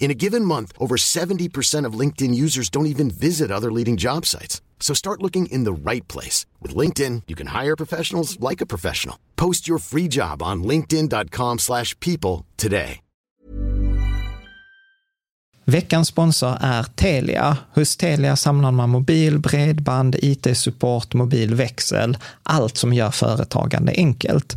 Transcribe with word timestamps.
In 0.00 0.10
a 0.10 0.20
given 0.24 0.44
month, 0.44 0.72
over 0.80 0.96
70% 0.96 1.84
of 1.84 1.98
LinkedIn 1.98 2.34
users 2.34 2.70
don't 2.70 2.86
even 2.86 3.10
visit 3.10 3.50
other 3.50 3.70
leading 3.70 3.98
job 3.98 4.24
sites. 4.24 4.62
So 4.80 4.94
start 4.94 5.22
looking 5.22 5.46
in 5.52 5.64
the 5.64 5.90
right 5.90 6.08
place. 6.08 6.46
With 6.62 6.74
LinkedIn, 6.74 7.24
you 7.28 7.36
can 7.36 7.48
hire 7.48 7.76
professionals 7.76 8.40
like 8.40 8.62
a 8.62 8.66
professional. 8.66 9.16
Post 9.36 9.68
your 9.68 9.78
free 9.78 10.08
job 10.08 10.42
on 10.42 10.62
linkedin.com 10.64 11.58
slash 11.58 11.94
people 12.00 12.46
today. 12.56 13.00
Veckans 15.68 16.08
sponsor 16.08 16.56
är 16.60 16.82
Telia. 16.82 17.56
Hos 17.74 17.96
Telia 17.96 18.36
samlar 18.36 18.70
man 18.70 18.90
mobil, 18.90 19.38
bredband, 19.38 20.16
IT-support, 20.22 21.14
mobilväxel, 21.14 22.16
allt 22.42 22.76
som 22.76 22.92
gör 22.92 23.10
företagande 23.10 23.92
enkelt. 23.96 24.56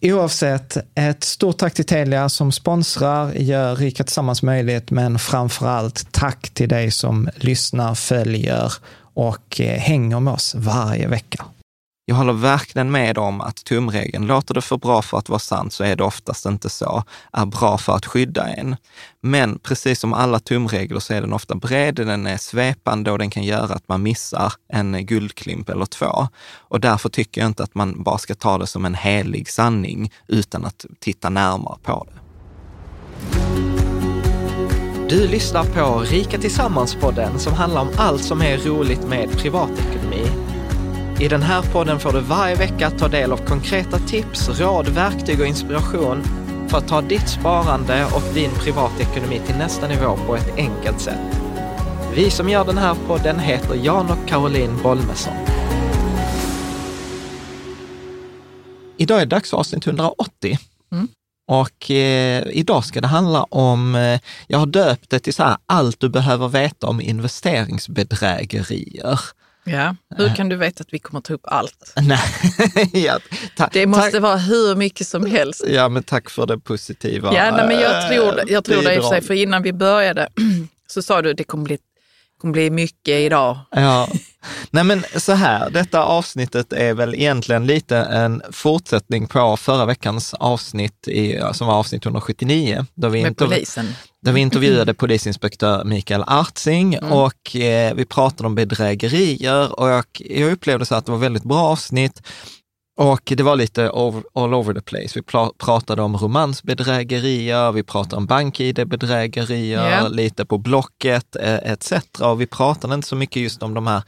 Oavsett, 0.00 0.76
ett 0.94 1.24
stort 1.24 1.58
tack 1.58 1.74
till 1.74 1.84
Telia 1.84 2.28
som 2.28 2.52
sponsrar, 2.52 3.32
gör 3.32 3.76
Rika 3.76 4.04
Tillsammans 4.04 4.42
möjligt, 4.42 4.90
men 4.90 5.18
framför 5.18 5.66
allt 5.68 6.12
tack 6.12 6.50
till 6.50 6.68
dig 6.68 6.90
som 6.90 7.28
lyssnar, 7.36 7.94
följer 7.94 8.72
och 9.14 9.60
eh, 9.60 9.78
hänger 9.78 10.20
med 10.20 10.34
oss 10.34 10.54
varje 10.54 11.08
vecka. 11.08 11.44
Jag 12.08 12.16
håller 12.16 12.32
verkligen 12.32 12.90
med 12.90 13.18
om 13.18 13.40
att 13.40 13.64
tumregeln, 13.64 14.26
låter 14.26 14.54
det 14.54 14.60
för 14.60 14.76
bra 14.76 15.02
för 15.02 15.18
att 15.18 15.28
vara 15.28 15.38
sant 15.38 15.72
så 15.72 15.84
är 15.84 15.96
det 15.96 16.04
oftast 16.04 16.46
inte 16.46 16.70
så, 16.70 17.04
är 17.32 17.46
bra 17.46 17.78
för 17.78 17.92
att 17.92 18.06
skydda 18.06 18.48
en. 18.48 18.76
Men 19.20 19.58
precis 19.58 20.00
som 20.00 20.12
alla 20.12 20.38
tumregler 20.38 21.00
så 21.00 21.14
är 21.14 21.20
den 21.20 21.32
ofta 21.32 21.54
bred, 21.54 21.94
den 21.94 22.26
är 22.26 22.36
svepande 22.36 23.10
och 23.10 23.18
den 23.18 23.30
kan 23.30 23.42
göra 23.42 23.74
att 23.74 23.88
man 23.88 24.02
missar 24.02 24.52
en 24.72 25.06
guldklimp 25.06 25.68
eller 25.68 25.86
två. 25.86 26.28
Och 26.58 26.80
därför 26.80 27.08
tycker 27.08 27.40
jag 27.40 27.48
inte 27.48 27.62
att 27.62 27.74
man 27.74 28.02
bara 28.02 28.18
ska 28.18 28.34
ta 28.34 28.58
det 28.58 28.66
som 28.66 28.84
en 28.84 28.94
helig 28.94 29.48
sanning 29.50 30.12
utan 30.28 30.64
att 30.64 30.86
titta 30.98 31.30
närmare 31.30 31.78
på 31.82 32.06
det. 32.10 32.20
Du 35.08 35.28
lyssnar 35.28 35.64
på 35.64 36.00
Rika 36.00 36.38
Tillsammans-podden 36.38 37.38
som 37.38 37.52
handlar 37.52 37.80
om 37.80 37.90
allt 37.96 38.24
som 38.24 38.42
är 38.42 38.58
roligt 38.58 39.08
med 39.08 39.30
privatekonomi 39.30 40.55
i 41.20 41.28
den 41.28 41.42
här 41.42 41.62
podden 41.62 42.00
får 42.00 42.12
du 42.12 42.20
varje 42.20 42.54
vecka 42.54 42.90
ta 42.90 43.08
del 43.08 43.32
av 43.32 43.36
konkreta 43.36 43.98
tips, 43.98 44.60
råd, 44.60 44.88
verktyg 44.88 45.40
och 45.40 45.46
inspiration 45.46 46.22
för 46.68 46.78
att 46.78 46.88
ta 46.88 47.00
ditt 47.00 47.28
sparande 47.28 48.04
och 48.04 48.22
din 48.34 48.50
privatekonomi 48.50 49.40
till 49.46 49.56
nästa 49.56 49.88
nivå 49.88 50.16
på 50.26 50.36
ett 50.36 50.56
enkelt 50.56 51.00
sätt. 51.00 51.40
Vi 52.14 52.30
som 52.30 52.48
gör 52.48 52.64
den 52.64 52.78
här 52.78 52.96
podden 53.06 53.38
heter 53.38 53.74
Jan 53.74 54.10
och 54.10 54.28
Caroline 54.28 54.82
Bolmesson. 54.82 55.34
Idag 58.96 59.22
är 59.22 59.26
dags 59.26 59.50
för 59.50 59.56
avsnitt 59.56 59.86
180. 59.86 60.58
Mm. 60.92 61.08
Och 61.48 61.90
eh, 61.90 62.46
idag 62.50 62.84
ska 62.84 63.00
det 63.00 63.06
handla 63.06 63.44
om, 63.44 63.94
eh, 63.94 64.20
jag 64.46 64.58
har 64.58 64.66
döpt 64.66 65.10
det 65.10 65.18
till 65.18 65.34
så 65.34 65.42
här, 65.42 65.56
allt 65.66 66.00
du 66.00 66.08
behöver 66.08 66.48
veta 66.48 66.86
om 66.86 67.00
investeringsbedrägerier. 67.00 69.20
Ja, 69.66 69.96
hur 70.16 70.34
kan 70.34 70.48
du 70.48 70.56
veta 70.56 70.82
att 70.82 70.92
vi 70.92 70.98
kommer 70.98 71.20
ta 71.20 71.34
upp 71.34 71.44
allt? 71.44 71.92
Nej, 72.02 72.90
ja, 72.92 73.18
det 73.72 73.86
måste 73.86 74.20
vara 74.20 74.36
hur 74.36 74.74
mycket 74.74 75.06
som 75.06 75.26
helst. 75.26 75.64
Ja, 75.68 75.88
men 75.88 76.02
tack 76.02 76.30
för 76.30 76.46
det 76.46 76.58
positiva. 76.58 77.34
Ja, 77.34 77.56
nej, 77.56 77.66
men 77.66 77.80
jag 77.80 78.08
tror, 78.08 78.50
jag 78.50 78.64
tror 78.64 78.82
det 78.82 78.94
i 78.94 78.98
och 78.98 79.02
för 79.02 79.10
sig, 79.10 79.22
för 79.22 79.34
innan 79.34 79.62
vi 79.62 79.72
började 79.72 80.28
så 80.86 81.02
sa 81.02 81.22
du 81.22 81.30
att 81.30 81.36
det 81.36 81.44
kommer 81.44 81.64
bli, 81.64 81.78
kommer 82.40 82.52
bli 82.52 82.70
mycket 82.70 83.20
idag. 83.20 83.58
Ja, 83.70 84.08
nej 84.70 84.84
men 84.84 85.04
så 85.16 85.32
här, 85.32 85.70
detta 85.70 86.04
avsnittet 86.04 86.72
är 86.72 86.94
väl 86.94 87.14
egentligen 87.14 87.66
lite 87.66 87.96
en 87.96 88.42
fortsättning 88.50 89.26
på 89.26 89.56
förra 89.56 89.84
veckans 89.86 90.34
avsnitt, 90.34 91.08
i, 91.08 91.40
som 91.52 91.66
var 91.66 91.74
avsnitt 91.74 92.04
179. 92.04 92.86
Då 92.94 93.08
vi 93.08 93.22
Med 93.22 93.36
polisen. 93.36 93.94
Där 94.22 94.32
vi 94.32 94.40
intervjuade 94.40 94.94
polisinspektör 94.94 95.84
Mikael 95.84 96.24
Artsing 96.26 96.94
mm. 96.94 97.12
och 97.12 97.56
eh, 97.56 97.94
vi 97.94 98.04
pratade 98.04 98.46
om 98.46 98.54
bedrägerier 98.54 99.80
och 99.80 99.88
jag, 99.88 100.04
jag 100.18 100.52
upplevde 100.52 100.86
så 100.86 100.94
att 100.94 101.06
det 101.06 101.12
var 101.12 101.18
väldigt 101.18 101.44
bra 101.44 101.58
avsnitt. 101.58 102.22
Och 102.98 103.32
det 103.36 103.42
var 103.42 103.56
lite 103.56 103.90
over, 103.90 104.22
all 104.34 104.54
over 104.54 104.74
the 104.74 104.80
place. 104.80 105.08
Vi 105.14 105.22
pratade 105.58 106.02
om 106.02 106.16
romansbedrägerier, 106.16 107.72
vi 107.72 107.82
pratade 107.82 108.16
om 108.16 108.26
bank-id-bedrägerier, 108.26 109.88
yeah. 109.88 110.10
lite 110.10 110.44
på 110.44 110.58
Blocket 110.58 111.36
eh, 111.36 111.54
etc. 111.54 111.92
Och 112.20 112.40
vi 112.40 112.46
pratade 112.46 112.94
inte 112.94 113.08
så 113.08 113.16
mycket 113.16 113.42
just 113.42 113.62
om 113.62 113.74
de 113.74 113.86
här 113.86 114.02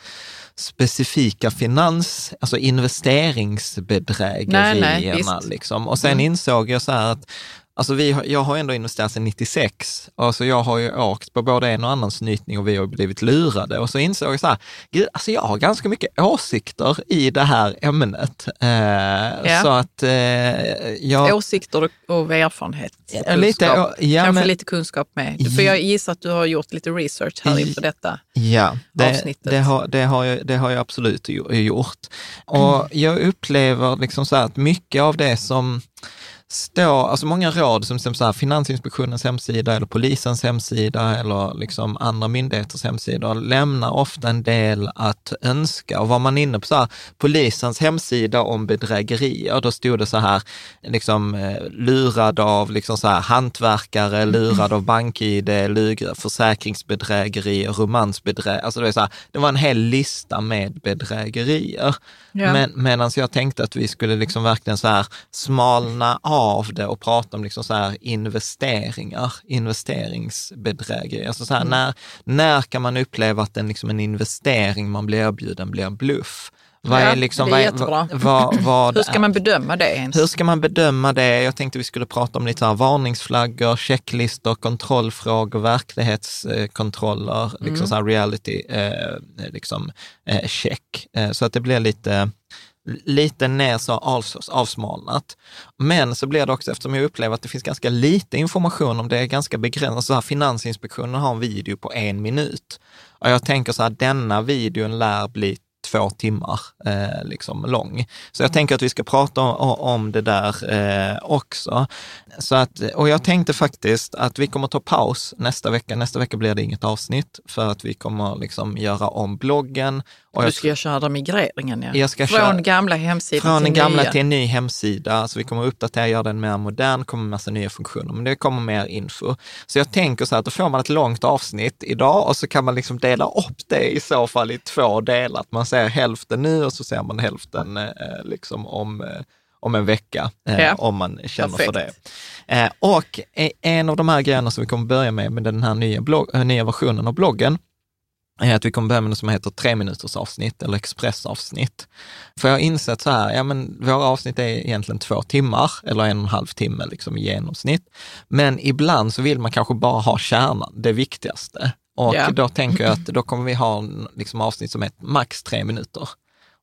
specifika 0.56 1.50
finans, 1.50 2.34
alltså 2.40 2.56
investeringsbedrägerierna. 2.56 4.74
Nej, 4.74 4.80
nej, 4.80 5.22
liksom. 5.44 5.88
Och 5.88 5.98
sen 5.98 6.12
mm. 6.12 6.24
insåg 6.24 6.70
jag 6.70 6.82
så 6.82 6.92
här 6.92 7.12
att 7.12 7.30
Alltså 7.78 7.94
vi, 7.94 8.16
jag 8.24 8.42
har 8.42 8.56
ändå 8.56 8.74
investerat 8.74 9.12
sedan 9.12 9.24
96, 9.24 10.10
alltså 10.16 10.44
jag 10.44 10.62
har 10.62 10.78
ju 10.78 10.96
åkt 10.96 11.32
på 11.32 11.42
både 11.42 11.68
en 11.68 11.84
och 11.84 11.90
annan 11.90 12.10
snytning 12.10 12.58
och 12.58 12.68
vi 12.68 12.76
har 12.76 12.86
blivit 12.86 13.22
lurade. 13.22 13.78
Och 13.78 13.90
så 13.90 13.98
insåg 13.98 14.32
jag 14.32 14.40
så 14.40 14.46
här, 14.46 14.58
gud, 14.90 15.08
alltså 15.12 15.30
jag 15.30 15.40
har 15.40 15.56
ganska 15.56 15.88
mycket 15.88 16.20
åsikter 16.20 16.96
i 17.06 17.30
det 17.30 17.42
här 17.42 17.76
ämnet. 17.82 18.48
Eh, 18.60 18.68
ja. 18.68 19.60
Så 19.62 19.68
att 19.68 20.02
eh, 20.02 20.10
jag... 21.00 21.34
Åsikter 21.34 21.88
och 22.08 22.34
erfarenhet. 22.34 22.92
Ja, 23.26 23.36
lite, 23.36 23.64
ja, 23.64 23.94
Kanske 23.98 24.32
men, 24.32 24.48
lite 24.48 24.64
kunskap 24.64 25.08
med. 25.14 25.52
För 25.56 25.62
jag 25.62 25.80
gissar 25.80 26.12
att 26.12 26.20
du 26.20 26.30
har 26.30 26.46
gjort 26.46 26.72
lite 26.72 26.90
research 26.90 27.40
här 27.44 27.58
inför 27.58 27.80
detta 27.80 28.20
ja, 28.32 28.78
det, 28.92 29.10
avsnittet. 29.10 29.50
Det 29.50 29.58
har, 29.58 29.86
det, 29.86 30.02
har 30.02 30.24
jag, 30.24 30.46
det 30.46 30.56
har 30.56 30.70
jag 30.70 30.80
absolut 30.80 31.28
gjort. 31.28 32.06
Och 32.44 32.74
mm. 32.74 32.88
jag 32.90 33.18
upplever 33.18 33.96
liksom 33.96 34.26
så 34.26 34.36
att 34.36 34.56
mycket 34.56 35.02
av 35.02 35.16
det 35.16 35.36
som 35.36 35.80
står, 36.50 37.08
alltså 37.08 37.26
många 37.26 37.50
råd 37.50 37.84
som 37.84 37.98
så 37.98 38.24
här, 38.24 38.32
Finansinspektionens 38.32 39.24
hemsida 39.24 39.74
eller 39.74 39.86
polisens 39.86 40.42
hemsida 40.42 41.16
eller 41.16 41.54
liksom 41.54 41.96
andra 42.00 42.28
myndigheters 42.28 42.84
hemsidor 42.84 43.34
lämnar 43.34 43.90
ofta 43.90 44.28
en 44.28 44.42
del 44.42 44.90
att 44.94 45.32
önska. 45.42 46.00
Och 46.00 46.08
var 46.08 46.18
man 46.18 46.38
inne 46.38 46.60
på 46.60 46.66
så 46.66 46.74
här, 46.74 46.88
polisens 47.18 47.80
hemsida 47.80 48.42
om 48.42 48.66
bedrägerier, 48.66 49.60
då 49.60 49.72
stod 49.72 49.98
det 49.98 50.06
så 50.06 50.18
här, 50.18 50.42
liksom 50.82 51.34
eh, 51.34 51.62
lurad 51.70 52.40
av 52.40 52.70
liksom 52.70 52.96
så 52.98 53.08
här, 53.08 53.20
hantverkare, 53.20 54.24
lurad 54.26 54.72
av 54.72 54.82
bank-id, 54.82 55.50
försäkringsbedrägerier, 56.14 57.72
romansbedrägerier. 57.72 58.64
Alltså 58.64 58.80
det, 58.80 58.86
var 58.86 58.92
så 58.92 59.00
här, 59.00 59.10
det 59.32 59.38
var 59.38 59.48
en 59.48 59.56
hel 59.56 59.78
lista 59.78 60.40
med 60.40 60.80
bedrägerier. 60.80 61.96
Ja. 62.32 62.52
Men, 62.52 62.72
medan 62.74 63.10
jag 63.16 63.30
tänkte 63.30 63.64
att 63.64 63.76
vi 63.76 63.88
skulle 63.88 64.16
liksom 64.16 64.42
verkligen 64.42 64.78
så 64.78 64.88
här 64.88 65.06
smalna 65.30 66.18
av 66.22 66.37
det 66.72 66.86
och 66.86 67.00
prata 67.00 67.36
om 67.36 67.44
liksom 67.44 67.64
så 67.64 67.74
här 67.74 67.96
investeringar, 68.00 69.32
investeringsbedrägeri. 69.44 71.26
Alltså 71.26 71.46
så 71.46 71.54
här, 71.54 71.60
mm. 71.60 71.70
när, 71.70 71.94
när 72.24 72.62
kan 72.62 72.82
man 72.82 72.96
uppleva 72.96 73.42
att 73.42 73.56
en, 73.56 73.68
liksom 73.68 73.90
en 73.90 74.00
investering 74.00 74.90
man 74.90 75.06
blir 75.06 75.18
erbjuden 75.18 75.70
blir 75.70 75.84
en 75.84 75.96
bluff? 75.96 76.52
Vad 76.82 77.00
är 77.00 77.16
liksom, 77.16 77.50
det 77.50 77.56
är 77.56 77.60
jättebra. 77.60 78.08
Vad, 78.12 78.60
vad 78.60 78.96
hur 78.96 79.02
ska 79.02 79.18
man 79.18 79.32
bedöma 79.32 79.76
det 79.76 79.96
ens? 79.96 80.16
Hur 80.16 80.26
ska 80.26 80.44
man 80.44 80.60
bedöma 80.60 81.12
det? 81.12 81.42
Jag 81.42 81.56
tänkte 81.56 81.78
vi 81.78 81.84
skulle 81.84 82.06
prata 82.06 82.38
om 82.38 82.46
lite 82.46 82.66
här 82.66 82.74
varningsflaggor, 82.74 83.76
checklistor, 83.76 84.54
kontrollfrågor, 84.54 85.58
verklighetskontroller, 85.58 87.42
mm. 87.42 87.70
liksom 87.70 87.86
så 87.86 87.94
här 87.94 88.04
reality 88.04 88.62
eh, 88.68 89.16
liksom, 89.52 89.92
eh, 90.26 90.46
check. 90.46 91.06
Eh, 91.16 91.30
så 91.30 91.44
att 91.44 91.52
det 91.52 91.60
blir 91.60 91.80
lite, 91.80 92.30
lite 93.04 93.48
ner 93.48 93.78
så 93.78 93.92
avsmalnat. 94.48 95.36
Men 95.76 96.14
så 96.14 96.26
blir 96.26 96.46
det 96.46 96.52
också, 96.52 96.70
eftersom 96.70 96.94
jag 96.94 97.04
upplever 97.04 97.34
att 97.34 97.42
det 97.42 97.48
finns 97.48 97.64
ganska 97.64 97.90
lite 97.90 98.36
information 98.36 99.00
om 99.00 99.08
det, 99.08 99.18
är 99.18 99.26
ganska 99.26 99.58
begränsat. 99.58 100.04
Så 100.04 100.14
här, 100.14 100.20
Finansinspektionen 100.20 101.14
har 101.14 101.30
en 101.30 101.40
video 101.40 101.76
på 101.76 101.92
en 101.92 102.22
minut. 102.22 102.80
Och 103.18 103.30
jag 103.30 103.44
tänker 103.44 103.72
så 103.72 103.82
här, 103.82 103.90
denna 103.90 104.42
videon 104.42 104.98
lär 104.98 105.28
bli 105.28 105.58
två 105.86 106.10
timmar 106.10 106.60
eh, 106.84 107.24
liksom 107.24 107.64
lång. 107.64 108.06
Så 108.32 108.42
jag 108.42 108.52
tänker 108.52 108.74
att 108.74 108.82
vi 108.82 108.88
ska 108.88 109.02
prata 109.02 109.40
om, 109.40 109.80
om 109.80 110.12
det 110.12 110.20
där 110.20 110.72
eh, 110.72 111.18
också. 111.22 111.86
Så 112.38 112.54
att, 112.54 112.80
och 112.94 113.08
jag 113.08 113.24
tänkte 113.24 113.52
faktiskt 113.52 114.14
att 114.14 114.38
vi 114.38 114.46
kommer 114.46 114.68
ta 114.68 114.80
paus 114.80 115.34
nästa 115.38 115.70
vecka. 115.70 115.96
Nästa 115.96 116.18
vecka 116.18 116.36
blir 116.36 116.54
det 116.54 116.62
inget 116.62 116.84
avsnitt 116.84 117.40
för 117.46 117.66
att 117.66 117.84
vi 117.84 117.94
kommer 117.94 118.36
liksom 118.36 118.76
göra 118.76 119.08
om 119.08 119.36
bloggen 119.36 120.02
och 120.38 120.44
du 120.44 120.52
ska 120.52 120.68
jag, 120.68 120.76
köra 120.76 121.08
migreringen, 121.08 121.82
ja. 121.82 121.90
Jag 121.94 122.10
ska 122.10 122.26
från 122.26 122.38
köra, 122.38 122.60
gamla 122.60 122.96
hemsidan 122.96 123.42
från 123.42 123.64
till 123.64 123.72
gamla 123.72 124.02
nya. 124.02 124.12
till 124.12 124.20
en 124.20 124.28
ny 124.28 124.46
hemsida. 124.46 125.28
Så 125.28 125.38
vi 125.38 125.44
kommer 125.44 125.66
uppdatera, 125.66 126.08
göra 126.08 126.22
den 126.22 126.40
mer 126.40 126.56
modern, 126.56 127.04
kommer 127.04 127.24
massa 127.24 127.50
nya 127.50 127.70
funktioner, 127.70 128.12
men 128.12 128.24
det 128.24 128.36
kommer 128.36 128.60
mer 128.60 128.86
info. 128.86 129.34
Så 129.66 129.78
jag 129.78 129.92
tänker 129.92 130.24
så 130.24 130.34
här, 130.34 130.42
då 130.42 130.50
får 130.50 130.68
man 130.68 130.80
ett 130.80 130.88
långt 130.88 131.24
avsnitt 131.24 131.82
idag 131.82 132.28
och 132.28 132.36
så 132.36 132.46
kan 132.46 132.64
man 132.64 132.74
liksom 132.74 132.98
dela 132.98 133.24
upp 133.24 133.68
det 133.68 133.96
i 133.96 134.00
så 134.00 134.26
fall 134.26 134.50
i 134.50 134.58
två 134.58 135.00
delar. 135.00 135.40
Att 135.40 135.52
man 135.52 135.66
ser 135.68 135.88
hälften 135.88 136.42
nu 136.42 136.64
och 136.64 136.72
så 136.72 136.84
ser 136.84 137.02
man 137.02 137.18
hälften 137.18 137.76
eh, 137.76 138.24
liksom 138.24 138.66
om 138.66 139.00
eh, 139.00 139.20
om 139.60 139.74
en 139.74 139.86
vecka, 139.86 140.30
eh, 140.48 140.60
ja. 140.60 140.74
om 140.74 140.96
man 140.96 141.20
känner 141.24 141.56
Perfekt. 141.56 141.66
för 141.66 141.72
det. 141.72 141.92
Eh, 142.46 142.70
och 142.78 143.20
en 143.60 143.88
av 143.88 143.96
de 143.96 144.08
här 144.08 144.22
grejerna 144.22 144.50
som 144.50 144.62
vi 144.62 144.66
kommer 144.66 144.86
börja 144.86 145.10
med, 145.10 145.32
med 145.32 145.42
den 145.42 145.62
här 145.62 145.74
nya, 145.74 146.00
blogg, 146.00 146.46
nya 146.46 146.64
versionen 146.64 147.06
av 147.06 147.12
bloggen, 147.12 147.58
är 148.40 148.54
att 148.54 148.64
vi 148.64 148.70
kommer 148.70 148.88
börja 148.88 149.00
med 149.00 149.10
något 149.10 149.18
som 149.18 149.28
heter 149.28 149.50
tre 149.50 149.76
minuters 149.76 150.16
avsnitt 150.16 150.62
eller 150.62 150.76
expressavsnitt. 150.76 151.88
För 152.40 152.48
jag 152.48 152.54
har 152.54 152.60
insett 152.60 153.00
så 153.00 153.10
här, 153.10 153.34
ja 153.34 153.42
men 153.42 153.76
våra 153.80 154.04
avsnitt 154.04 154.38
är 154.38 154.48
egentligen 154.48 154.98
två 154.98 155.22
timmar 155.22 155.72
eller 155.84 156.04
en 156.04 156.18
och 156.18 156.22
en 156.22 156.28
halv 156.28 156.46
timme 156.46 156.86
liksom 156.90 157.16
i 157.16 157.24
genomsnitt. 157.24 157.82
Men 158.28 158.58
ibland 158.60 159.14
så 159.14 159.22
vill 159.22 159.38
man 159.38 159.50
kanske 159.50 159.74
bara 159.74 160.00
ha 160.00 160.18
kärnan, 160.18 160.72
det 160.76 160.92
viktigaste. 160.92 161.72
Och 161.98 162.14
yeah. 162.14 162.32
då 162.32 162.48
tänker 162.48 162.84
jag 162.84 162.92
att 162.92 163.06
då 163.06 163.22
kommer 163.22 163.44
vi 163.44 163.54
ha 163.54 163.84
liksom 164.14 164.40
avsnitt 164.40 164.70
som 164.70 164.82
är 164.82 164.90
max 165.00 165.42
tre 165.42 165.64
minuter. 165.64 166.08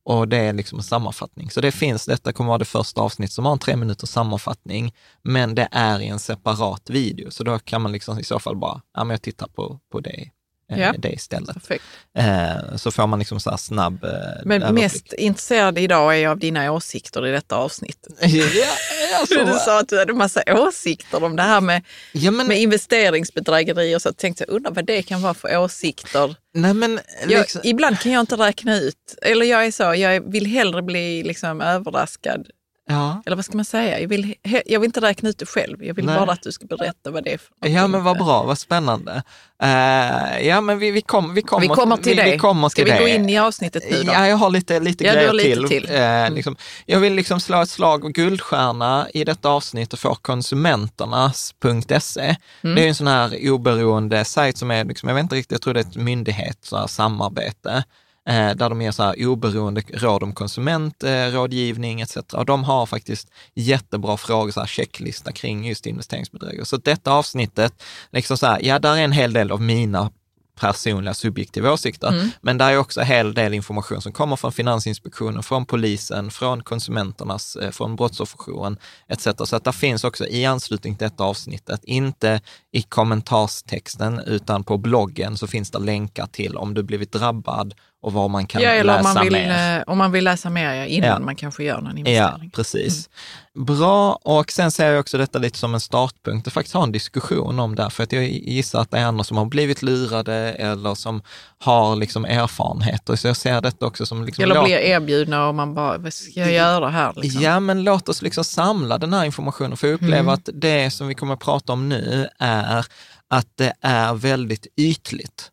Och 0.06 0.28
det 0.28 0.38
är 0.38 0.54
liksom 0.54 0.80
en 0.80 0.84
sammanfattning. 0.84 1.52
Så 1.52 1.62
det 1.62 1.72
finns, 1.72 2.06
detta 2.06 2.34
kommer 2.34 2.48
vara 2.48 2.58
det 2.58 2.66
första 2.66 3.02
avsnitt 3.02 3.32
som 3.32 3.46
har 3.46 3.52
en 3.52 3.60
tre 3.60 3.76
minuters 3.76 4.10
sammanfattning, 4.10 4.94
men 5.24 5.56
det 5.56 5.68
är 5.72 6.00
i 6.00 6.08
en 6.08 6.20
separat 6.20 6.90
video. 6.90 7.32
Så 7.32 7.44
då 7.44 7.60
kan 7.60 7.82
man 7.82 7.92
liksom 7.92 8.20
i 8.20 8.24
så 8.24 8.40
fall 8.40 8.58
bara, 8.58 8.82
ja 8.94 9.04
men 9.04 9.10
jag 9.10 9.22
tittar 9.22 9.48
på, 9.48 9.80
på 9.92 10.00
det 10.00 10.30
ja. 10.68 10.94
det 10.98 11.10
istället. 11.10 11.72
Eh, 12.18 12.76
så 12.76 12.92
får 12.92 13.08
man 13.08 13.20
liksom 13.20 13.40
så 13.40 13.58
snabb 13.58 14.04
eh, 14.04 14.10
Men 14.46 14.64
överblick. 14.64 14.84
mest 14.84 15.14
intresserad 15.14 15.78
idag 15.78 16.16
är 16.16 16.20
jag 16.20 16.32
av 16.32 16.40
dina 16.40 16.72
åsikter 16.72 17.28
i 17.28 17.32
detta 17.32 17.56
avsnitt. 17.56 18.08
ja, 18.22 18.46
alltså. 19.20 19.46
du 19.46 19.54
sa 19.54 19.80
att 19.80 19.90
du 19.90 20.00
hade 20.00 20.14
massa 20.14 20.44
åsikter 20.48 21.24
om 21.24 21.36
det 21.36 21.44
här 21.44 21.62
med, 21.62 21.84
ja, 22.12 22.32
men... 22.32 22.48
med 22.48 22.62
investeringsbedrägerier. 22.62 24.00
Så 24.00 24.08
jag 24.08 24.18
tänkte 24.18 24.46
jag 24.48 24.56
undrar 24.56 24.72
vad 24.72 24.86
det 24.86 25.02
kan 25.02 25.22
vara 25.22 25.34
för 25.34 25.58
åsikter. 25.58 26.36
Nej, 26.54 26.74
men, 26.74 27.00
liksom... 27.26 27.62
jag, 27.64 27.66
ibland 27.66 28.00
kan 28.00 28.12
jag 28.12 28.20
inte 28.20 28.36
räkna 28.36 28.80
ut, 28.80 29.16
eller 29.22 29.46
jag 29.46 29.66
är 29.66 29.72
så, 29.72 29.84
jag 29.84 30.32
vill 30.32 30.46
hellre 30.46 30.82
bli 30.82 31.24
liksom 31.24 31.62
överraskad 31.62 32.48
Ja. 32.88 33.22
Eller 33.26 33.36
vad 33.36 33.46
ska 33.46 33.58
man 33.58 33.66
säga? 33.66 34.00
Jag 34.00 34.08
vill, 34.08 34.36
jag 34.66 34.80
vill 34.80 34.88
inte 34.88 35.02
räkna 35.02 35.30
ut 35.30 35.38
det 35.38 35.46
själv. 35.46 35.84
Jag 35.84 35.94
vill 35.94 36.06
Nej. 36.06 36.16
bara 36.16 36.32
att 36.32 36.42
du 36.42 36.52
ska 36.52 36.66
berätta 36.66 37.12
vad 37.12 37.24
det 37.24 37.34
är 37.34 37.38
för 37.38 37.70
Ja, 37.70 37.88
men 37.88 38.04
vad 38.04 38.18
bra, 38.18 38.44
vad 38.44 38.58
spännande. 38.58 39.24
Uh, 39.64 40.48
ja, 40.48 40.62
men 40.62 40.80
vi, 40.80 40.92
vi, 40.92 41.02
kom, 41.02 41.34
vi, 41.34 41.42
kommer, 41.42 41.62
vi 41.62 41.68
kommer 41.68 41.98
till 41.98 42.18
vi, 42.18 42.24
det. 42.24 42.32
Vi 42.32 42.38
kommer 42.38 42.70
ska 42.70 42.84
vi 42.84 42.92
gå 42.92 43.08
in 43.08 43.30
i 43.30 43.38
avsnittet 43.38 43.84
nu 43.92 44.04
då? 44.04 44.12
Ja, 44.14 44.28
jag 44.28 44.38
har 44.38 44.50
lite, 44.50 44.80
lite 44.80 45.04
ja, 45.04 45.14
grejer 45.14 45.34
lite 45.34 45.50
till. 45.50 45.68
till. 45.68 45.90
Uh, 45.96 46.32
liksom, 46.32 46.56
jag 46.86 47.00
vill 47.00 47.14
liksom 47.14 47.40
slå 47.40 47.62
ett 47.62 47.70
slag 47.70 48.06
och 48.06 48.14
guldstjärna 48.14 49.08
i 49.14 49.24
detta 49.24 49.50
avsnitt 49.50 50.00
få 50.00 50.16
konsumenternas.se. 50.16 52.36
Mm. 52.62 52.76
Det 52.76 52.84
är 52.84 52.88
en 52.88 52.96
sån 52.96 53.08
här 53.08 53.52
oberoende 53.52 54.26
sajt 54.26 54.58
som 54.58 54.72
är, 54.72 54.86
liksom, 54.86 55.10
jag 55.10 55.16
vet 55.16 55.24
inte 55.24 55.36
riktigt, 55.36 55.52
jag 55.52 55.62
tror 55.62 55.74
det 55.74 55.80
är 55.80 55.86
ett 55.86 55.96
myndighetssamarbete 55.96 57.72
eh, 57.72 57.84
där 58.34 58.70
de 58.70 58.82
ger 58.82 58.92
så 58.92 59.04
här 59.04 59.28
oberoende 59.28 59.82
råd 59.94 60.24
om 60.24 60.34
konsumentrådgivning 60.34 62.02
eh, 62.02 62.04
etc. 62.04 62.18
Och 62.34 62.46
de 62.46 62.64
har 62.64 62.86
faktiskt 62.86 63.32
jättebra 63.54 64.18
frågor, 64.18 64.52
så 64.52 64.60
här 64.60 64.68
checklista 64.68 65.32
kring 65.32 65.68
just 65.68 65.86
investeringsbedrägerier. 65.86 66.64
Så 66.64 66.78
detta 66.78 67.12
avsnittet, 67.12 67.84
liksom 68.12 68.38
så 68.38 68.46
här, 68.46 68.60
ja, 68.64 68.80
där 68.80 68.98
är 68.98 69.02
en 69.02 69.12
hel 69.12 69.34
del 69.34 69.52
av 69.52 69.62
mina 69.62 70.12
personliga 70.56 71.14
subjektiva 71.14 71.74
åsikter. 71.74 72.08
Mm. 72.08 72.30
Men 72.42 72.58
det 72.58 72.64
är 72.64 72.78
också 72.78 73.02
en 73.02 73.08
hel 73.08 73.34
del 73.34 73.54
information 73.54 74.02
som 74.02 74.12
kommer 74.12 74.36
från 74.36 74.52
Finansinspektionen, 74.52 75.44
från 75.44 75.66
polisen, 75.66 76.32
från 76.32 76.64
konsumenternas, 76.64 77.56
eh, 77.56 77.72
från 77.72 77.96
brottsofferjouren 77.96 78.78
etc. 79.08 79.28
Så 79.44 79.56
att 79.56 79.64
det 79.64 79.74
finns 79.74 80.04
också 80.04 80.28
i 80.28 80.46
anslutning 80.46 80.96
till 80.96 81.06
detta 81.06 81.24
avsnittet, 81.24 81.84
inte 81.84 82.42
i 82.72 82.82
kommentarstexten 82.82 84.20
utan 84.20 84.64
på 84.64 84.78
bloggen 84.78 85.38
så 85.38 85.48
finns 85.48 85.72
det 85.72 85.80
länkar 85.80 86.28
till 86.28 86.58
om 86.58 86.74
du 86.74 86.84
blivit 86.84 87.12
drabbad 87.12 87.74
och 88.06 88.14
vad 88.14 88.30
man 88.30 88.48
kan 88.48 88.62
ja, 88.62 88.70
eller 88.70 88.98
läsa 88.98 89.10
om 89.10 89.14
man 89.14 89.24
vill, 89.24 89.34
mer. 89.34 89.78
Eh, 89.78 89.84
om 89.88 89.98
man 89.98 90.12
vill 90.12 90.24
läsa 90.24 90.50
mer 90.50 90.86
innan 90.86 91.10
ja. 91.10 91.20
man 91.20 91.36
kanske 91.36 91.64
gör 91.64 91.82
någon 91.82 91.98
investering. 91.98 92.44
Ja, 92.44 92.50
precis. 92.54 93.10
Mm. 93.56 93.66
Bra, 93.66 94.14
och 94.14 94.52
sen 94.52 94.72
ser 94.72 94.92
jag 94.92 95.00
också 95.00 95.18
detta 95.18 95.40
lite 95.40 95.58
som 95.58 95.74
en 95.74 95.80
startpunkt, 95.80 96.48
att 96.48 96.54
faktiskt 96.54 96.74
ha 96.74 96.84
en 96.84 96.92
diskussion 96.92 97.60
om 97.60 97.76
det, 97.76 97.90
för 97.90 98.04
att 98.04 98.12
jag 98.12 98.24
gissar 98.24 98.82
att 98.82 98.92
det 98.92 98.98
är 98.98 99.06
andra 99.06 99.24
som 99.24 99.38
har 99.38 99.46
blivit 99.46 99.82
lurade 99.82 100.34
eller 100.36 100.96
som 100.96 101.22
har 101.60 101.96
liksom 101.96 102.26
erfarenheter. 102.26 103.16
Så 103.16 103.28
jag 103.28 103.38
ser 103.38 103.62
detta 103.62 103.86
också 103.86 104.06
som... 104.06 104.26
Liksom, 104.26 104.44
eller 104.44 104.64
blir 104.64 104.78
erbjudna 104.78 105.48
och 105.48 105.56
man 105.56 105.74
bara, 105.74 105.98
vad 105.98 106.14
ska 106.14 106.40
jag 106.40 106.52
göra 106.52 106.90
här? 106.90 107.14
Liksom? 107.16 107.42
Ja, 107.42 107.60
men 107.60 107.84
låt 107.84 108.10
oss 108.10 108.22
liksom 108.22 108.44
samla 108.44 108.98
den 108.98 109.14
här 109.14 109.26
informationen, 109.26 109.78
för 109.78 109.88
jag 109.88 109.94
upplever 109.94 110.20
mm. 110.20 110.34
att 110.34 110.50
det 110.54 110.92
som 110.92 111.08
vi 111.08 111.16
kommer 111.16 111.34
att 111.34 111.40
prata 111.40 111.74
om 111.74 111.90
nu 111.90 112.28
är 112.40 112.86
att 113.30 113.48
det 113.56 113.74
är 113.82 114.14
väldigt 114.14 114.68
ytligt 114.78 115.52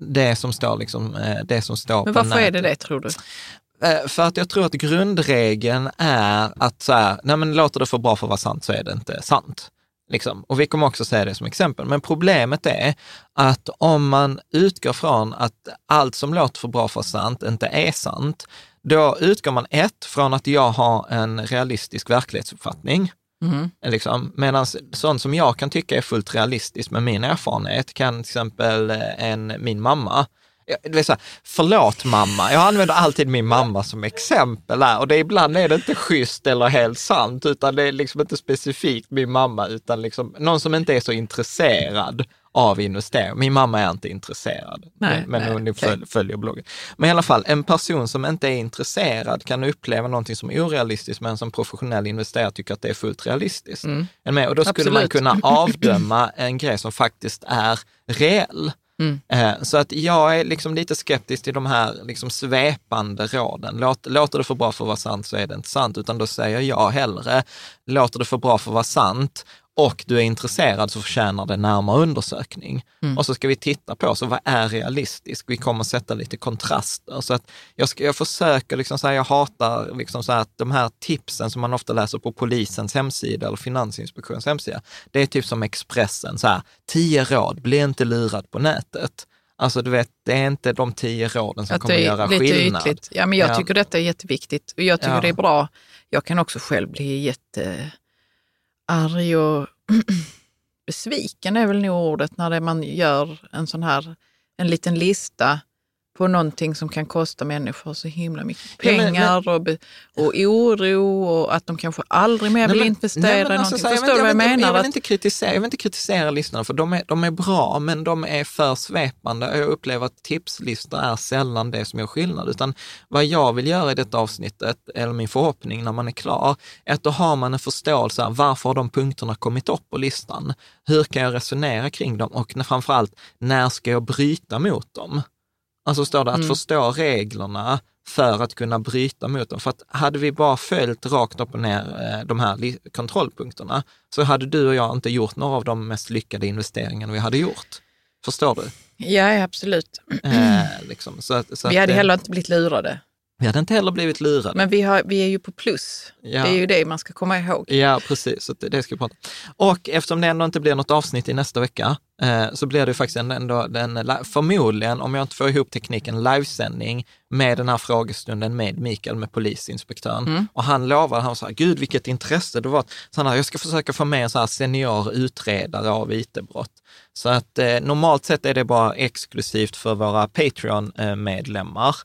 det 0.00 0.36
som 0.36 0.52
står, 0.52 0.78
liksom, 0.78 1.14
eh, 1.14 1.44
det 1.44 1.62
som 1.62 1.76
står 1.76 2.04
Men 2.04 2.14
varför 2.14 2.40
är 2.40 2.50
det 2.50 2.60
det 2.60 2.76
tror 2.76 3.00
du? 3.00 3.08
Eh, 3.82 4.06
för 4.06 4.22
att 4.22 4.36
jag 4.36 4.48
tror 4.48 4.64
att 4.66 4.72
grundregeln 4.72 5.90
är 5.98 6.52
att 6.56 6.82
så 6.82 6.92
här, 6.92 7.20
nej 7.24 7.36
men 7.36 7.54
låter 7.54 7.80
det 7.80 7.86
för 7.86 7.98
bra 7.98 8.16
för 8.16 8.26
att 8.26 8.28
vara 8.28 8.38
sant 8.38 8.64
så 8.64 8.72
är 8.72 8.84
det 8.84 8.92
inte 8.92 9.22
sant. 9.22 9.70
Liksom. 10.10 10.44
Och 10.48 10.60
vi 10.60 10.66
kommer 10.66 10.86
också 10.86 11.04
säga 11.04 11.24
det 11.24 11.34
som 11.34 11.46
exempel. 11.46 11.86
Men 11.86 12.00
problemet 12.00 12.66
är 12.66 12.94
att 13.34 13.68
om 13.78 14.08
man 14.08 14.40
utgår 14.52 14.92
från 14.92 15.34
att 15.34 15.52
allt 15.88 16.14
som 16.14 16.34
låter 16.34 16.60
för 16.60 16.68
bra 16.68 16.88
för 16.88 17.02
sant 17.02 17.42
inte 17.42 17.66
är 17.66 17.92
sant, 17.92 18.46
då 18.82 19.16
utgår 19.20 19.52
man 19.52 19.66
ett, 19.70 20.04
från 20.04 20.34
att 20.34 20.46
jag 20.46 20.70
har 20.70 21.06
en 21.10 21.46
realistisk 21.46 22.10
verklighetsuppfattning. 22.10 23.12
Mm. 23.42 23.70
Liksom. 23.86 24.32
Medan 24.36 24.66
sånt 24.92 25.22
som 25.22 25.34
jag 25.34 25.56
kan 25.56 25.70
tycka 25.70 25.96
är 25.96 26.00
fullt 26.00 26.34
realistiskt 26.34 26.90
med 26.90 27.02
min 27.02 27.24
erfarenhet 27.24 27.94
kan 27.94 28.14
till 28.14 28.20
exempel 28.20 28.90
eh, 28.90 29.24
en, 29.24 29.54
min 29.58 29.80
mamma, 29.80 30.26
det 30.82 30.94
vill 30.96 31.04
säga, 31.04 31.18
förlåt 31.44 32.04
mamma, 32.04 32.52
jag 32.52 32.62
använder 32.62 32.94
alltid 32.94 33.28
min 33.28 33.46
mamma 33.46 33.82
som 33.82 34.04
exempel 34.04 34.82
här 34.82 34.98
och 34.98 35.08
det, 35.08 35.16
ibland 35.16 35.56
är 35.56 35.68
det 35.68 35.74
inte 35.74 35.94
schysst 35.94 36.46
eller 36.46 36.68
helt 36.68 36.98
sant, 36.98 37.46
utan 37.46 37.76
det 37.76 37.82
är 37.82 37.92
liksom 37.92 38.20
inte 38.20 38.36
specifikt 38.36 39.10
min 39.10 39.30
mamma, 39.30 39.66
utan 39.66 40.02
liksom 40.02 40.34
någon 40.38 40.60
som 40.60 40.74
inte 40.74 40.94
är 40.94 41.00
så 41.00 41.12
intresserad 41.12 42.24
av 42.52 42.80
investering. 42.80 43.38
Min 43.38 43.52
mamma 43.52 43.80
är 43.80 43.90
inte 43.90 44.08
intresserad, 44.08 44.86
nej, 44.98 45.24
men 45.26 45.42
nej, 45.42 45.52
hon 45.52 45.68
okay. 45.68 45.96
följer 46.06 46.36
bloggen. 46.36 46.64
Men 46.96 47.08
i 47.08 47.10
alla 47.10 47.22
fall, 47.22 47.44
en 47.46 47.64
person 47.64 48.08
som 48.08 48.24
inte 48.24 48.48
är 48.48 48.56
intresserad 48.56 49.44
kan 49.44 49.64
uppleva 49.64 50.08
någonting 50.08 50.36
som 50.36 50.50
är 50.50 50.60
orealistiskt, 50.60 51.20
men 51.20 51.38
som 51.38 51.50
professionell 51.50 52.06
investerare 52.06 52.50
tycker 52.50 52.74
att 52.74 52.82
det 52.82 52.88
är 52.88 52.94
fullt 52.94 53.26
realistiskt. 53.26 53.84
Mm. 53.84 54.06
Och 54.48 54.54
då 54.54 54.64
skulle 54.64 54.70
Absolut. 54.70 54.92
man 54.92 55.08
kunna 55.08 55.38
avdöma 55.48 56.30
en 56.36 56.58
grej 56.58 56.78
som 56.78 56.92
faktiskt 56.92 57.44
är 57.46 57.80
reell. 58.06 58.72
Mm. 59.00 59.20
Eh, 59.28 59.62
så 59.62 59.76
att 59.76 59.92
jag 59.92 60.40
är 60.40 60.44
liksom 60.44 60.74
lite 60.74 60.94
skeptisk 60.94 61.44
till 61.44 61.54
de 61.54 61.66
här 61.66 61.94
liksom 62.04 62.30
svepande 62.30 63.26
råden. 63.26 63.76
Låter, 63.76 64.10
låter 64.10 64.38
det 64.38 64.44
för 64.44 64.54
bra 64.54 64.72
för 64.72 64.84
att 64.84 64.86
vara 64.86 64.96
sant 64.96 65.26
så 65.26 65.36
är 65.36 65.46
det 65.46 65.54
inte 65.54 65.68
sant, 65.68 65.98
utan 65.98 66.18
då 66.18 66.26
säger 66.26 66.60
jag 66.60 66.90
hellre, 66.90 67.42
låter 67.86 68.18
det 68.18 68.24
för 68.24 68.36
bra 68.36 68.58
för 68.58 68.70
att 68.70 68.74
vara 68.74 68.84
sant 68.84 69.44
och 69.86 70.04
du 70.06 70.16
är 70.16 70.20
intresserad 70.20 70.90
så 70.90 71.00
förtjänar 71.00 71.46
det 71.46 71.56
närmare 71.56 72.00
undersökning. 72.00 72.84
Mm. 73.02 73.18
Och 73.18 73.26
så 73.26 73.34
ska 73.34 73.48
vi 73.48 73.56
titta 73.56 73.96
på, 73.96 74.14
så 74.14 74.26
vad 74.26 74.40
är 74.44 74.68
realistiskt? 74.68 75.44
Vi 75.48 75.56
kommer 75.56 75.84
sätta 75.84 76.14
lite 76.14 76.36
kontraster. 76.36 77.20
Så 77.20 77.34
att 77.34 77.50
jag, 77.74 77.88
ska, 77.88 78.04
jag 78.04 78.16
försöker, 78.16 78.76
liksom 78.76 78.98
så 78.98 79.06
här, 79.06 79.14
jag 79.14 79.24
hatar 79.24 79.94
liksom 79.94 80.22
så 80.22 80.32
här, 80.32 80.40
att 80.40 80.58
de 80.58 80.70
här 80.70 80.90
tipsen 80.98 81.50
som 81.50 81.60
man 81.60 81.74
ofta 81.74 81.92
läser 81.92 82.18
på 82.18 82.32
polisens 82.32 82.94
hemsida 82.94 83.46
eller 83.46 83.56
Finansinspektionens 83.56 84.46
hemsida, 84.46 84.82
det 85.10 85.20
är 85.20 85.26
typ 85.26 85.44
som 85.44 85.62
Expressen, 85.62 86.38
så 86.38 86.46
här, 86.46 86.62
tio 86.88 87.24
råd, 87.24 87.62
bli 87.62 87.76
inte 87.76 88.04
lurad 88.04 88.50
på 88.50 88.58
nätet. 88.58 89.26
Alltså 89.56 89.82
du 89.82 89.90
vet, 89.90 90.08
det 90.26 90.32
är 90.32 90.46
inte 90.46 90.72
de 90.72 90.92
tio 90.92 91.28
råden 91.28 91.66
som 91.66 91.76
att 91.76 91.82
kommer 91.82 91.96
göra 91.96 92.28
skillnad. 92.28 92.82
Ytligt. 92.82 93.08
Ja, 93.10 93.26
men 93.26 93.38
jag 93.38 93.56
tycker 93.56 93.74
detta 93.74 93.98
är 93.98 94.02
jätteviktigt 94.02 94.74
och 94.76 94.82
jag 94.82 95.00
tycker 95.00 95.14
ja. 95.14 95.20
det 95.20 95.28
är 95.28 95.32
bra. 95.32 95.68
Jag 96.10 96.24
kan 96.24 96.38
också 96.38 96.58
själv 96.58 96.90
bli 96.90 97.18
jätte 97.18 97.90
arg 98.90 99.36
och 99.36 99.66
besviken 100.86 101.56
är 101.56 101.66
väl 101.66 101.82
nog 101.82 102.12
ordet 102.12 102.36
när 102.36 102.60
man 102.60 102.82
gör 102.82 103.38
en 103.52 103.66
sån 103.66 103.82
här, 103.82 104.16
en 104.56 104.68
liten 104.68 104.94
lista 104.94 105.60
på 106.18 106.28
någonting 106.28 106.74
som 106.74 106.88
kan 106.88 107.06
kosta 107.06 107.44
människor 107.44 107.94
så 107.94 108.08
himla 108.08 108.44
mycket 108.44 108.78
pengar 108.78 109.42
ja, 109.44 109.52
men, 109.52 109.62
men, 109.62 109.78
och, 110.14 110.26
och 110.26 110.34
oro 110.34 111.24
och 111.24 111.54
att 111.54 111.66
de 111.66 111.76
kanske 111.76 112.02
aldrig 112.08 112.52
mer 112.52 112.68
nej, 112.68 112.78
vill 112.78 112.86
investera 112.86 113.22
nej, 113.22 113.44
men, 113.44 113.52
i 113.52 113.56
alltså, 113.56 113.76
någonting. 113.76 113.98
Förstår 113.98 114.14
du 114.14 114.20
vad 114.20 114.28
jag, 114.28 114.36
menar? 114.36 114.68
Jag 114.68 114.74
vill, 114.74 114.86
inte 114.86 115.00
kritisera, 115.00 115.54
jag 115.54 115.60
vill 115.60 115.64
inte 115.64 115.76
kritisera 115.76 116.30
lyssnarna 116.30 116.64
för 116.64 116.74
de 116.74 116.92
är, 116.92 117.02
de 117.06 117.24
är 117.24 117.30
bra, 117.30 117.78
men 117.78 118.04
de 118.04 118.24
är 118.24 118.44
för 118.44 118.74
svepande. 118.74 119.58
Jag 119.58 119.68
upplever 119.68 120.06
att 120.06 120.22
tipslistor 120.22 120.98
är 120.98 121.16
sällan 121.16 121.70
det 121.70 121.84
som 121.84 121.98
gör 121.98 122.06
skillnad, 122.06 122.48
utan 122.48 122.74
vad 123.08 123.24
jag 123.24 123.52
vill 123.52 123.66
göra 123.66 123.92
i 123.92 123.94
detta 123.94 124.18
avsnittet, 124.18 124.76
eller 124.94 125.12
min 125.12 125.28
förhoppning 125.28 125.84
när 125.84 125.92
man 125.92 126.08
är 126.08 126.12
klar, 126.12 126.56
är 126.84 126.94
att 126.94 127.02
då 127.02 127.10
har 127.10 127.36
man 127.36 127.52
en 127.52 127.58
förståelse 127.58 128.24
av 128.24 128.36
varför 128.36 128.68
har 128.68 128.74
de 128.74 128.90
punkterna 128.90 129.34
kommit 129.34 129.68
upp 129.68 129.90
på 129.90 129.98
listan? 129.98 130.54
Hur 130.86 131.04
kan 131.04 131.22
jag 131.22 131.34
resonera 131.34 131.90
kring 131.90 132.18
dem? 132.18 132.32
Och 132.32 132.54
framförallt, 132.64 133.14
när 133.38 133.68
ska 133.68 133.90
jag 133.90 134.02
bryta 134.02 134.58
mot 134.58 134.94
dem? 134.94 135.22
Alltså 135.84 136.04
står 136.04 136.24
det 136.24 136.30
att 136.30 136.36
mm. 136.36 136.48
förstå 136.48 136.92
reglerna 136.92 137.80
för 138.08 138.42
att 138.42 138.54
kunna 138.54 138.78
bryta 138.78 139.28
mot 139.28 139.50
dem. 139.50 139.60
För 139.60 139.70
att 139.70 139.82
hade 139.88 140.18
vi 140.18 140.32
bara 140.32 140.56
följt 140.56 141.06
rakt 141.06 141.40
upp 141.40 141.54
och 141.54 141.60
ner 141.60 141.80
eh, 141.80 142.26
de 142.26 142.40
här 142.40 142.90
kontrollpunkterna 142.92 143.82
så 144.14 144.22
hade 144.22 144.46
du 144.46 144.68
och 144.68 144.74
jag 144.74 144.96
inte 144.96 145.10
gjort 145.10 145.36
några 145.36 145.56
av 145.56 145.64
de 145.64 145.88
mest 145.88 146.10
lyckade 146.10 146.46
investeringarna 146.46 147.12
vi 147.12 147.18
hade 147.18 147.38
gjort. 147.38 147.82
Förstår 148.24 148.54
du? 148.54 148.62
Ja, 149.06 149.42
absolut. 149.42 150.00
Eh, 150.22 150.62
liksom, 150.88 151.22
så 151.22 151.34
att, 151.34 151.58
så 151.58 151.68
vi 151.68 151.76
hade 151.76 151.92
det, 151.92 151.96
heller 151.96 152.14
inte 152.14 152.30
blivit 152.30 152.48
lurade. 152.48 153.00
Vi 153.38 153.46
hade 153.46 153.58
inte 153.58 153.74
heller 153.74 153.92
blivit 153.92 154.20
lurade. 154.20 154.56
Men 154.56 154.68
vi, 154.68 154.82
har, 154.82 155.02
vi 155.04 155.22
är 155.22 155.26
ju 155.26 155.38
på 155.38 155.52
plus. 155.52 156.12
Ja. 156.22 156.42
Det 156.42 156.48
är 156.48 156.56
ju 156.56 156.66
det 156.66 156.84
man 156.84 156.98
ska 156.98 157.12
komma 157.12 157.38
ihåg. 157.38 157.72
Ja, 157.72 158.00
precis. 158.08 158.44
Så 158.44 158.52
det, 158.52 158.68
det 158.68 158.82
ska 158.82 158.94
vi 158.94 158.98
prata 158.98 159.14
Och 159.56 159.88
eftersom 159.88 160.20
det 160.20 160.26
ändå 160.26 160.44
inte 160.44 160.60
blir 160.60 160.74
något 160.74 160.90
avsnitt 160.90 161.28
i 161.28 161.34
nästa 161.34 161.60
vecka, 161.60 161.96
så 162.52 162.66
blir 162.66 162.86
det 162.86 162.94
faktiskt 162.94 163.16
ändå 163.16 163.66
den, 163.66 164.08
förmodligen, 164.24 165.00
om 165.00 165.14
jag 165.14 165.24
inte 165.24 165.36
får 165.36 165.48
ihop 165.48 165.70
tekniken, 165.70 166.22
livesändning 166.22 167.06
med 167.30 167.58
den 167.58 167.68
här 167.68 167.78
frågestunden 167.78 168.56
med 168.56 168.78
Mikael, 168.78 169.16
med 169.16 169.32
polisinspektören. 169.32 170.26
Mm. 170.26 170.48
Och 170.52 170.64
han 170.64 170.88
lovade, 170.88 171.22
han 171.22 171.36
sa, 171.36 171.48
gud 171.48 171.78
vilket 171.78 172.08
intresse 172.08 172.60
det 172.60 172.68
var. 172.68 172.84
Så 173.10 173.22
han 173.22 173.36
jag 173.36 173.44
ska 173.44 173.58
försöka 173.58 173.92
få 173.92 174.04
med 174.04 174.22
en 174.22 174.30
så 174.30 174.38
här 174.38 174.46
senior 174.46 175.12
utredare 175.12 175.90
av 175.90 176.12
it-brott. 176.12 176.72
Så 177.12 177.28
att 177.28 177.58
eh, 177.58 177.80
normalt 177.80 178.24
sett 178.24 178.46
är 178.46 178.54
det 178.54 178.64
bara 178.64 178.94
exklusivt 178.94 179.76
för 179.76 179.94
våra 179.94 180.28
Patreon-medlemmar. 180.28 181.96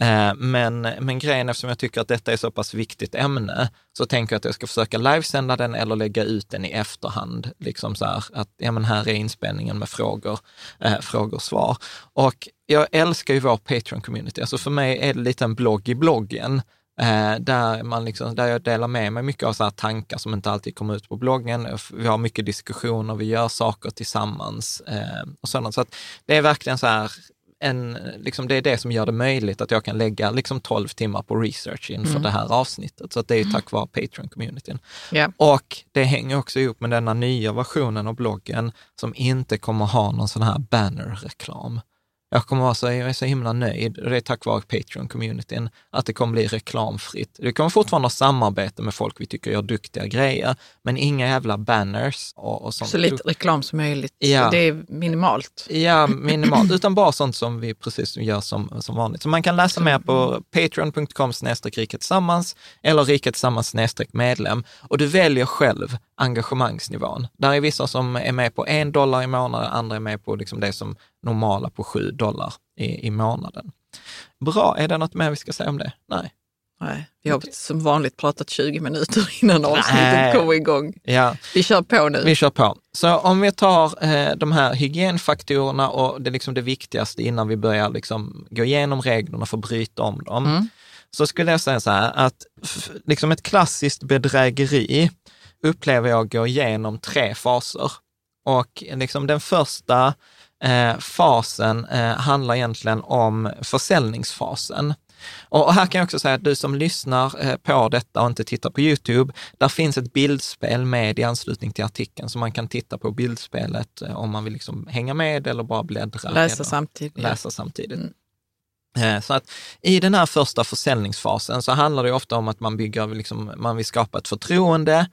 Eh, 0.00 0.34
men, 0.34 0.80
men 0.80 1.18
grejen, 1.18 1.48
eftersom 1.48 1.68
jag 1.68 1.78
tycker 1.78 2.00
att 2.00 2.08
detta 2.08 2.32
är 2.32 2.36
så 2.36 2.50
pass 2.50 2.74
viktigt 2.74 3.14
ämne, 3.14 3.70
så 3.98 4.06
tänker 4.06 4.34
jag 4.34 4.38
att 4.38 4.44
jag 4.44 4.54
ska 4.54 4.66
försöka 4.66 4.98
livesända 4.98 5.56
den 5.56 5.74
eller 5.74 5.96
lägga 5.96 6.24
ut 6.24 6.50
den 6.50 6.64
i 6.64 6.70
efterhand. 6.70 7.52
Liksom 7.58 7.94
så 7.94 8.04
här, 8.04 8.24
att 8.32 8.48
ja, 8.56 8.72
men 8.72 8.84
här 8.84 9.08
är 9.08 9.14
inspelningen 9.14 9.78
med 9.78 9.88
frågor, 9.88 10.38
eh, 10.80 11.00
frågor 11.00 11.34
och 11.34 11.42
svar. 11.42 11.76
Och 12.12 12.48
jag 12.66 12.86
älskar 12.92 13.34
ju 13.34 13.40
vår 13.40 13.56
Patreon-community. 13.56 14.40
Alltså 14.40 14.58
för 14.58 14.70
mig 14.70 14.98
är 14.98 15.14
det 15.14 15.20
lite 15.20 15.44
en 15.44 15.54
blogg 15.54 15.88
i 15.88 15.94
bloggen. 15.94 16.62
Eh, 17.00 17.34
där, 17.40 17.82
man 17.82 18.04
liksom, 18.04 18.34
där 18.34 18.46
jag 18.46 18.62
delar 18.62 18.88
med 18.88 19.12
mig 19.12 19.22
mycket 19.22 19.42
av 19.42 19.52
så 19.52 19.70
tankar 19.70 20.18
som 20.18 20.34
inte 20.34 20.50
alltid 20.50 20.74
kommer 20.74 20.96
ut 20.96 21.08
på 21.08 21.16
bloggen. 21.16 21.78
Vi 21.92 22.06
har 22.06 22.18
mycket 22.18 22.46
diskussioner, 22.46 23.14
vi 23.14 23.24
gör 23.24 23.48
saker 23.48 23.90
tillsammans 23.90 24.80
eh, 24.80 25.28
och 25.40 25.48
sådant. 25.48 25.74
Så 25.74 25.80
att 25.80 25.94
det 26.26 26.36
är 26.36 26.42
verkligen 26.42 26.78
så 26.78 26.86
här, 26.86 27.12
en, 27.60 27.98
liksom 28.18 28.48
det 28.48 28.54
är 28.54 28.62
det 28.62 28.78
som 28.78 28.92
gör 28.92 29.06
det 29.06 29.12
möjligt 29.12 29.60
att 29.60 29.70
jag 29.70 29.84
kan 29.84 29.98
lägga 29.98 30.30
liksom 30.30 30.60
12 30.60 30.88
timmar 30.88 31.22
på 31.22 31.36
research 31.36 31.90
inför 31.90 32.10
mm. 32.10 32.22
det 32.22 32.30
här 32.30 32.52
avsnittet. 32.52 33.12
Så 33.12 33.22
det 33.22 33.36
är 33.36 33.44
tack 33.44 33.72
vare 33.72 33.86
Patreon-communityn. 33.86 34.78
Yeah. 35.12 35.32
Och 35.36 35.76
det 35.92 36.04
hänger 36.04 36.38
också 36.38 36.60
ihop 36.60 36.80
med 36.80 36.90
denna 36.90 37.14
nya 37.14 37.52
versionen 37.52 38.06
av 38.06 38.14
bloggen 38.14 38.72
som 39.00 39.12
inte 39.16 39.58
kommer 39.58 39.84
ha 39.84 40.12
någon 40.12 40.28
sån 40.28 40.42
här 40.42 40.58
banner-reklam. 40.58 41.80
Jag 42.30 42.46
kommer 42.46 42.62
vara 42.62 42.74
så, 42.74 42.86
jag 42.86 43.08
är 43.08 43.12
så 43.12 43.24
himla 43.24 43.52
nöjd, 43.52 43.98
och 43.98 44.10
det 44.10 44.16
är 44.16 44.20
tack 44.20 44.44
vare 44.44 44.60
Patreon-communityn, 44.60 45.70
att 45.90 46.06
det 46.06 46.12
kommer 46.12 46.32
bli 46.32 46.46
reklamfritt. 46.46 47.36
Det 47.38 47.52
kommer 47.52 47.70
fortfarande 47.70 48.04
ha 48.04 48.10
samarbete 48.10 48.82
med 48.82 48.94
folk 48.94 49.20
vi 49.20 49.26
tycker 49.26 49.50
gör 49.50 49.62
duktiga 49.62 50.06
grejer, 50.06 50.56
men 50.82 50.96
inga 50.96 51.26
jävla 51.26 51.58
banners 51.58 52.32
och, 52.36 52.64
och 52.64 52.74
sånt. 52.74 52.90
Så 52.90 52.98
lite 52.98 53.22
reklam 53.24 53.62
som 53.62 53.76
möjligt. 53.76 54.14
Ja. 54.18 54.50
Det 54.50 54.58
är 54.58 54.84
minimalt. 54.88 55.66
Ja, 55.70 56.06
minimalt, 56.06 56.72
utan 56.72 56.94
bara 56.94 57.12
sånt 57.12 57.36
som 57.36 57.60
vi 57.60 57.74
precis 57.74 58.16
gör 58.16 58.40
som, 58.40 58.72
som 58.80 58.96
vanligt. 58.96 59.22
Så 59.22 59.28
man 59.28 59.42
kan 59.42 59.56
läsa 59.56 59.80
mer 59.80 59.98
på 59.98 60.42
patreon.com 60.50 61.32
riket 61.64 62.00
tillsammans 62.00 62.56
eller 62.82 63.04
riket 63.04 63.34
tillsammans 63.34 63.74
medlem 64.12 64.64
och 64.80 64.98
du 64.98 65.06
väljer 65.06 65.46
själv 65.46 65.96
engagemangsnivån. 66.16 67.26
Där 67.38 67.52
är 67.52 67.60
vissa 67.60 67.86
som 67.86 68.16
är 68.16 68.32
med 68.32 68.54
på 68.54 68.66
en 68.66 68.92
dollar 68.92 69.22
i 69.22 69.26
månaden, 69.26 69.72
andra 69.72 69.96
är 69.96 70.00
med 70.00 70.24
på 70.24 70.36
liksom 70.36 70.60
det 70.60 70.72
som 70.72 70.96
normala 71.22 71.70
på 71.70 71.84
sju 71.84 72.10
dollar 72.10 72.54
i, 72.76 73.06
i 73.06 73.10
månaden. 73.10 73.72
Bra, 74.40 74.76
är 74.78 74.88
det 74.88 74.98
något 74.98 75.14
mer 75.14 75.30
vi 75.30 75.36
ska 75.36 75.52
säga 75.52 75.70
om 75.70 75.78
det? 75.78 75.92
Nej. 76.08 76.34
Nej, 76.80 77.10
vi 77.22 77.30
har 77.30 77.42
som 77.52 77.80
vanligt 77.80 78.16
pratat 78.16 78.50
20 78.50 78.80
minuter 78.80 79.28
innan 79.42 79.64
avsnittet 79.64 80.34
kommer 80.34 80.54
igång. 80.54 80.94
Ja. 81.04 81.36
Vi 81.54 81.62
kör 81.62 81.82
på 81.82 82.08
nu. 82.08 82.22
Vi 82.24 82.34
kör 82.34 82.50
på. 82.50 82.76
Så 82.92 83.16
om 83.16 83.40
vi 83.40 83.52
tar 83.52 84.04
eh, 84.04 84.36
de 84.36 84.52
här 84.52 84.74
hygienfaktorerna 84.74 85.88
och 85.88 86.22
det, 86.22 86.30
är 86.30 86.32
liksom 86.32 86.54
det 86.54 86.60
viktigaste 86.60 87.22
innan 87.22 87.48
vi 87.48 87.56
börjar 87.56 87.90
liksom 87.90 88.46
gå 88.50 88.64
igenom 88.64 89.02
reglerna 89.02 89.46
för 89.46 89.56
att 89.56 89.64
bryta 89.64 90.02
om 90.02 90.24
dem, 90.24 90.46
mm. 90.46 90.68
så 91.10 91.26
skulle 91.26 91.50
jag 91.50 91.60
säga 91.60 91.80
så 91.80 91.90
här 91.90 92.12
att 92.14 92.46
liksom 93.06 93.32
ett 93.32 93.42
klassiskt 93.42 94.02
bedrägeri 94.02 95.10
upplever 95.62 96.08
jag 96.08 96.30
går 96.30 96.46
igenom 96.46 96.98
tre 96.98 97.34
faser. 97.34 97.92
Och 98.44 98.84
liksom 98.94 99.26
den 99.26 99.40
första 99.40 100.14
eh, 100.64 100.98
fasen 100.98 101.84
eh, 101.84 102.16
handlar 102.16 102.54
egentligen 102.54 103.00
om 103.02 103.50
försäljningsfasen. 103.62 104.94
Och 105.48 105.74
här 105.74 105.86
kan 105.86 105.98
jag 105.98 106.04
också 106.06 106.18
säga 106.18 106.34
att 106.34 106.44
du 106.44 106.54
som 106.54 106.74
lyssnar 106.74 107.46
eh, 107.46 107.56
på 107.56 107.88
detta 107.88 108.20
och 108.22 108.26
inte 108.26 108.44
tittar 108.44 108.70
på 108.70 108.80
YouTube, 108.80 109.32
där 109.58 109.68
finns 109.68 109.98
ett 109.98 110.12
bildspel 110.12 110.84
med 110.84 111.18
i 111.18 111.22
anslutning 111.22 111.72
till 111.72 111.84
artikeln, 111.84 112.28
så 112.28 112.38
man 112.38 112.52
kan 112.52 112.68
titta 112.68 112.98
på 112.98 113.10
bildspelet 113.10 114.02
om 114.14 114.30
man 114.30 114.44
vill 114.44 114.52
liksom 114.52 114.86
hänga 114.90 115.14
med 115.14 115.46
eller 115.46 115.62
bara 115.62 115.82
bläddra. 115.82 116.30
Läsa 116.30 116.64
samtidigt. 116.64 117.18
Läsa 117.18 117.50
samtidigt. 117.50 117.98
Mm. 117.98 118.12
Så 119.22 119.34
att 119.34 119.50
i 119.82 120.00
den 120.00 120.14
här 120.14 120.26
första 120.26 120.64
försäljningsfasen 120.64 121.62
så 121.62 121.72
handlar 121.72 122.04
det 122.04 122.12
ofta 122.12 122.36
om 122.36 122.48
att 122.48 122.60
man 122.60 122.76
bygger, 122.76 123.06
liksom, 123.06 123.52
man 123.56 123.76
vill 123.76 123.86
skapa 123.86 124.18
ett 124.18 124.28
förtroende, 124.28 125.06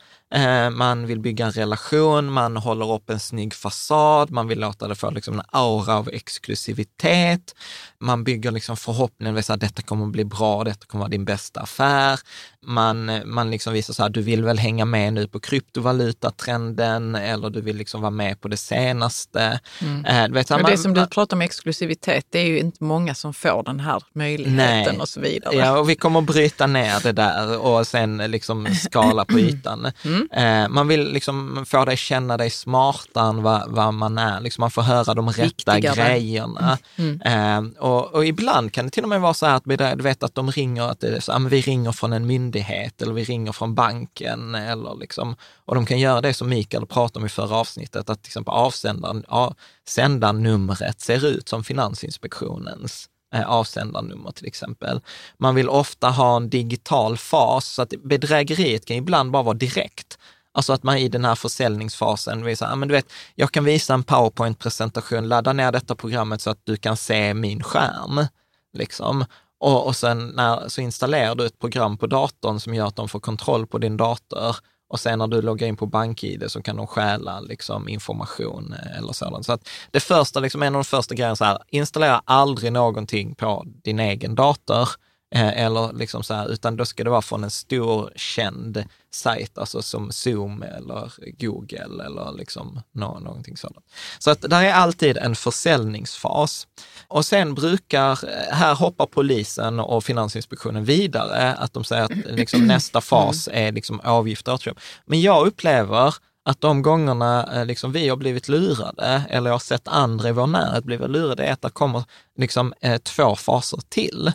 man 0.72 1.08
vill 1.08 1.20
bygga 1.20 1.46
en 1.46 1.52
relation, 1.52 2.32
man 2.32 2.58
håller 2.58 2.94
upp 2.94 3.10
en 3.10 3.20
snygg 3.20 3.54
fasad, 3.54 4.32
man 4.32 4.48
vill 4.48 4.60
låta 4.60 4.88
det 4.88 4.96
få 4.96 5.12
liksom 5.12 5.34
en 5.34 5.46
aura 5.52 5.96
av 5.96 6.10
exklusivitet. 6.10 7.56
Man 8.00 8.24
bygger 8.24 8.52
liksom 8.52 8.78
förhoppningen 8.78 9.38
att 9.50 9.60
detta 9.60 9.82
kommer 9.82 10.06
att 10.06 10.12
bli 10.12 10.26
bra, 10.26 10.64
detta 10.64 10.86
kommer 10.86 11.04
att 11.04 11.08
vara 11.08 11.12
din 11.12 11.26
bästa 11.26 11.62
affär. 11.62 12.20
Man, 12.68 13.22
man 13.26 13.52
liksom 13.52 13.74
visar 13.74 13.94
så 13.94 14.04
här, 14.04 14.10
du 14.10 14.22
vill 14.22 14.44
väl 14.44 14.60
hänga 14.60 14.86
med 14.86 15.14
nu 15.14 15.28
på 15.28 15.40
kryptovalutatrenden 15.40 17.16
eller 17.16 17.50
du 17.50 17.62
vill 17.62 17.76
liksom 17.78 18.02
vara 18.02 18.12
med 18.12 18.42
på 18.42 18.48
det 18.48 18.58
senaste. 18.58 19.60
Mm. 19.82 20.06
Eh, 20.06 20.34
vet, 20.34 20.50
man, 20.50 20.64
det 20.64 20.78
som 20.78 20.94
du 20.94 21.08
pratar 21.08 21.38
om 21.38 21.42
exklusivitet, 21.42 22.26
det 22.30 22.40
är 22.40 22.46
ju 22.46 22.60
inte 22.60 22.84
många 22.84 23.16
som 23.16 23.34
får 23.34 23.64
den 23.64 23.80
här 23.80 24.04
möjligheten 24.14 24.94
nej. 24.94 25.00
och 25.00 25.10
så 25.10 25.20
vidare. 25.22 25.56
Ja, 25.56 25.80
och 25.80 25.90
vi 25.90 25.96
kommer 25.96 26.20
att 26.20 26.26
bryta 26.26 26.68
ner 26.68 27.04
det 27.04 27.12
där 27.12 27.58
och 27.58 27.88
sen 27.88 28.18
liksom 28.18 28.68
skala 28.76 29.26
på 29.26 29.40
ytan. 29.40 29.92
Mm. 30.04 30.15
Eh, 30.32 30.70
man 30.70 30.88
vill 30.88 31.12
liksom 31.12 31.66
få 31.68 31.86
dig 31.86 31.98
känna 31.98 32.38
dig 32.38 32.50
smartare 32.50 33.30
än 33.30 33.44
vad, 33.44 33.72
vad 33.72 33.94
man 33.94 34.18
är. 34.18 34.42
Liksom 34.42 34.62
man 34.62 34.72
får 34.72 34.82
höra 34.82 35.14
de 35.14 35.30
rätta 35.30 35.44
Viktigare. 35.44 35.96
grejerna. 35.96 36.78
Mm. 36.96 37.22
Mm. 37.26 37.76
Eh, 37.76 37.82
och, 37.82 38.14
och, 38.14 38.26
ibland 38.26 38.74
kan 38.74 38.86
det 38.86 38.92
till 38.92 39.04
och 39.04 39.10
med 39.10 39.22
vara 39.22 39.34
så 39.34 39.46
här 39.46 39.56
att 39.56 39.98
du 39.98 40.04
vet 40.04 40.24
att 40.24 40.36
de 40.36 40.52
ringer, 40.52 40.84
att 40.84 41.00
det 41.00 41.08
är 41.08 41.20
så, 41.20 41.40
vi 41.50 41.62
ringer 41.62 41.92
från 41.92 42.14
en 42.14 42.28
myndighet 42.28 43.02
eller 43.02 43.14
vi 43.14 43.24
ringer 43.24 43.52
från 43.52 43.76
banken 43.76 44.56
eller 44.56 44.96
liksom, 44.96 45.36
och 45.66 45.76
de 45.76 45.86
kan 45.86 46.00
göra 46.00 46.22
det 46.22 46.34
som 46.34 46.50
Mikael 46.50 46.86
pratade 46.86 47.20
om 47.20 47.26
i 47.26 47.30
förra 47.30 47.56
avsnittet, 47.56 48.10
att 48.10 48.24
till 48.24 48.30
exempel 48.30 48.54
avsändaren, 48.54 49.24
avsändarnumret 49.28 51.02
ser 51.02 51.26
ut 51.26 51.50
som 51.50 51.64
Finansinspektionens 51.64 53.10
Eh, 53.36 53.50
avsändarnummer 53.50 54.32
till 54.32 54.48
exempel. 54.48 55.02
Man 55.38 55.56
vill 55.56 55.70
ofta 55.70 56.10
ha 56.10 56.36
en 56.36 56.50
digital 56.50 57.18
fas, 57.18 57.66
så 57.66 57.82
att 57.82 57.94
bedrägeriet 58.04 58.86
kan 58.86 58.98
ibland 58.98 59.32
bara 59.32 59.44
vara 59.44 59.54
direkt. 59.54 60.18
Alltså 60.52 60.74
att 60.74 60.84
man 60.84 60.98
i 60.98 61.10
den 61.10 61.26
här 61.26 61.36
försäljningsfasen 61.36 62.44
visar, 62.44 62.70
ja 62.70 62.76
men 62.76 62.88
du 62.88 62.94
vet, 62.94 63.12
jag 63.36 63.52
kan 63.52 63.64
visa 63.64 63.94
en 63.94 64.04
powerpoint-presentation, 64.04 65.28
ladda 65.28 65.54
ner 65.54 65.72
detta 65.72 65.96
programmet 65.96 66.42
så 66.42 66.50
att 66.50 66.60
du 66.64 66.78
kan 66.78 66.98
se 66.98 67.34
min 67.34 67.64
skärm. 67.64 68.28
Liksom. 68.74 69.26
Och, 69.60 69.88
och 69.88 69.96
sen 69.96 70.28
när, 70.28 70.70
så 70.70 70.82
installerar 70.82 71.36
du 71.36 71.46
ett 71.46 71.60
program 71.60 71.98
på 71.98 72.08
datorn 72.08 72.60
som 72.60 72.76
gör 72.76 72.88
att 72.88 72.96
de 72.96 73.10
får 73.10 73.20
kontroll 73.20 73.68
på 73.68 73.78
din 73.78 73.98
dator 73.98 74.56
och 74.88 75.00
sen 75.00 75.20
när 75.20 75.28
du 75.28 75.42
loggar 75.42 75.68
in 75.68 75.76
på 75.78 75.86
BankID 75.86 76.44
så 76.48 76.62
kan 76.62 76.76
de 76.76 76.88
stjäla 76.88 77.40
liksom, 77.40 77.90
information 77.90 78.74
eh, 78.74 78.98
eller 78.98 79.14
sådant. 79.14 79.46
Så 79.46 79.54
att 79.54 79.70
det 79.92 80.00
första, 80.00 80.40
liksom, 80.40 80.64
en 80.64 80.76
av 80.76 80.80
de 80.80 80.86
första 80.86 81.16
grejerna, 81.16 81.36
så 81.36 81.46
här, 81.46 81.58
installera 81.70 82.22
aldrig 82.26 82.72
någonting 82.72 83.36
på 83.36 83.66
din 83.84 84.00
egen 84.00 84.36
dator. 84.36 84.90
Eh, 85.36 85.66
eller 85.66 85.94
liksom 85.94 86.24
så 86.24 86.34
här, 86.34 86.52
utan 86.52 86.76
då 86.76 86.86
ska 86.86 87.04
det 87.04 87.10
vara 87.10 87.22
från 87.22 87.44
en 87.44 87.52
stor 87.52 88.12
känd 88.16 88.84
sajt, 89.12 89.58
alltså 89.58 89.82
som 89.82 90.12
Zoom 90.12 90.64
eller 90.64 91.14
Google 91.40 92.06
eller 92.06 92.38
liksom 92.38 92.82
nå, 92.92 93.20
någonting 93.20 93.58
sådant. 93.58 93.86
Så 94.20 94.32
att 94.32 94.42
där 94.42 94.64
är 94.64 94.74
alltid 94.74 95.18
en 95.18 95.36
försäljningsfas. 95.36 96.68
Och 97.08 97.26
sen 97.26 97.54
brukar, 97.54 98.20
här 98.54 98.76
hoppar 98.76 99.06
polisen 99.06 99.80
och 99.80 100.04
Finansinspektionen 100.04 100.86
vidare, 100.86 101.54
att 101.54 101.74
de 101.74 101.84
säger 101.84 102.04
att 102.04 102.12
liksom 102.26 102.62
nästa 102.68 103.02
fas 103.02 103.50
är 103.52 103.72
liksom 103.72 104.00
avgifter 104.00 104.52
och 104.52 104.56
återköp. 104.56 104.80
Men 105.06 105.22
jag 105.22 105.48
upplever 105.48 106.16
att 106.46 106.62
de 106.62 106.82
gångerna 106.82 107.54
eh, 107.54 107.66
liksom 107.66 107.92
vi 107.92 108.10
har 108.10 108.18
blivit 108.18 108.48
lurade, 108.48 109.24
eller 109.30 109.50
jag 109.50 109.54
har 109.54 109.60
sett 109.60 109.88
andra 109.88 110.30
i 110.30 110.32
vår 110.32 110.48
närhet 110.48 110.84
blivit 110.84 111.10
lurade, 111.10 111.46
är 111.46 111.54
att 111.54 111.62
det 111.62 111.70
kommer 111.70 112.04
liksom, 112.38 112.74
eh, 112.82 112.98
två 112.98 113.36
faser 113.36 113.80
till. 113.90 114.32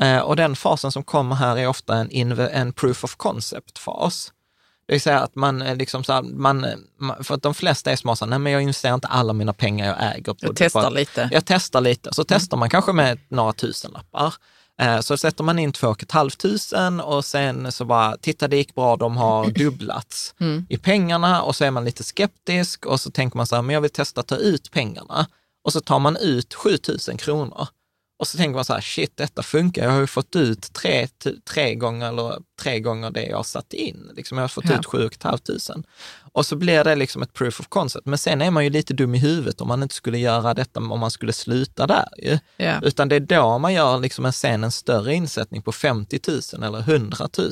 Eh, 0.00 0.18
och 0.18 0.36
den 0.36 0.56
fasen 0.56 0.92
som 0.92 1.02
kommer 1.04 1.36
här 1.36 1.56
är 1.56 1.66
ofta 1.66 1.96
en, 1.96 2.38
en 2.38 2.72
proof 2.72 3.04
of 3.04 3.16
concept-fas. 3.16 4.32
Det 4.86 4.92
vill 4.92 5.00
säga 5.00 5.20
att 5.20 5.34
man 5.34 5.58
liksom 5.58 6.04
så 6.04 6.12
här, 6.12 6.22
man, 6.22 6.66
för 7.20 7.34
att 7.34 7.42
de 7.42 7.54
flesta 7.54 7.92
är 7.92 7.96
små, 7.96 8.16
så 8.16 8.24
här, 8.24 8.30
nej 8.30 8.38
men 8.38 8.52
jag 8.52 8.62
investerar 8.62 8.94
inte 8.94 9.08
alla 9.08 9.32
mina 9.32 9.52
pengar 9.52 9.86
jag 9.86 10.16
äger. 10.16 10.32
På, 10.32 10.38
jag 10.40 10.56
testar 10.56 10.90
lite. 10.90 11.28
Jag 11.32 11.44
testar 11.44 11.80
lite. 11.80 12.14
Så 12.14 12.20
mm. 12.22 12.26
testar 12.28 12.56
man 12.56 12.70
kanske 12.70 12.92
med 12.92 13.18
några 13.28 13.52
tusenlappar. 13.52 14.34
Eh, 14.80 15.00
så 15.00 15.16
sätter 15.16 15.44
man 15.44 15.58
in 15.58 15.72
två 15.72 15.88
och 15.88 16.02
ett 16.02 16.12
halvt 16.12 16.38
tusen 16.38 17.00
och 17.00 17.24
sen 17.24 17.72
så 17.72 17.84
bara, 17.84 18.16
titta 18.16 18.48
det 18.48 18.56
gick 18.56 18.74
bra, 18.74 18.96
de 18.96 19.16
har 19.16 19.46
dubblats 19.58 20.34
mm. 20.40 20.66
i 20.68 20.78
pengarna 20.78 21.42
och 21.42 21.56
så 21.56 21.64
är 21.64 21.70
man 21.70 21.84
lite 21.84 22.04
skeptisk 22.04 22.86
och 22.86 23.00
så 23.00 23.10
tänker 23.10 23.36
man 23.36 23.46
så 23.46 23.54
här, 23.54 23.62
men 23.62 23.74
jag 23.74 23.80
vill 23.80 23.90
testa 23.90 24.20
att 24.20 24.26
ta 24.26 24.36
ut 24.36 24.70
pengarna. 24.70 25.26
Och 25.64 25.72
så 25.72 25.80
tar 25.80 25.98
man 25.98 26.16
ut 26.16 26.54
7000 26.54 27.16
kronor 27.16 27.68
och 28.18 28.28
så 28.28 28.36
tänker 28.38 28.54
man 28.54 28.64
så 28.64 28.72
här, 28.72 28.80
shit, 28.80 29.16
detta 29.16 29.42
funkar. 29.42 29.84
Jag 29.84 29.90
har 29.90 30.00
ju 30.00 30.06
fått 30.06 30.36
ut 30.36 30.72
tre, 30.72 31.08
tre, 31.44 31.74
gånger, 31.74 32.08
eller 32.08 32.38
tre 32.62 32.80
gånger 32.80 33.10
det 33.10 33.26
jag 33.26 33.36
har 33.36 33.44
satt 33.44 33.72
in. 33.72 34.10
Liksom 34.16 34.38
jag 34.38 34.42
har 34.42 34.48
fått 34.48 34.64
ja. 34.68 34.78
ut 34.78 34.86
sju 34.86 35.04
och 35.04 35.12
ett 35.12 35.22
halvt 35.22 35.46
tusen. 35.46 35.84
Och 36.32 36.46
så 36.46 36.56
blir 36.56 36.84
det 36.84 36.94
liksom 36.94 37.22
ett 37.22 37.32
proof 37.32 37.60
of 37.60 37.68
concept. 37.68 38.06
Men 38.06 38.18
sen 38.18 38.42
är 38.42 38.50
man 38.50 38.64
ju 38.64 38.70
lite 38.70 38.94
dum 38.94 39.14
i 39.14 39.18
huvudet 39.18 39.60
om 39.60 39.68
man 39.68 39.82
inte 39.82 39.94
skulle 39.94 40.18
göra 40.18 40.54
detta, 40.54 40.80
om 40.80 41.00
man 41.00 41.10
skulle 41.10 41.32
sluta 41.32 41.86
där 41.86 42.08
ju. 42.18 42.38
Ja. 42.56 42.80
Utan 42.82 43.08
det 43.08 43.16
är 43.16 43.20
då 43.20 43.58
man 43.58 43.74
gör 43.74 43.98
liksom 43.98 44.24
en, 44.24 44.32
sen 44.32 44.64
en 44.64 44.72
större 44.72 45.14
insättning 45.14 45.62
på 45.62 45.72
50 45.72 46.20
000 46.52 46.62
eller 46.64 46.78
100 46.78 47.28
000. 47.38 47.50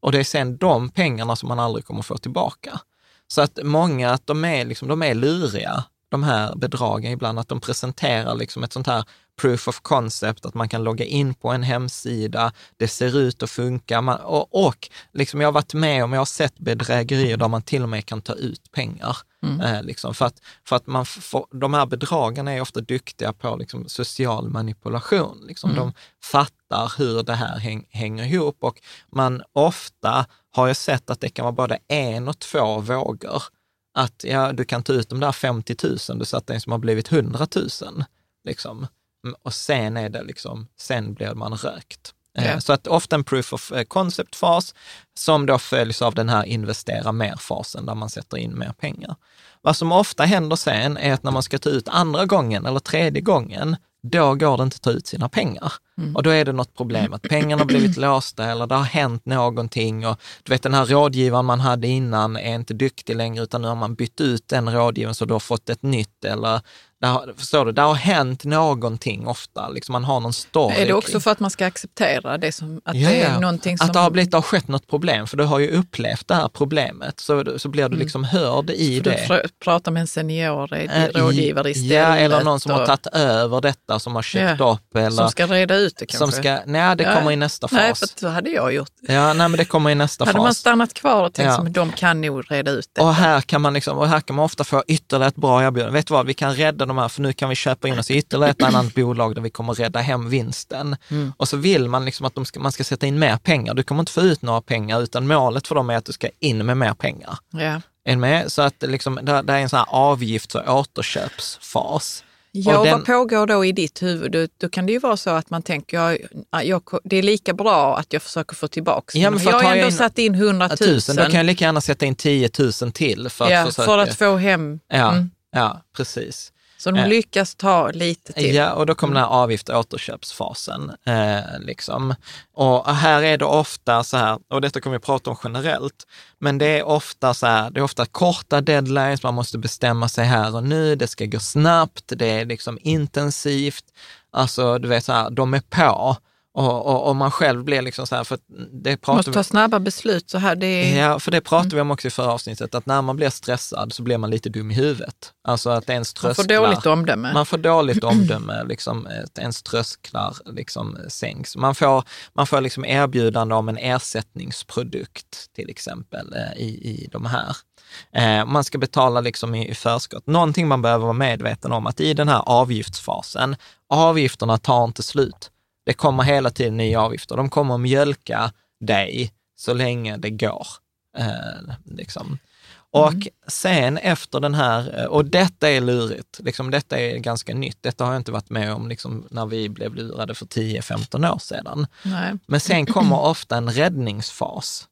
Och 0.00 0.12
det 0.12 0.18
är 0.18 0.24
sen 0.24 0.56
de 0.56 0.90
pengarna 0.90 1.36
som 1.36 1.48
man 1.48 1.58
aldrig 1.58 1.84
kommer 1.84 2.02
få 2.02 2.18
tillbaka. 2.18 2.80
Så 3.28 3.40
att 3.42 3.58
många, 3.62 4.10
att 4.10 4.26
de 4.26 4.44
är, 4.44 4.64
liksom, 4.64 4.88
de 4.88 5.02
är 5.02 5.14
luriga, 5.14 5.84
de 6.08 6.22
här 6.22 6.56
bedragen 6.56 7.12
ibland, 7.12 7.38
att 7.38 7.48
de 7.48 7.60
presenterar 7.60 8.34
liksom 8.34 8.64
ett 8.64 8.72
sånt 8.72 8.86
här 8.86 9.04
proof 9.40 9.68
of 9.68 9.80
concept, 9.80 10.46
att 10.46 10.54
man 10.54 10.68
kan 10.68 10.84
logga 10.84 11.04
in 11.04 11.34
på 11.34 11.48
en 11.48 11.62
hemsida, 11.62 12.52
det 12.76 12.88
ser 12.88 13.18
ut 13.18 13.42
att 13.42 13.50
funka. 13.50 14.00
Man, 14.00 14.20
och, 14.20 14.66
och 14.66 14.88
liksom 15.12 15.40
jag 15.40 15.48
har 15.48 15.52
varit 15.52 15.74
med 15.74 16.04
om, 16.04 16.12
jag 16.12 16.20
har 16.20 16.24
sett 16.24 16.58
bedrägerier 16.58 17.36
där 17.36 17.48
man 17.48 17.62
till 17.62 17.82
och 17.82 17.88
med 17.88 18.06
kan 18.06 18.22
ta 18.22 18.34
ut 18.34 18.72
pengar. 18.72 19.16
Mm. 19.42 19.60
Eh, 19.60 19.82
liksom, 19.82 20.14
för 20.14 20.26
att, 20.26 20.40
för 20.64 20.76
att 20.76 20.86
man 20.86 21.06
får, 21.06 21.46
de 21.50 21.74
här 21.74 21.86
bedragarna 21.86 22.52
är 22.52 22.60
ofta 22.60 22.80
duktiga 22.80 23.32
på 23.32 23.56
liksom, 23.56 23.88
social 23.88 24.48
manipulation. 24.48 25.44
Liksom. 25.46 25.70
Mm. 25.70 25.82
De 25.82 25.92
fattar 26.24 26.92
hur 26.98 27.22
det 27.22 27.34
här 27.34 27.58
häng, 27.58 27.86
hänger 27.90 28.24
ihop 28.24 28.56
och 28.60 28.80
man 29.12 29.42
ofta 29.52 30.26
har 30.52 30.66
jag 30.66 30.76
sett 30.76 31.10
att 31.10 31.20
det 31.20 31.28
kan 31.28 31.42
vara 31.42 31.52
både 31.52 31.78
en 31.88 32.28
och 32.28 32.38
två 32.38 32.80
vågor. 32.80 33.42
Att 33.94 34.24
ja, 34.24 34.52
du 34.52 34.64
kan 34.64 34.82
ta 34.82 34.92
ut 34.92 35.08
de 35.08 35.20
där 35.20 35.32
50 35.32 35.76
000, 36.08 36.18
du 36.18 36.24
satte 36.24 36.54
en 36.54 36.60
som 36.60 36.72
har 36.72 36.78
blivit 36.78 37.12
100 37.12 37.46
000. 37.56 37.68
Liksom. 38.44 38.86
Mm, 39.24 39.36
och 39.42 39.54
sen 39.54 39.96
är 39.96 40.08
det 40.08 40.22
liksom, 40.22 40.68
sen 40.76 41.14
blir 41.14 41.34
man 41.34 41.54
rökt. 41.54 42.14
Yeah. 42.38 42.58
Så 42.58 42.72
att 42.72 42.86
ofta 42.86 43.16
en 43.16 43.24
proof 43.24 43.52
of 43.52 43.72
eh, 43.72 43.84
concept-fas 43.84 44.74
som 45.14 45.46
då 45.46 45.58
följs 45.58 46.02
av 46.02 46.14
den 46.14 46.28
här 46.28 46.44
investera 46.44 47.12
mer-fasen 47.12 47.86
där 47.86 47.94
man 47.94 48.10
sätter 48.10 48.36
in 48.36 48.58
mer 48.58 48.72
pengar. 48.72 49.16
Vad 49.62 49.76
som 49.76 49.92
ofta 49.92 50.24
händer 50.24 50.56
sen 50.56 50.96
är 50.96 51.12
att 51.12 51.22
när 51.22 51.30
man 51.30 51.42
ska 51.42 51.58
ta 51.58 51.70
ut 51.70 51.88
andra 51.88 52.26
gången 52.26 52.66
eller 52.66 52.80
tredje 52.80 53.22
gången, 53.22 53.76
då 54.02 54.34
går 54.34 54.56
det 54.56 54.62
inte 54.62 54.74
att 54.74 54.82
ta 54.82 54.90
ut 54.90 55.06
sina 55.06 55.28
pengar. 55.28 55.72
Mm. 56.00 56.16
Och 56.16 56.22
då 56.22 56.30
är 56.30 56.44
det 56.44 56.52
något 56.52 56.76
problem, 56.76 57.12
att 57.12 57.22
pengarna 57.22 57.60
har 57.60 57.66
blivit 57.66 57.96
låsta 57.96 58.44
eller 58.44 58.66
det 58.66 58.74
har 58.74 58.82
hänt 58.82 59.26
någonting. 59.26 60.06
Och 60.06 60.20
du 60.42 60.52
vet 60.52 60.62
den 60.62 60.74
här 60.74 60.86
rådgivaren 60.86 61.44
man 61.44 61.60
hade 61.60 61.86
innan 61.86 62.36
är 62.36 62.54
inte 62.54 62.74
duktig 62.74 63.16
längre, 63.16 63.42
utan 63.42 63.62
nu 63.62 63.68
har 63.68 63.74
man 63.74 63.94
bytt 63.94 64.20
ut 64.20 64.48
den 64.48 64.72
rådgivaren 64.72 65.14
så 65.14 65.24
du 65.24 65.32
har 65.32 65.40
fått 65.40 65.70
ett 65.70 65.82
nytt. 65.82 66.24
Eller 66.24 66.60
där, 67.00 67.34
förstår 67.36 67.64
du, 67.64 67.72
det 67.72 67.82
har 67.82 67.94
hänt 67.94 68.44
någonting 68.44 69.26
ofta, 69.26 69.68
liksom 69.68 69.92
man 69.92 70.04
har 70.04 70.20
någon 70.20 70.32
story. 70.32 70.76
Är 70.76 70.86
det 70.86 70.92
också 70.92 71.20
för 71.20 71.30
att 71.30 71.40
man 71.40 71.50
ska 71.50 71.66
acceptera 71.66 72.38
det 72.38 72.52
som, 72.52 72.80
att 72.84 72.96
ja, 72.96 73.08
det 73.08 73.20
är 73.22 73.40
någonting 73.40 73.78
som... 73.78 73.86
Att 73.86 73.92
det 73.92 73.98
har, 73.98 74.10
blivit, 74.10 74.30
det 74.30 74.36
har 74.36 74.42
skett 74.42 74.68
något 74.68 74.86
problem, 74.86 75.26
för 75.26 75.36
du 75.36 75.44
har 75.44 75.58
ju 75.58 75.70
upplevt 75.70 76.28
det 76.28 76.34
här 76.34 76.48
problemet, 76.48 77.20
så, 77.20 77.58
så 77.58 77.68
blir 77.68 77.82
du 77.82 77.86
mm. 77.86 77.98
liksom 77.98 78.24
hörd 78.24 78.70
i 78.70 78.96
så 78.96 79.02
det. 79.02 79.26
Du 79.28 79.48
pratar 79.64 79.92
med 79.92 80.00
en 80.00 80.06
senior 80.06 80.74
äh, 80.74 81.06
rådgivare 81.14 81.70
istället. 81.70 81.92
Ja, 81.92 82.16
eller 82.16 82.44
någon 82.44 82.60
som 82.60 82.72
och... 82.72 82.78
har 82.78 82.86
tagit 82.86 83.06
över 83.06 83.60
detta, 83.60 83.98
som 83.98 84.14
har 84.14 84.22
köpt 84.22 84.60
ja, 84.60 84.72
upp. 84.72 84.96
Eller, 84.96 85.10
som 85.10 85.28
ska 85.28 85.46
reda 85.46 85.76
ut 85.76 85.89
det 85.98 86.06
kanske? 86.06 86.18
Som 86.18 86.42
ska, 86.42 86.58
nej, 86.66 86.96
det 86.96 87.04
kommer 87.04 87.32
i 87.32 87.36
nästa 87.36 87.68
fas. 87.68 87.76
Nej, 87.76 87.94
för 87.94 88.06
så 88.20 88.28
hade 88.28 88.50
jag 88.50 88.72
gjort. 88.72 88.92
Ja, 89.00 89.32
nej, 89.32 89.48
men 89.48 89.58
det 89.58 89.64
kommer 89.64 89.90
i 89.90 89.94
nästa 89.94 90.24
hade 90.24 90.32
fas. 90.32 90.36
Hade 90.38 90.44
man 90.44 90.54
stannat 90.54 90.94
kvar 90.94 91.24
och 91.24 91.34
tänkt 91.34 91.48
ja. 91.48 91.62
att 91.62 91.74
de 91.74 91.92
kan 91.92 92.20
nog 92.20 92.52
reda 92.52 92.70
ut 92.70 92.90
det. 92.92 93.02
Och 93.02 93.14
här 93.14 93.40
kan 93.40 93.60
man 93.60 93.74
liksom, 93.74 93.98
och 93.98 94.08
här 94.08 94.20
kan 94.20 94.36
man 94.36 94.44
ofta 94.44 94.64
få 94.64 94.84
ytterligare 94.86 95.28
ett 95.28 95.36
bra 95.36 95.64
erbjudande. 95.64 95.98
Vet 95.98 96.06
du 96.06 96.14
vad, 96.14 96.26
vi 96.26 96.34
kan 96.34 96.54
rädda 96.54 96.86
de 96.86 96.98
här, 96.98 97.08
för 97.08 97.22
nu 97.22 97.32
kan 97.32 97.48
vi 97.48 97.54
köpa 97.54 97.80
köpa 97.80 97.88
in 97.88 97.98
oss 97.98 98.10
i 98.10 98.16
ytterligare 98.16 98.50
ett 98.50 98.62
annat 98.62 98.94
bolag 98.94 99.34
där 99.34 99.42
vi 99.42 99.50
kommer 99.50 99.74
rädda 99.74 100.00
hem 100.00 100.28
vinsten. 100.28 100.96
Mm. 101.10 101.32
Och 101.36 101.48
så 101.48 101.56
vill 101.56 101.88
man 101.88 102.04
liksom 102.04 102.26
att 102.26 102.46
ska, 102.46 102.60
man 102.60 102.72
ska 102.72 102.84
sätta 102.84 103.06
in 103.06 103.18
mer 103.18 103.36
pengar. 103.36 103.74
Du 103.74 103.82
kommer 103.82 104.00
inte 104.00 104.12
få 104.12 104.20
ut 104.20 104.42
några 104.42 104.60
pengar, 104.60 105.02
utan 105.02 105.26
målet 105.26 105.66
för 105.66 105.74
dem 105.74 105.90
är 105.90 105.96
att 105.96 106.04
du 106.04 106.12
ska 106.12 106.28
in 106.40 106.66
med 106.66 106.76
mer 106.76 106.94
pengar. 106.94 107.38
Ja. 107.52 107.80
Är 108.04 108.16
med? 108.16 108.52
Så 108.52 108.62
att 108.62 108.82
liksom, 108.82 109.18
det, 109.22 109.42
det 109.42 109.52
är 109.52 109.58
en 109.58 109.68
sån 109.68 109.78
här 109.78 109.86
avgifts 109.90 110.54
och 110.54 110.68
återköpsfas. 110.68 112.24
Ja, 112.52 112.78
och 112.78 112.84
den... 112.84 112.98
vad 112.98 113.06
pågår 113.06 113.46
då 113.46 113.64
i 113.64 113.72
ditt 113.72 114.02
huvud? 114.02 114.32
Då, 114.32 114.46
då, 114.58 114.68
kan 114.68 114.86
det 114.86 114.92
ju 114.92 114.98
vara 114.98 115.16
så 115.16 115.30
att 115.30 115.50
man 115.50 115.62
tänker, 115.62 115.96
jag, 115.96 116.18
jag, 116.64 116.82
det 117.04 117.16
är 117.16 117.22
lika 117.22 117.54
bra 117.54 117.98
att 117.98 118.12
jag 118.12 118.22
försöker 118.22 118.56
få 118.56 118.68
tillbaka 118.68 119.18
ja, 119.18 119.30
men 119.30 119.40
för 119.40 119.50
Jag 119.50 119.60
har 119.60 119.72
ändå 119.72 119.86
in, 119.86 119.92
satt 119.92 120.18
in 120.18 120.34
100 120.34 120.68
000. 120.68 120.76
Tusen, 120.76 121.16
då 121.16 121.22
kan 121.22 121.34
jag 121.34 121.46
lika 121.46 121.64
gärna 121.64 121.80
sätta 121.80 122.06
in 122.06 122.14
10 122.14 122.50
000 122.58 122.92
till 122.92 123.28
för 123.28 123.44
att 123.44 123.50
ja, 123.50 123.64
försöka. 123.64 123.86
För 123.86 123.98
att 123.98 124.18
få 124.18 124.36
hem. 124.36 124.80
Ja, 124.88 125.12
mm. 125.12 125.30
ja 125.52 125.82
precis. 125.96 126.52
Så 126.80 126.90
de 126.90 127.00
eh, 127.00 127.08
lyckas 127.08 127.54
ta 127.54 127.90
lite 127.90 128.32
till? 128.32 128.54
Ja, 128.54 128.72
och 128.72 128.86
då 128.86 128.94
kommer 128.94 129.14
den 129.14 129.22
här 129.22 129.30
avgift 129.30 129.68
och 129.68 129.78
återköpsfasen. 129.78 130.92
Eh, 131.06 131.60
liksom. 131.60 132.14
Och 132.54 132.94
här 132.94 133.22
är 133.22 133.38
det 133.38 133.44
ofta 133.44 134.04
så 134.04 134.16
här, 134.16 134.38
och 134.48 134.60
detta 134.60 134.80
kommer 134.80 134.96
vi 134.96 135.00
prata 135.00 135.30
om 135.30 135.36
generellt, 135.44 136.06
men 136.38 136.58
det 136.58 136.66
är 136.66 136.82
ofta 136.82 137.34
så 137.34 137.46
här, 137.46 137.70
det 137.70 137.80
är 137.80 137.84
ofta 137.84 138.06
korta 138.06 138.60
deadlines, 138.60 139.22
man 139.22 139.34
måste 139.34 139.58
bestämma 139.58 140.08
sig 140.08 140.24
här 140.24 140.56
och 140.56 140.64
nu, 140.64 140.96
det 140.96 141.06
ska 141.06 141.24
gå 141.24 141.40
snabbt, 141.40 142.04
det 142.06 142.30
är 142.30 142.44
liksom 142.44 142.78
intensivt. 142.82 143.84
Alltså, 144.32 144.78
du 144.78 144.88
vet 144.88 145.04
så 145.04 145.12
här, 145.12 145.30
de 145.30 145.54
är 145.54 145.60
på. 145.60 146.16
Och, 146.52 146.86
och, 146.86 147.08
och, 147.08 147.16
man 147.16 147.30
själv 147.30 147.64
blir 147.64 147.82
liksom 147.82 148.06
så 148.06 148.16
här, 148.16 148.24
för 148.24 148.38
det 148.82 148.96
pratar 148.96 149.16
Måste 149.16 149.32
ta 149.32 149.44
snabba 149.44 149.80
beslut 149.80 150.30
så 150.30 150.38
här. 150.38 150.56
Det 150.56 150.66
är... 150.66 150.98
Ja, 150.98 151.18
för 151.18 151.30
det 151.30 151.40
pratade 151.40 151.66
mm. 151.66 151.76
vi 151.76 151.80
om 151.80 151.90
också 151.90 152.08
i 152.08 152.10
förra 152.10 152.32
avsnittet, 152.32 152.74
att 152.74 152.86
när 152.86 153.02
man 153.02 153.16
blir 153.16 153.30
stressad 153.30 153.92
så 153.92 154.02
blir 154.02 154.18
man 154.18 154.30
lite 154.30 154.48
dum 154.48 154.70
i 154.70 154.74
huvudet. 154.74 155.32
Alltså 155.44 155.70
att 155.70 155.90
ens 155.90 156.14
trösklar... 156.14 156.58
Man 156.58 156.58
får 156.58 156.66
dåligt 156.66 156.86
omdöme. 156.86 157.32
Man 157.32 157.46
får 157.46 157.58
dåligt 157.58 158.04
omdöme, 158.04 158.64
liksom, 158.64 159.08
ens 159.38 159.62
trösklar 159.62 160.36
liksom 160.44 160.98
sänks. 161.08 161.56
Man 161.56 161.74
får, 161.74 162.04
man 162.32 162.46
får 162.46 162.60
liksom 162.60 162.84
erbjudande 162.84 163.54
om 163.54 163.68
en 163.68 163.78
ersättningsprodukt 163.78 165.52
till 165.54 165.70
exempel 165.70 166.32
eh, 166.32 166.62
i, 166.62 166.68
i 166.68 167.08
de 167.12 167.26
här. 167.26 167.56
Eh, 168.12 168.46
man 168.46 168.64
ska 168.64 168.78
betala 168.78 169.20
liksom 169.20 169.54
i, 169.54 169.70
i 169.70 169.74
förskott. 169.74 170.26
Någonting 170.26 170.68
man 170.68 170.82
behöver 170.82 171.02
vara 171.02 171.12
medveten 171.12 171.72
om, 171.72 171.86
att 171.86 172.00
i 172.00 172.14
den 172.14 172.28
här 172.28 172.42
avgiftsfasen, 172.46 173.56
avgifterna 173.88 174.58
tar 174.58 174.84
inte 174.84 175.02
slut 175.02 175.50
det 175.90 175.94
kommer 175.94 176.22
hela 176.22 176.50
tiden 176.50 176.76
nya 176.76 177.00
avgifter. 177.00 177.36
De 177.36 177.48
kommer 177.48 177.74
att 177.74 177.80
mjölka 177.80 178.52
dig 178.80 179.32
så 179.56 179.74
länge 179.74 180.16
det 180.16 180.30
går. 180.30 180.66
Eh, 181.18 181.74
liksom. 181.84 182.38
Och 182.90 183.12
mm. 183.12 183.28
sen 183.46 183.98
efter 183.98 184.40
den 184.40 184.54
här, 184.54 185.08
och 185.08 185.24
detta 185.24 185.70
är 185.70 185.80
lurigt, 185.80 186.40
liksom, 186.40 186.70
detta 186.70 186.98
är 186.98 187.18
ganska 187.18 187.54
nytt. 187.54 187.78
Detta 187.80 188.04
har 188.04 188.12
jag 188.12 188.20
inte 188.20 188.32
varit 188.32 188.50
med 188.50 188.72
om 188.74 188.88
liksom, 188.88 189.26
när 189.30 189.46
vi 189.46 189.68
blev 189.68 189.94
lurade 189.94 190.34
för 190.34 190.46
10-15 190.46 191.34
år 191.34 191.38
sedan. 191.38 191.86
Nej. 192.02 192.32
Men 192.46 192.60
sen 192.60 192.86
kommer 192.86 193.20
ofta 193.20 193.56
en 193.56 193.70
räddningsfas. 193.70 194.88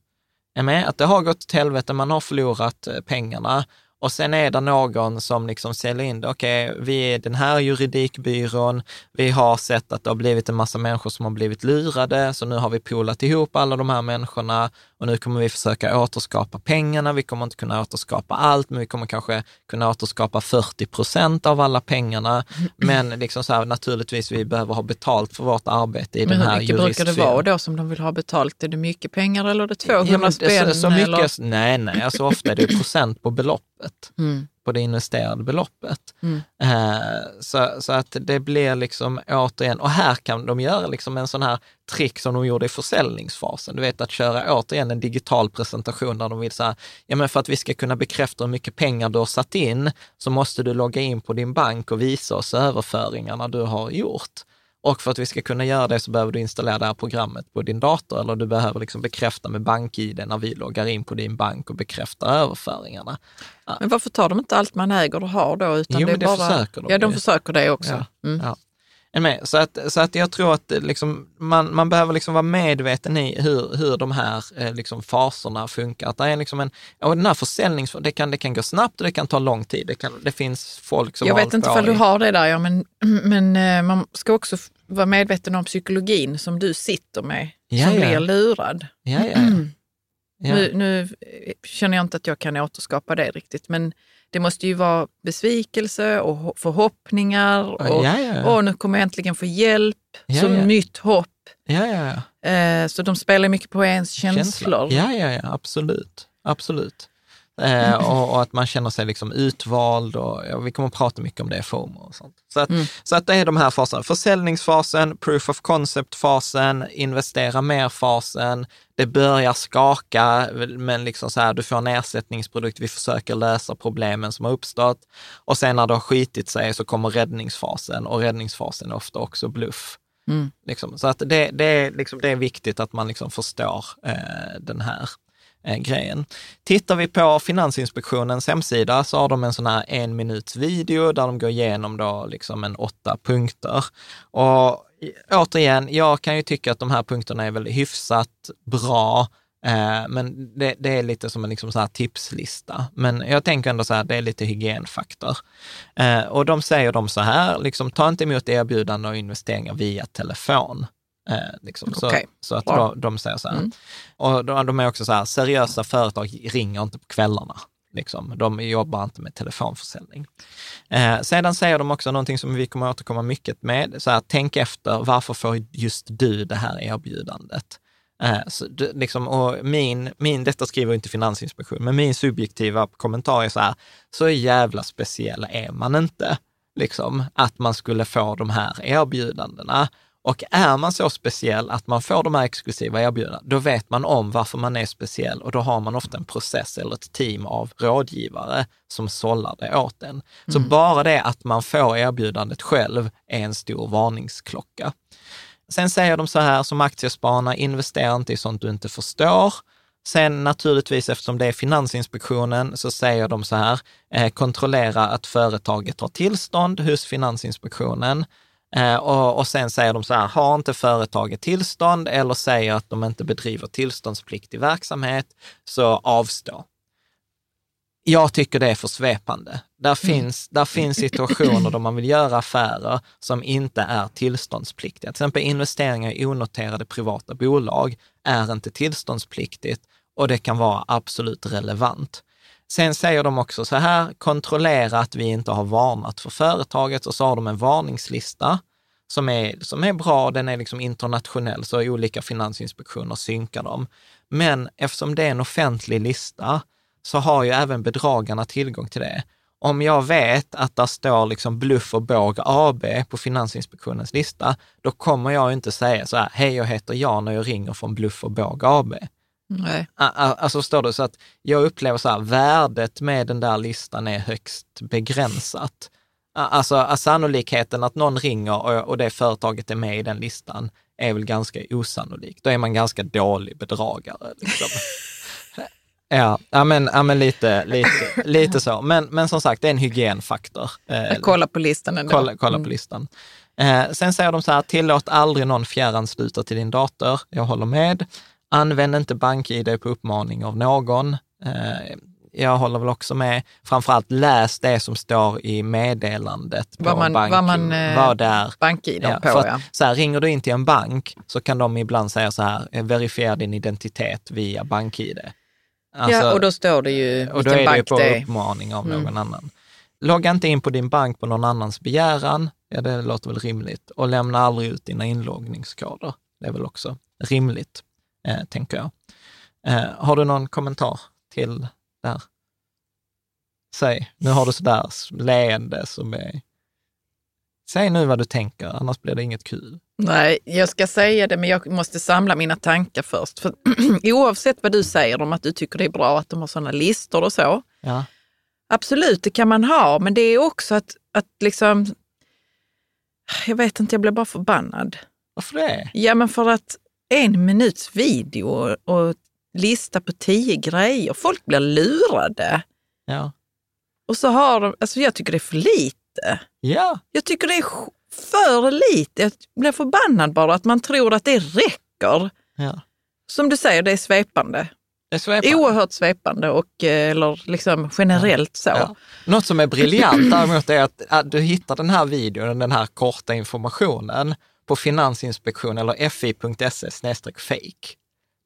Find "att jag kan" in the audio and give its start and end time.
92.16-92.56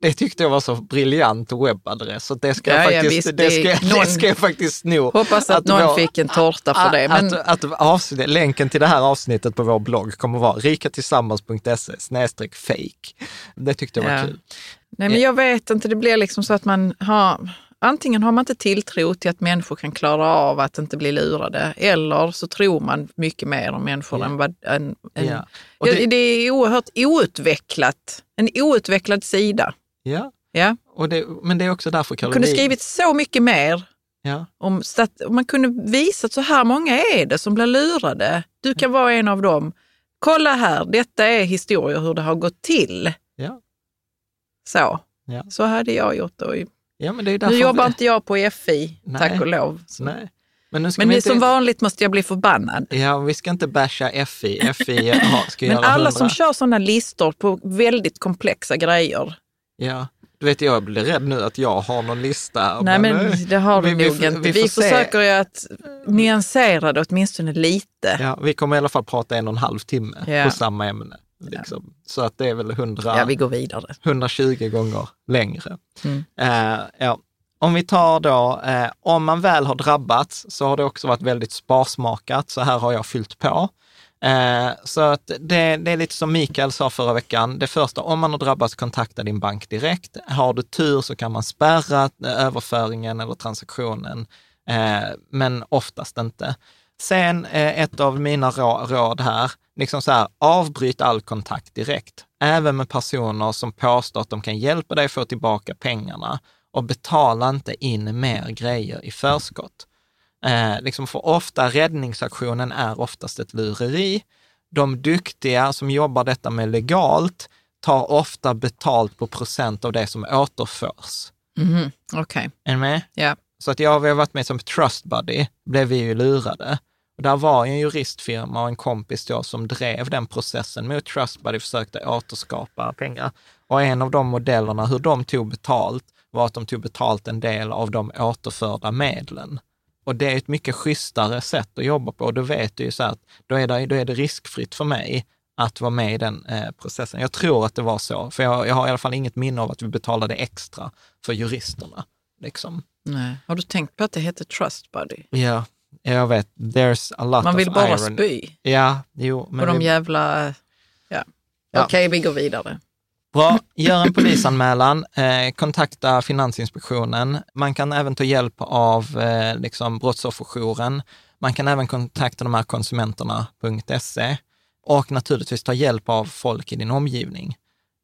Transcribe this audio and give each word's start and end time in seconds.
Det 0.02 0.12
tyckte 0.12 0.42
jag 0.42 0.50
var 0.50 0.60
så 0.60 0.74
briljant 0.74 1.52
webbadress, 1.52 2.26
så 2.26 2.34
det 2.34 2.54
ska, 2.54 2.70
ja, 2.70 2.90
jag, 2.90 3.02
faktiskt, 3.02 3.26
ja, 3.26 3.32
det, 3.32 3.50
ska, 3.50 3.86
någon, 3.86 4.04
det 4.04 4.10
ska 4.10 4.26
jag 4.26 4.38
faktiskt 4.38 4.80
sno. 4.80 5.10
Hoppas 5.10 5.50
att, 5.50 5.58
att 5.58 5.64
någon 5.64 5.86
vår, 5.86 5.94
fick 5.94 6.18
en 6.18 6.28
tårta 6.28 6.74
för 6.74 6.90
det. 6.90 7.08
Men... 7.08 7.26
Att, 7.26 7.64
att 7.64 7.80
avsnitt, 7.80 8.28
länken 8.28 8.68
till 8.68 8.80
det 8.80 8.86
här 8.86 9.00
avsnittet 9.00 9.56
på 9.56 9.62
vår 9.62 9.78
blogg 9.78 10.12
kommer 10.12 10.38
vara 10.38 10.52
rikatillsammans.se 10.52 12.48
fake. 12.52 13.26
Det 13.54 13.74
tyckte 13.74 14.00
jag 14.00 14.04
var 14.04 14.16
ja. 14.16 14.24
kul. 14.24 14.38
Nej, 14.98 15.08
men 15.08 15.20
jag 15.20 15.36
vet 15.36 15.70
inte, 15.70 15.88
det 15.88 15.96
blir 15.96 16.16
liksom 16.16 16.44
så 16.44 16.54
att 16.54 16.64
man 16.64 16.94
har 16.98 17.50
Antingen 17.84 18.22
har 18.22 18.32
man 18.32 18.42
inte 18.42 18.54
tilltro 18.54 19.14
till 19.14 19.30
att 19.30 19.40
människor 19.40 19.76
kan 19.76 19.92
klara 19.92 20.26
av 20.26 20.60
att 20.60 20.78
inte 20.78 20.96
bli 20.96 21.12
lurade 21.12 21.74
eller 21.76 22.30
så 22.30 22.46
tror 22.46 22.80
man 22.80 23.08
mycket 23.14 23.48
mer 23.48 23.72
om 23.72 23.84
människor 23.84 24.20
ja. 24.20 24.26
än 24.26 24.36
vad... 24.36 24.54
En, 24.60 24.96
en, 25.14 25.26
ja. 25.26 25.46
det, 25.80 26.06
det 26.06 26.16
är 26.16 26.50
oerhört 26.50 26.88
outvecklat, 26.94 28.22
en 28.36 28.48
outvecklad 28.62 29.24
sida. 29.24 29.74
Ja, 30.02 30.32
ja. 30.52 30.76
Och 30.94 31.08
det, 31.08 31.26
men 31.42 31.58
det 31.58 31.64
är 31.64 31.70
också 31.70 31.90
därför 31.90 32.14
Caroline... 32.14 32.40
Man 32.40 32.42
kunde 32.42 32.56
skrivit 32.56 32.80
så 32.80 33.14
mycket 33.14 33.42
mer. 33.42 33.82
Ja. 34.22 34.46
Om 34.58 34.82
stat, 34.82 35.10
man 35.30 35.44
kunde 35.44 35.90
visat 35.90 36.32
så 36.32 36.40
här 36.40 36.64
många 36.64 36.98
är 36.98 37.26
det 37.26 37.38
som 37.38 37.54
blir 37.54 37.66
lurade. 37.66 38.44
Du 38.60 38.74
kan 38.74 38.92
vara 38.92 39.12
en 39.12 39.28
av 39.28 39.42
dem. 39.42 39.72
Kolla 40.18 40.54
här, 40.54 40.84
detta 40.84 41.26
är 41.26 41.44
historier 41.44 42.00
hur 42.00 42.14
det 42.14 42.22
har 42.22 42.34
gått 42.34 42.62
till. 42.62 43.12
Ja. 43.36 43.60
Så. 44.68 45.00
Ja. 45.26 45.44
Så 45.50 45.64
hade 45.64 45.92
jag 45.92 46.16
gjort. 46.16 46.42
Och 46.42 46.54
ja, 47.02 47.12
men 47.12 47.24
det 47.24 47.30
är 47.42 47.50
nu 47.50 47.56
jobbar 47.56 47.86
inte 47.86 48.04
jag 48.04 48.24
på 48.24 48.50
FI, 48.52 49.00
Nej. 49.04 49.20
tack 49.20 49.40
och 49.40 49.46
lov. 49.46 49.80
Nej. 50.00 50.30
Men, 50.70 50.82
men 50.98 51.10
inte... 51.12 51.28
som 51.28 51.38
vanligt 51.38 51.80
måste 51.80 52.04
jag 52.04 52.10
bli 52.10 52.22
förbannad. 52.22 52.86
Ja, 52.90 53.18
vi 53.18 53.34
ska 53.34 53.50
inte 53.50 53.66
basha 53.66 54.26
FI. 54.26 54.72
FI 54.74 55.12
ska 55.48 55.66
Men 55.66 55.76
alla 55.76 55.94
100... 55.94 56.10
som 56.10 56.28
kör 56.28 56.52
sådana 56.52 56.78
listor 56.78 57.32
på 57.32 57.60
väldigt 57.62 58.18
komplexa 58.18 58.76
grejer, 58.76 59.34
Ja, 59.76 60.06
du 60.38 60.46
vet 60.46 60.60
jag 60.60 60.82
blir 60.82 61.04
rädd 61.04 61.22
nu 61.22 61.42
att 61.42 61.58
jag 61.58 61.80
har 61.80 62.02
någon 62.02 62.22
lista. 62.22 62.80
Nej 62.82 62.98
men, 62.98 63.16
men 63.16 63.48
det 63.48 63.56
har 63.56 63.82
du 63.82 63.94
vi, 63.94 64.04
nog 64.08 64.16
vi, 64.16 64.26
inte. 64.26 64.40
Vi, 64.40 64.52
vi 64.52 64.68
försöker 64.68 65.20
ju 65.20 65.28
att 65.30 65.66
nyansera 66.06 66.92
det 66.92 67.04
åtminstone 67.08 67.52
lite. 67.52 68.16
Ja, 68.20 68.38
vi 68.42 68.54
kommer 68.54 68.76
i 68.76 68.78
alla 68.78 68.88
fall 68.88 69.04
prata 69.04 69.36
en 69.36 69.48
och 69.48 69.52
en 69.54 69.58
halv 69.58 69.78
timme 69.78 70.16
ja. 70.26 70.44
på 70.44 70.50
samma 70.50 70.86
ämne. 70.86 71.16
Liksom. 71.50 71.84
Ja. 71.86 72.02
Så 72.06 72.20
att 72.20 72.38
det 72.38 72.48
är 72.48 72.54
väl 72.54 72.70
100, 72.70 73.18
ja, 73.18 73.24
vi 73.24 73.34
går 73.34 73.48
vidare. 73.48 73.94
120 74.02 74.68
gånger 74.68 75.08
längre. 75.28 75.78
Mm. 76.04 76.24
Uh, 76.40 76.80
ja. 76.98 77.18
Om 77.58 77.74
vi 77.74 77.82
tar 77.82 78.20
då, 78.20 78.60
eh, 78.64 78.90
om 79.00 79.24
man 79.24 79.40
väl 79.40 79.66
har 79.66 79.74
drabbats 79.74 80.46
så 80.48 80.66
har 80.66 80.76
det 80.76 80.84
också 80.84 81.08
varit 81.08 81.22
väldigt 81.22 81.52
sparsmakat, 81.52 82.50
så 82.50 82.60
här 82.60 82.78
har 82.78 82.92
jag 82.92 83.06
fyllt 83.06 83.38
på. 83.38 83.68
Eh, 84.22 84.70
så 84.84 85.00
att 85.00 85.26
det, 85.40 85.76
det, 85.76 85.90
är 85.90 85.96
lite 85.96 86.14
som 86.14 86.32
Mikael 86.32 86.72
sa 86.72 86.90
förra 86.90 87.12
veckan. 87.12 87.58
Det 87.58 87.66
första, 87.66 88.00
om 88.00 88.18
man 88.18 88.30
har 88.30 88.38
drabbats, 88.38 88.74
kontakta 88.74 89.22
din 89.22 89.40
bank 89.40 89.68
direkt. 89.68 90.16
Har 90.26 90.54
du 90.54 90.62
tur 90.62 91.00
så 91.00 91.16
kan 91.16 91.32
man 91.32 91.42
spärra 91.42 92.04
eh, 92.04 92.46
överföringen 92.46 93.20
eller 93.20 93.34
transaktionen, 93.34 94.26
eh, 94.68 95.08
men 95.30 95.64
oftast 95.68 96.18
inte. 96.18 96.54
Sen 97.02 97.44
ett 97.44 98.00
av 98.00 98.20
mina 98.20 98.50
råd 98.50 99.20
här, 99.20 99.52
liksom 99.76 100.02
så 100.02 100.12
här, 100.12 100.28
avbryt 100.38 101.00
all 101.00 101.20
kontakt 101.20 101.74
direkt. 101.74 102.24
Även 102.40 102.76
med 102.76 102.88
personer 102.88 103.52
som 103.52 103.72
påstår 103.72 104.20
att 104.20 104.30
de 104.30 104.42
kan 104.42 104.58
hjälpa 104.58 104.94
dig 104.94 105.08
få 105.08 105.24
tillbaka 105.24 105.74
pengarna 105.74 106.40
och 106.72 106.84
betala 106.84 107.48
inte 107.48 107.84
in 107.84 108.20
mer 108.20 108.48
grejer 108.48 109.04
i 109.04 109.10
förskott. 109.10 109.86
Eh, 110.46 110.80
liksom 110.80 111.06
för 111.06 111.26
ofta, 111.26 111.68
räddningsaktionen 111.68 112.72
är 112.72 113.00
oftast 113.00 113.38
ett 113.38 113.54
lureri. 113.54 114.24
De 114.70 115.02
duktiga 115.02 115.72
som 115.72 115.90
jobbar 115.90 116.24
detta 116.24 116.50
med 116.50 116.68
legalt 116.70 117.48
tar 117.80 118.10
ofta 118.10 118.54
betalt 118.54 119.16
på 119.18 119.26
procent 119.26 119.84
av 119.84 119.92
det 119.92 120.06
som 120.06 120.26
återförs. 120.30 121.32
Mm, 121.58 121.90
Okej. 122.12 122.20
Okay. 122.20 122.50
Är 122.64 122.72
ni 122.72 122.76
med? 122.80 123.02
Ja. 123.14 123.36
Så 123.58 123.70
att 123.70 123.80
jag 123.80 124.00
har 124.00 124.14
varit 124.14 124.34
med 124.34 124.46
som 124.46 124.58
trust 124.58 125.04
buddy, 125.04 125.46
blev 125.64 125.88
vi 125.88 125.96
ju 125.96 126.14
lurade. 126.14 126.78
Och 127.16 127.22
där 127.22 127.36
var 127.36 127.66
en 127.66 127.78
juristfirma 127.78 128.62
och 128.62 128.68
en 128.68 128.76
kompis 128.76 129.26
då 129.26 129.42
som 129.42 129.68
drev 129.68 130.10
den 130.10 130.26
processen 130.26 130.88
mot 130.88 131.04
Trustbuddy, 131.04 131.60
försökte 131.60 132.06
återskapa 132.06 132.92
pengar. 132.92 133.30
Och 133.66 133.82
en 133.82 134.02
av 134.02 134.10
de 134.10 134.26
modellerna, 134.26 134.86
hur 134.86 134.98
de 134.98 135.24
tog 135.24 135.50
betalt, 135.50 136.04
var 136.30 136.46
att 136.46 136.54
de 136.54 136.66
tog 136.66 136.80
betalt 136.80 137.28
en 137.28 137.40
del 137.40 137.72
av 137.72 137.90
de 137.90 138.12
återförda 138.18 138.90
medlen. 138.90 139.60
Och 140.04 140.16
det 140.16 140.32
är 140.32 140.36
ett 140.36 140.48
mycket 140.48 140.74
schysstare 140.74 141.40
sätt 141.40 141.78
att 141.78 141.84
jobba 141.84 142.12
på. 142.12 142.24
Och 142.24 142.34
då 142.34 142.42
vet 142.42 142.76
du 142.76 142.84
ju 142.84 142.90
så 142.90 143.02
att 143.02 143.18
då 143.46 143.54
är 143.54 143.66
det, 143.66 143.86
då 143.86 143.94
är 143.94 144.04
det 144.04 144.14
riskfritt 144.14 144.74
för 144.74 144.84
mig 144.84 145.26
att 145.56 145.80
vara 145.80 145.90
med 145.90 146.14
i 146.14 146.18
den 146.18 146.46
eh, 146.46 146.70
processen. 146.70 147.20
Jag 147.20 147.32
tror 147.32 147.66
att 147.66 147.74
det 147.74 147.82
var 147.82 147.98
så, 147.98 148.30
för 148.30 148.42
jag, 148.42 148.68
jag 148.68 148.74
har 148.74 148.86
i 148.86 148.88
alla 148.88 148.98
fall 148.98 149.14
inget 149.14 149.36
minne 149.36 149.60
av 149.60 149.70
att 149.70 149.82
vi 149.82 149.88
betalade 149.88 150.34
extra 150.34 150.90
för 151.24 151.32
juristerna. 151.32 152.04
Liksom. 152.40 152.82
Nej. 153.04 153.36
Har 153.46 153.56
du 153.56 153.62
tänkt 153.62 153.96
på 153.96 154.04
att 154.04 154.12
det 154.12 154.20
heter 154.20 154.44
Trust 154.44 154.92
Buddy? 154.92 155.22
Ja, 155.30 155.64
jag 156.02 156.26
vet. 156.26 156.48
There's 156.56 157.12
a 157.18 157.24
lot 157.24 157.44
Man 157.44 157.56
vill 157.56 157.68
of 157.68 157.74
bara 157.74 157.88
iron. 157.88 157.98
spy 158.16 158.40
Ja, 158.62 159.00
jo. 159.12 159.44
på 159.60 159.66
de 159.66 159.78
vi- 159.78 159.84
jävla... 159.84 160.54
Ja. 161.08 161.24
Ja. 161.70 161.84
Okej, 161.84 162.08
vi 162.08 162.18
går 162.20 162.32
vidare. 162.32 162.80
Bra, 163.32 163.58
gör 163.76 164.06
en 164.06 164.12
polisanmälan, 164.14 165.04
eh, 165.14 165.52
kontakta 165.56 166.22
Finansinspektionen. 166.22 167.38
Man 167.54 167.74
kan 167.74 167.92
även 167.92 168.14
ta 168.14 168.24
hjälp 168.24 168.54
av 168.58 169.18
eh, 169.20 169.56
liksom 169.58 169.98
brottsofferjouren. 169.98 171.02
Man 171.38 171.52
kan 171.54 171.68
även 171.68 171.86
kontakta 171.86 172.44
de 172.44 172.54
här 172.54 172.62
konsumenterna.se 172.62 174.36
och 174.82 175.10
naturligtvis 175.12 175.62
ta 175.62 175.72
hjälp 175.74 176.08
av 176.08 176.24
folk 176.24 176.72
i 176.72 176.76
din 176.76 176.90
omgivning. 176.90 177.56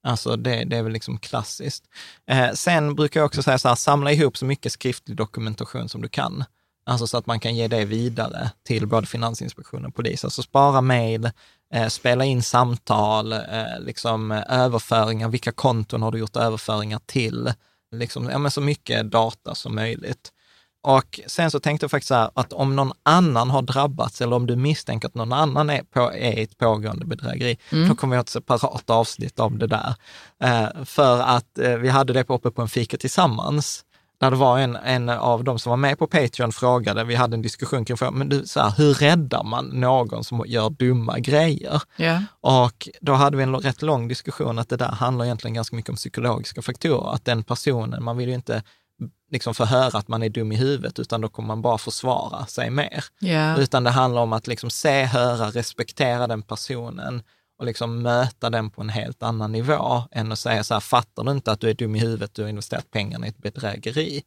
Alltså 0.03 0.37
det, 0.37 0.65
det 0.65 0.77
är 0.77 0.83
väl 0.83 0.93
liksom 0.93 1.19
klassiskt. 1.19 1.85
Eh, 2.27 2.51
sen 2.53 2.95
brukar 2.95 3.21
jag 3.21 3.27
också 3.27 3.43
säga 3.43 3.59
så 3.59 3.69
här, 3.69 3.75
samla 3.75 4.13
ihop 4.13 4.37
så 4.37 4.45
mycket 4.45 4.73
skriftlig 4.73 5.17
dokumentation 5.17 5.89
som 5.89 6.03
du 6.03 6.09
kan. 6.09 6.45
Alltså 6.89 7.07
så 7.07 7.17
att 7.17 7.27
man 7.27 7.41
kan 7.41 7.57
ge 7.57 7.69
det 7.69 7.85
vidare 7.85 8.51
till 8.67 8.87
både 8.87 9.07
Finansinspektionen 9.07 9.87
och 9.87 9.95
polis. 9.95 10.25
Alltså 10.25 10.43
spara 10.43 10.81
mejl, 10.81 11.31
eh, 11.75 11.89
spela 11.89 12.25
in 12.25 12.43
samtal, 12.43 13.33
eh, 13.33 13.41
liksom 13.81 14.33
eh, 14.33 14.43
överföringar, 14.49 15.29
vilka 15.29 15.53
konton 15.53 16.03
har 16.03 16.13
du 16.13 16.19
gjort 16.19 16.37
överföringar 16.37 17.01
till? 17.07 17.53
Liksom, 17.95 18.29
ja, 18.29 18.39
men 18.39 18.51
så 18.51 18.61
mycket 18.61 19.11
data 19.11 19.55
som 19.55 19.75
möjligt. 19.75 20.33
Och 20.83 21.21
sen 21.27 21.51
så 21.51 21.61
tänkte 21.61 21.85
jag 21.85 21.91
faktiskt 21.91 22.09
så 22.09 22.15
här, 22.15 22.31
att 22.35 22.53
om 22.53 22.77
någon 22.77 22.93
annan 23.03 23.51
har 23.51 23.63
drabbats 23.63 24.21
eller 24.21 24.37
om 24.37 24.47
du 24.47 24.57
misstänker 24.57 25.09
att 25.09 25.15
någon 25.15 25.33
annan 25.33 25.71
är, 25.71 25.83
på, 25.83 26.01
är 26.01 26.43
ett 26.43 26.59
pågående 26.59 27.07
bedrägeri, 27.07 27.59
då 27.89 27.95
kommer 27.95 28.13
vi 28.13 28.17
ha 28.17 28.23
ett 28.23 28.29
separat 28.29 28.91
avsnitt 28.91 29.41
om 29.41 29.59
det 29.59 29.67
där. 29.67 29.95
Eh, 30.43 30.85
för 30.85 31.21
att 31.21 31.59
eh, 31.59 31.77
vi 31.77 31.89
hade 31.89 32.13
det 32.13 32.25
på 32.25 32.35
uppe 32.35 32.51
på 32.51 32.63
en 32.63 32.69
fika 32.69 32.97
tillsammans, 32.97 33.85
där 34.21 34.31
det 34.31 34.37
var 34.37 34.59
en, 34.59 34.77
en 34.77 35.09
av 35.09 35.45
de 35.45 35.59
som 35.59 35.71
var 35.71 35.77
med 35.77 35.99
på 35.99 36.07
Patreon 36.07 36.53
frågade, 36.53 37.05
vi 37.05 37.15
hade 37.15 37.35
en 37.35 37.43
diskussion 37.43 37.85
kring 37.85 37.97
frågan, 37.97 38.15
men 38.15 38.29
du, 38.29 38.47
så 38.47 38.61
här, 38.61 38.75
hur 38.77 38.95
räddar 38.95 39.45
man 39.45 39.67
någon 39.67 40.25
som 40.25 40.45
gör 40.47 40.71
dumma 40.71 41.19
grejer? 41.19 41.83
Ja. 41.97 42.23
Och 42.41 42.89
då 43.01 43.13
hade 43.13 43.37
vi 43.37 43.43
en 43.43 43.57
rätt 43.57 43.83
lång 43.83 44.09
diskussion 44.09 44.59
att 44.59 44.69
det 44.69 44.77
där 44.77 44.89
handlar 44.89 45.25
egentligen 45.25 45.55
ganska 45.55 45.77
mycket 45.77 45.91
om 45.91 45.97
psykologiska 45.97 46.63
faktorer. 46.63 47.15
Att 47.15 47.25
den 47.25 47.45
personen, 47.45 48.05
man 48.05 48.17
vill 48.17 48.29
ju 48.29 48.35
inte 48.35 48.63
liksom 49.31 49.55
få 49.55 49.65
höra 49.65 49.99
att 49.99 50.09
man 50.09 50.23
är 50.23 50.29
dum 50.29 50.53
i 50.53 50.57
huvudet, 50.57 50.99
utan 50.99 51.21
då 51.21 51.29
kommer 51.29 51.47
man 51.47 51.63
bara 51.63 51.79
försvara 51.79 52.47
sig 52.47 52.71
mer. 52.71 53.05
Ja. 53.19 53.57
Utan 53.57 53.85
det 53.85 53.91
handlar 53.91 54.23
om 54.23 54.33
att 54.33 54.47
liksom 54.47 54.71
se, 54.71 55.05
höra, 55.05 55.51
respektera 55.51 56.27
den 56.27 56.43
personen 56.43 57.23
och 57.59 57.65
liksom 57.67 58.03
möta 58.03 58.51
den 58.51 58.71
på 58.71 58.81
en 58.83 58.89
helt 58.89 59.23
annan 59.23 59.53
nivå 59.53 60.03
än 60.13 60.33
att 60.33 60.39
säga 60.39 60.65
så 60.65 60.75
här, 60.75 60.81
fattar 60.81 61.25
du 61.25 61.31
inte 61.31 61.53
att 61.53 61.61
du 61.61 61.71
är 61.71 61.75
dum 61.75 61.97
i 61.97 61.99
huvudet, 61.99 62.35
du 62.35 62.43
har 62.43 62.49
investerat 62.49 62.91
pengarna 62.91 63.27
i 63.27 63.29
ett 63.29 63.39
bedrägeri. 63.39 64.23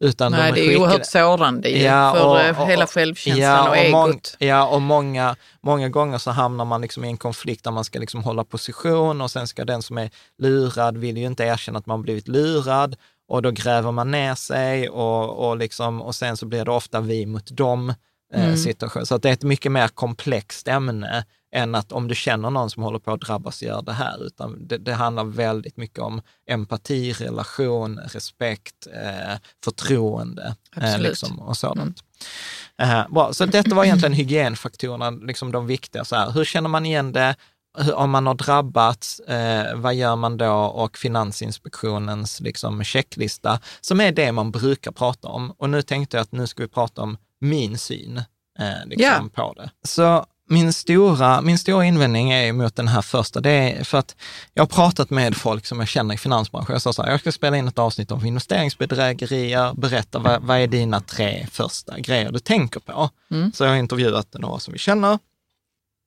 Utan 0.00 0.32
Nej, 0.32 0.52
de 0.52 0.60
det 0.60 0.60
är 0.60 0.68
skickade- 0.68 0.84
oerhört 0.84 1.06
sårande 1.06 1.68
ju, 1.68 1.82
Ja, 1.82 2.14
för 2.16 2.26
och- 2.26 2.40
eh, 2.40 2.60
och- 2.62 2.68
hela 2.68 2.84
och- 2.84 2.90
självkänslan 2.90 3.68
och, 3.68 3.76
mång- 3.76 4.08
egot. 4.10 4.36
ja, 4.38 4.66
och 4.66 4.82
många, 4.82 5.36
många 5.62 5.88
gånger 5.88 6.18
så 6.18 6.30
hamnar 6.30 6.64
man 6.64 6.80
liksom 6.80 7.04
i 7.04 7.08
en 7.08 7.16
konflikt 7.16 7.64
där 7.64 7.70
man 7.70 7.84
ska 7.84 7.98
liksom 7.98 8.22
hålla 8.24 8.44
position 8.44 9.20
och 9.20 9.30
sen 9.30 9.46
ska 9.48 9.64
den 9.64 9.82
som 9.82 9.98
är 9.98 10.10
lurad 10.38 10.96
vill 10.98 11.16
ju 11.16 11.26
inte 11.26 11.44
erkänna 11.44 11.78
att 11.78 11.86
man 11.86 12.02
blivit 12.02 12.28
lurad 12.28 12.96
och 13.28 13.42
då 13.42 13.50
gräver 13.50 13.92
man 13.92 14.10
ner 14.10 14.34
sig 14.34 14.88
och, 14.88 15.48
och, 15.48 15.56
liksom, 15.56 16.02
och 16.02 16.14
sen 16.14 16.36
så 16.36 16.46
blir 16.46 16.64
det 16.64 16.70
ofta 16.70 17.00
vi 17.00 17.26
mot 17.26 17.56
dem 17.56 17.94
eh, 18.34 18.54
situation. 18.54 19.06
Så 19.06 19.18
det 19.18 19.28
är 19.28 19.32
ett 19.32 19.42
mycket 19.42 19.72
mer 19.72 19.88
komplext 19.88 20.68
ämne 20.68 21.24
än 21.54 21.74
att 21.74 21.92
om 21.92 22.08
du 22.08 22.14
känner 22.14 22.50
någon 22.50 22.70
som 22.70 22.82
håller 22.82 22.98
på 22.98 23.12
att 23.12 23.20
drabbas, 23.20 23.62
gör 23.62 23.82
det 23.82 23.92
här. 23.92 24.26
Utan 24.26 24.68
det, 24.68 24.78
det 24.78 24.92
handlar 24.92 25.24
väldigt 25.24 25.76
mycket 25.76 25.98
om 25.98 26.22
empati, 26.50 27.12
relation, 27.12 27.98
respekt, 27.98 28.86
eh, 28.86 29.38
förtroende 29.64 30.56
eh, 30.76 30.98
liksom, 30.98 31.40
och 31.40 31.56
sådant. 31.56 32.04
Eh, 32.78 33.08
bra, 33.08 33.32
så 33.32 33.46
detta 33.46 33.74
var 33.74 33.84
egentligen 33.84 34.12
hygienfaktorerna, 34.12 35.10
liksom 35.10 35.52
de 35.52 35.66
viktiga. 35.66 36.04
Så 36.04 36.16
här, 36.16 36.30
hur 36.30 36.44
känner 36.44 36.68
man 36.68 36.86
igen 36.86 37.12
det? 37.12 37.36
Hur, 37.78 37.94
om 37.94 38.10
man 38.10 38.26
har 38.26 38.34
drabbats, 38.34 39.20
eh, 39.20 39.76
vad 39.76 39.94
gör 39.94 40.16
man 40.16 40.36
då? 40.36 40.54
Och 40.54 40.98
Finansinspektionens 40.98 42.40
liksom, 42.40 42.84
checklista, 42.84 43.60
som 43.80 44.00
är 44.00 44.12
det 44.12 44.32
man 44.32 44.50
brukar 44.50 44.92
prata 44.92 45.28
om. 45.28 45.50
Och 45.50 45.70
nu 45.70 45.82
tänkte 45.82 46.16
jag 46.16 46.22
att 46.22 46.32
nu 46.32 46.46
ska 46.46 46.62
vi 46.62 46.68
prata 46.68 47.02
om 47.02 47.16
min 47.40 47.78
syn 47.78 48.16
eh, 48.58 48.86
liksom, 48.86 49.30
på 49.30 49.54
det. 49.56 49.70
Så 49.82 50.26
min 50.48 50.72
stora, 50.72 51.40
min 51.40 51.58
stora 51.58 51.84
invändning 51.84 52.30
är 52.30 52.52
mot 52.52 52.76
den 52.76 52.88
här 52.88 53.02
första, 53.02 53.40
det 53.40 53.50
är 53.50 53.84
för 53.84 53.98
att 53.98 54.16
jag 54.54 54.62
har 54.62 54.68
pratat 54.68 55.10
med 55.10 55.36
folk 55.36 55.66
som 55.66 55.78
jag 55.78 55.88
känner 55.88 56.14
i 56.14 56.18
finansbranschen. 56.18 56.72
Jag 56.72 56.82
sa 56.82 56.92
så 56.92 57.02
här, 57.02 57.10
jag 57.10 57.20
ska 57.20 57.32
spela 57.32 57.56
in 57.56 57.68
ett 57.68 57.78
avsnitt 57.78 58.10
om 58.10 58.26
investeringsbedrägerier, 58.26 59.74
berätta 59.74 60.18
vad, 60.18 60.42
vad 60.42 60.58
är 60.58 60.66
dina 60.66 61.00
tre 61.00 61.46
första 61.52 61.98
grejer 61.98 62.32
du 62.32 62.38
tänker 62.38 62.80
på? 62.80 63.10
Så 63.54 63.64
jag 63.64 63.70
har 63.70 63.76
intervjuat 63.76 64.34
några 64.34 64.58
som 64.58 64.72
vi 64.72 64.78
känner. 64.78 65.18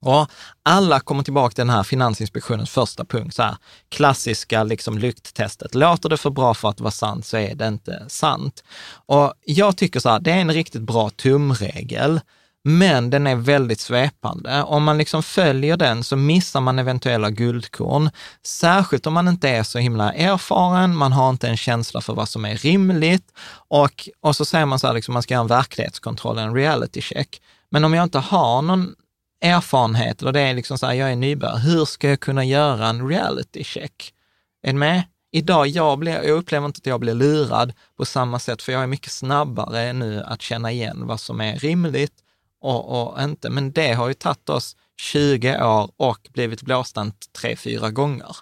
Och 0.05 0.27
alla 0.63 0.99
kommer 0.99 1.23
tillbaka 1.23 1.53
till 1.53 1.61
den 1.61 1.75
här 1.75 1.83
Finansinspektionens 1.83 2.69
första 2.69 3.05
punkt, 3.05 3.35
så 3.35 3.43
här, 3.43 3.55
klassiska 3.89 4.63
liksom 4.63 4.97
lykttestet. 4.97 5.75
Låter 5.75 6.09
det 6.09 6.17
för 6.17 6.29
bra 6.29 6.53
för 6.53 6.69
att 6.69 6.79
vara 6.79 6.91
sant 6.91 7.25
så 7.25 7.37
är 7.37 7.55
det 7.55 7.67
inte 7.67 8.05
sant. 8.07 8.63
Och 9.05 9.33
jag 9.45 9.77
tycker 9.77 9.99
så 9.99 10.09
här, 10.09 10.19
det 10.19 10.31
är 10.31 10.37
en 10.37 10.53
riktigt 10.53 10.81
bra 10.81 11.09
tumregel, 11.09 12.21
men 12.63 13.09
den 13.09 13.27
är 13.27 13.35
väldigt 13.35 13.79
svepande. 13.79 14.63
Om 14.63 14.83
man 14.83 14.97
liksom 14.97 15.23
följer 15.23 15.77
den 15.77 16.03
så 16.03 16.15
missar 16.15 16.61
man 16.61 16.79
eventuella 16.79 17.29
guldkorn, 17.29 18.09
särskilt 18.43 19.07
om 19.07 19.13
man 19.13 19.27
inte 19.27 19.49
är 19.49 19.63
så 19.63 19.79
himla 19.79 20.13
erfaren, 20.13 20.95
man 20.95 21.11
har 21.11 21.29
inte 21.29 21.47
en 21.47 21.57
känsla 21.57 22.01
för 22.01 22.13
vad 22.13 22.29
som 22.29 22.45
är 22.45 22.55
rimligt 22.55 23.31
och, 23.51 24.09
och 24.19 24.35
så 24.35 24.45
säger 24.45 24.65
man 24.65 24.79
så 24.79 24.87
här, 24.87 24.93
liksom, 24.93 25.13
man 25.13 25.23
ska 25.23 25.33
göra 25.33 25.41
en 25.41 25.47
verklighetskontroll, 25.47 26.37
en 26.37 26.55
reality 26.55 27.01
check. 27.01 27.41
Men 27.69 27.83
om 27.83 27.93
jag 27.93 28.03
inte 28.03 28.19
har 28.19 28.61
någon 28.61 28.95
erfarenhet, 29.41 30.21
eller 30.21 30.31
det 30.31 30.41
är 30.41 30.53
liksom 30.53 30.77
så 30.77 30.85
här, 30.85 30.93
jag 30.93 31.11
är 31.11 31.15
nybörjare, 31.15 31.59
hur 31.59 31.85
ska 31.85 32.09
jag 32.09 32.19
kunna 32.19 32.45
göra 32.45 32.87
en 32.87 33.07
reality 33.07 33.63
check? 33.63 34.13
Är 34.63 34.73
ni 34.73 34.79
med? 34.79 35.03
Idag, 35.33 35.67
jag, 35.67 35.99
blir, 35.99 36.13
jag 36.13 36.37
upplever 36.37 36.65
inte 36.65 36.77
att 36.77 36.85
jag 36.85 36.99
blir 36.99 37.13
lurad 37.13 37.73
på 37.97 38.05
samma 38.05 38.39
sätt, 38.39 38.61
för 38.61 38.71
jag 38.71 38.83
är 38.83 38.87
mycket 38.87 39.11
snabbare 39.11 39.93
nu 39.93 40.23
att 40.23 40.41
känna 40.41 40.71
igen 40.71 41.07
vad 41.07 41.19
som 41.19 41.41
är 41.41 41.55
rimligt 41.55 42.13
och, 42.61 43.13
och 43.13 43.23
inte. 43.23 43.49
Men 43.49 43.71
det 43.71 43.93
har 43.93 44.07
ju 44.07 44.13
tagit 44.13 44.49
oss 44.49 44.75
20 45.01 45.63
år 45.63 45.91
och 45.97 46.29
blivit 46.33 46.61
blåstant 46.61 47.25
tre, 47.41 47.55
fyra 47.55 47.91
gånger. 47.91 48.35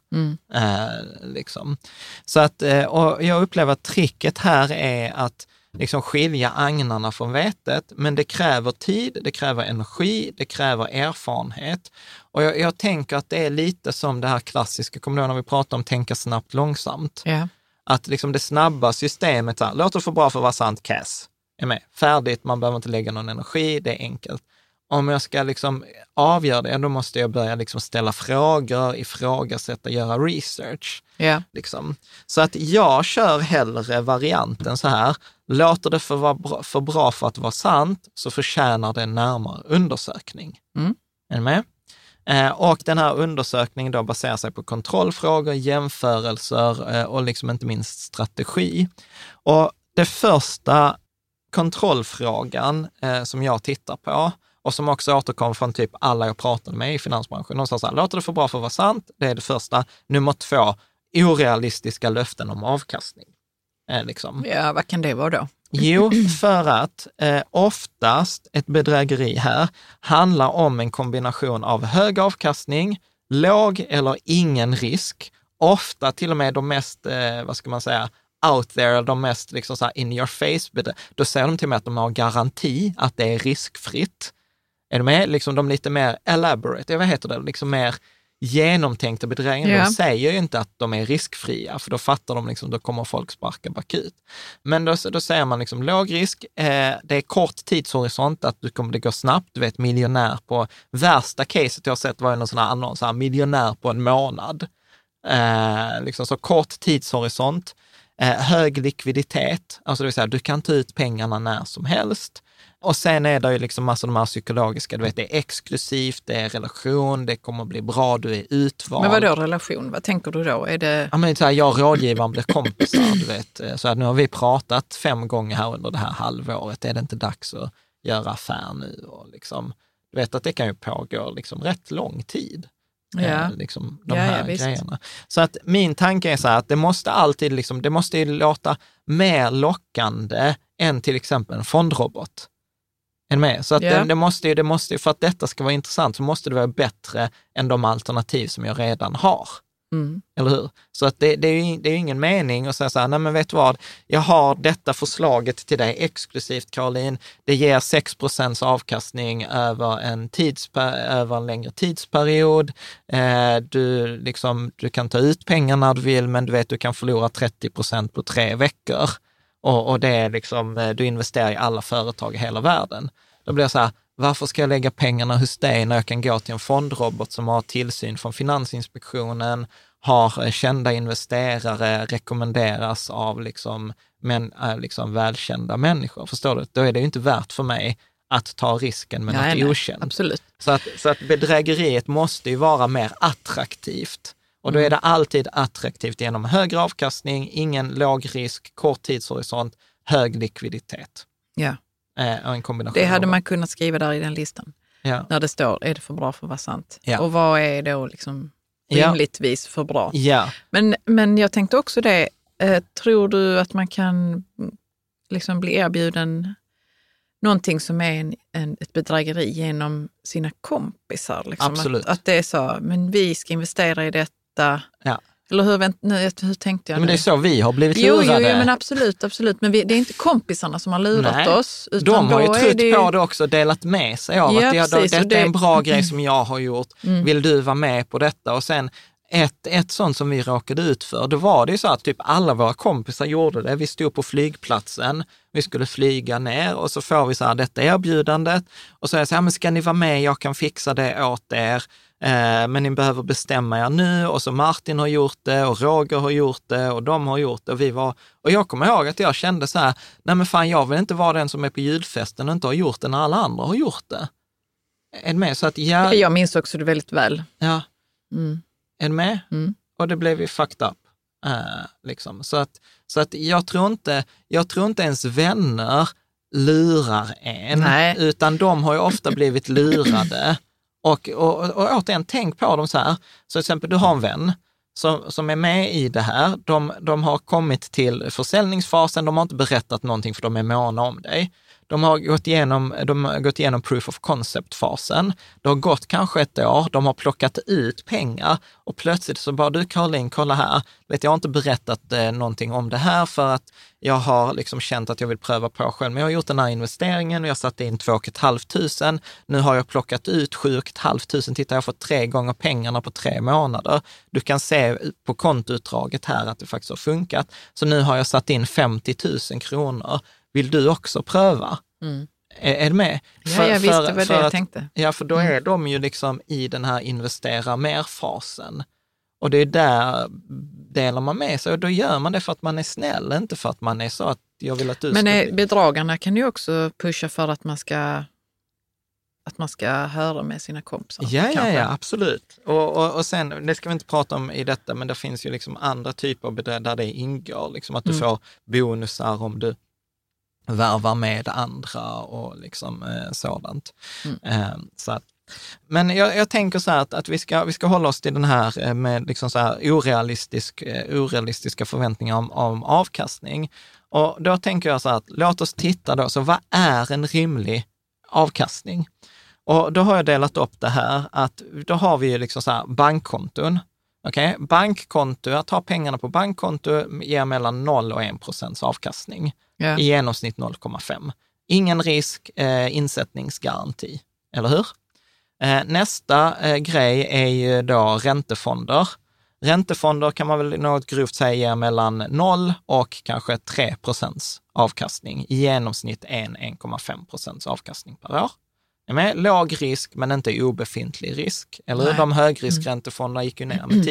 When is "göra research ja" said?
29.90-31.44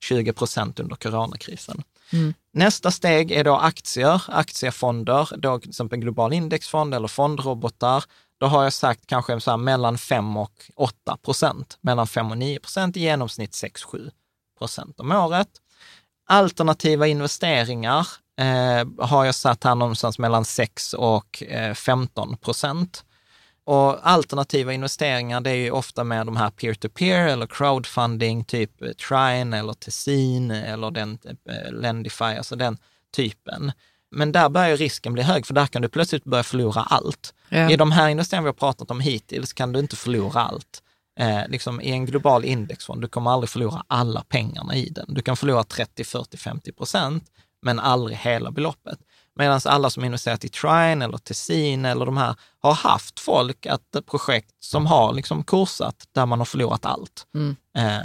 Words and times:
10-20 0.00 0.32
procent 0.32 0.80
under 0.80 0.96
coronakrisen. 0.96 1.82
Mm. 2.12 2.34
Nästa 2.52 2.90
steg 2.90 3.32
är 3.32 3.44
då 3.44 3.56
aktier, 3.56 4.22
aktiefonder, 4.28 5.28
då 5.36 5.58
till 5.58 5.70
exempel 5.70 5.98
global 5.98 6.32
indexfond 6.32 6.94
eller 6.94 7.08
fondrobotar. 7.08 8.04
Då 8.38 8.46
har 8.46 8.64
jag 8.64 8.72
sagt 8.72 9.06
kanske 9.06 9.40
så 9.40 9.56
mellan 9.56 9.98
5 9.98 10.36
och 10.36 10.70
8 10.76 11.16
procent, 11.16 11.78
mellan 11.80 12.06
5 12.06 12.30
och 12.30 12.38
9 12.38 12.58
procent, 12.58 12.96
i 12.96 13.00
genomsnitt 13.00 13.50
6-7 13.50 14.10
procent 14.58 15.00
om 15.00 15.12
året. 15.12 15.48
Alternativa 16.28 17.06
investeringar 17.06 18.06
eh, 18.40 19.06
har 19.06 19.24
jag 19.24 19.34
satt 19.34 19.64
här 19.64 19.74
någonstans 19.74 20.18
mellan 20.18 20.44
6 20.44 20.94
och 20.94 21.42
eh, 21.42 21.74
15 21.74 22.36
procent. 22.36 23.04
Och 23.66 24.08
alternativa 24.08 24.72
investeringar, 24.72 25.40
det 25.40 25.50
är 25.50 25.54
ju 25.54 25.70
ofta 25.70 26.04
med 26.04 26.26
de 26.26 26.36
här 26.36 26.50
peer-to-peer 26.50 27.28
eller 27.28 27.46
crowdfunding, 27.46 28.44
typ 28.44 28.82
eh, 28.82 28.88
Trine 28.88 29.58
eller 29.58 29.72
Tessin 29.72 30.50
eller 30.50 30.90
den 30.90 31.18
eh, 31.24 31.72
Lendify, 31.72 32.24
alltså 32.24 32.56
den 32.56 32.78
typen. 33.16 33.72
Men 34.10 34.32
där 34.32 34.48
börjar 34.48 34.76
risken 34.76 35.12
bli 35.12 35.22
hög, 35.22 35.46
för 35.46 35.54
där 35.54 35.66
kan 35.66 35.82
du 35.82 35.88
plötsligt 35.88 36.24
börja 36.24 36.42
förlora 36.42 36.82
allt. 36.82 37.34
Ja. 37.48 37.70
I 37.70 37.76
de 37.76 37.92
här 37.92 38.08
investeringarna 38.08 38.44
vi 38.44 38.48
har 38.48 38.72
pratat 38.72 38.90
om 38.90 39.00
hittills 39.00 39.52
kan 39.52 39.72
du 39.72 39.78
inte 39.80 39.96
förlora 39.96 40.40
allt. 40.40 40.82
Eh, 41.20 41.48
liksom 41.48 41.80
I 41.80 41.90
en 41.90 42.06
global 42.06 42.44
indexfond, 42.44 43.00
du 43.00 43.08
kommer 43.08 43.30
aldrig 43.30 43.50
förlora 43.50 43.84
alla 43.86 44.24
pengarna 44.28 44.76
i 44.76 44.88
den. 44.88 45.14
Du 45.14 45.22
kan 45.22 45.36
förlora 45.36 45.64
30, 45.64 46.04
40, 46.04 46.36
50 46.36 46.72
procent, 46.72 47.24
men 47.62 47.78
aldrig 47.78 48.16
hela 48.16 48.50
beloppet. 48.50 48.98
Medan 49.36 49.60
alla 49.64 49.90
som 49.90 50.04
investerat 50.04 50.44
i 50.44 50.48
Trine 50.48 51.04
eller 51.04 51.18
Tessin 51.18 51.84
eller 51.84 52.06
de 52.06 52.16
här 52.16 52.34
har 52.60 52.74
haft 52.74 53.20
folk, 53.20 53.66
att 53.66 54.06
projekt 54.10 54.50
som 54.60 54.86
har 54.86 55.12
liksom 55.14 55.44
kursat 55.44 55.96
där 56.14 56.26
man 56.26 56.38
har 56.38 56.46
förlorat 56.46 56.86
allt. 56.86 57.26
Mm. 57.34 57.56
Eh, 57.76 57.96
eh, 57.96 58.02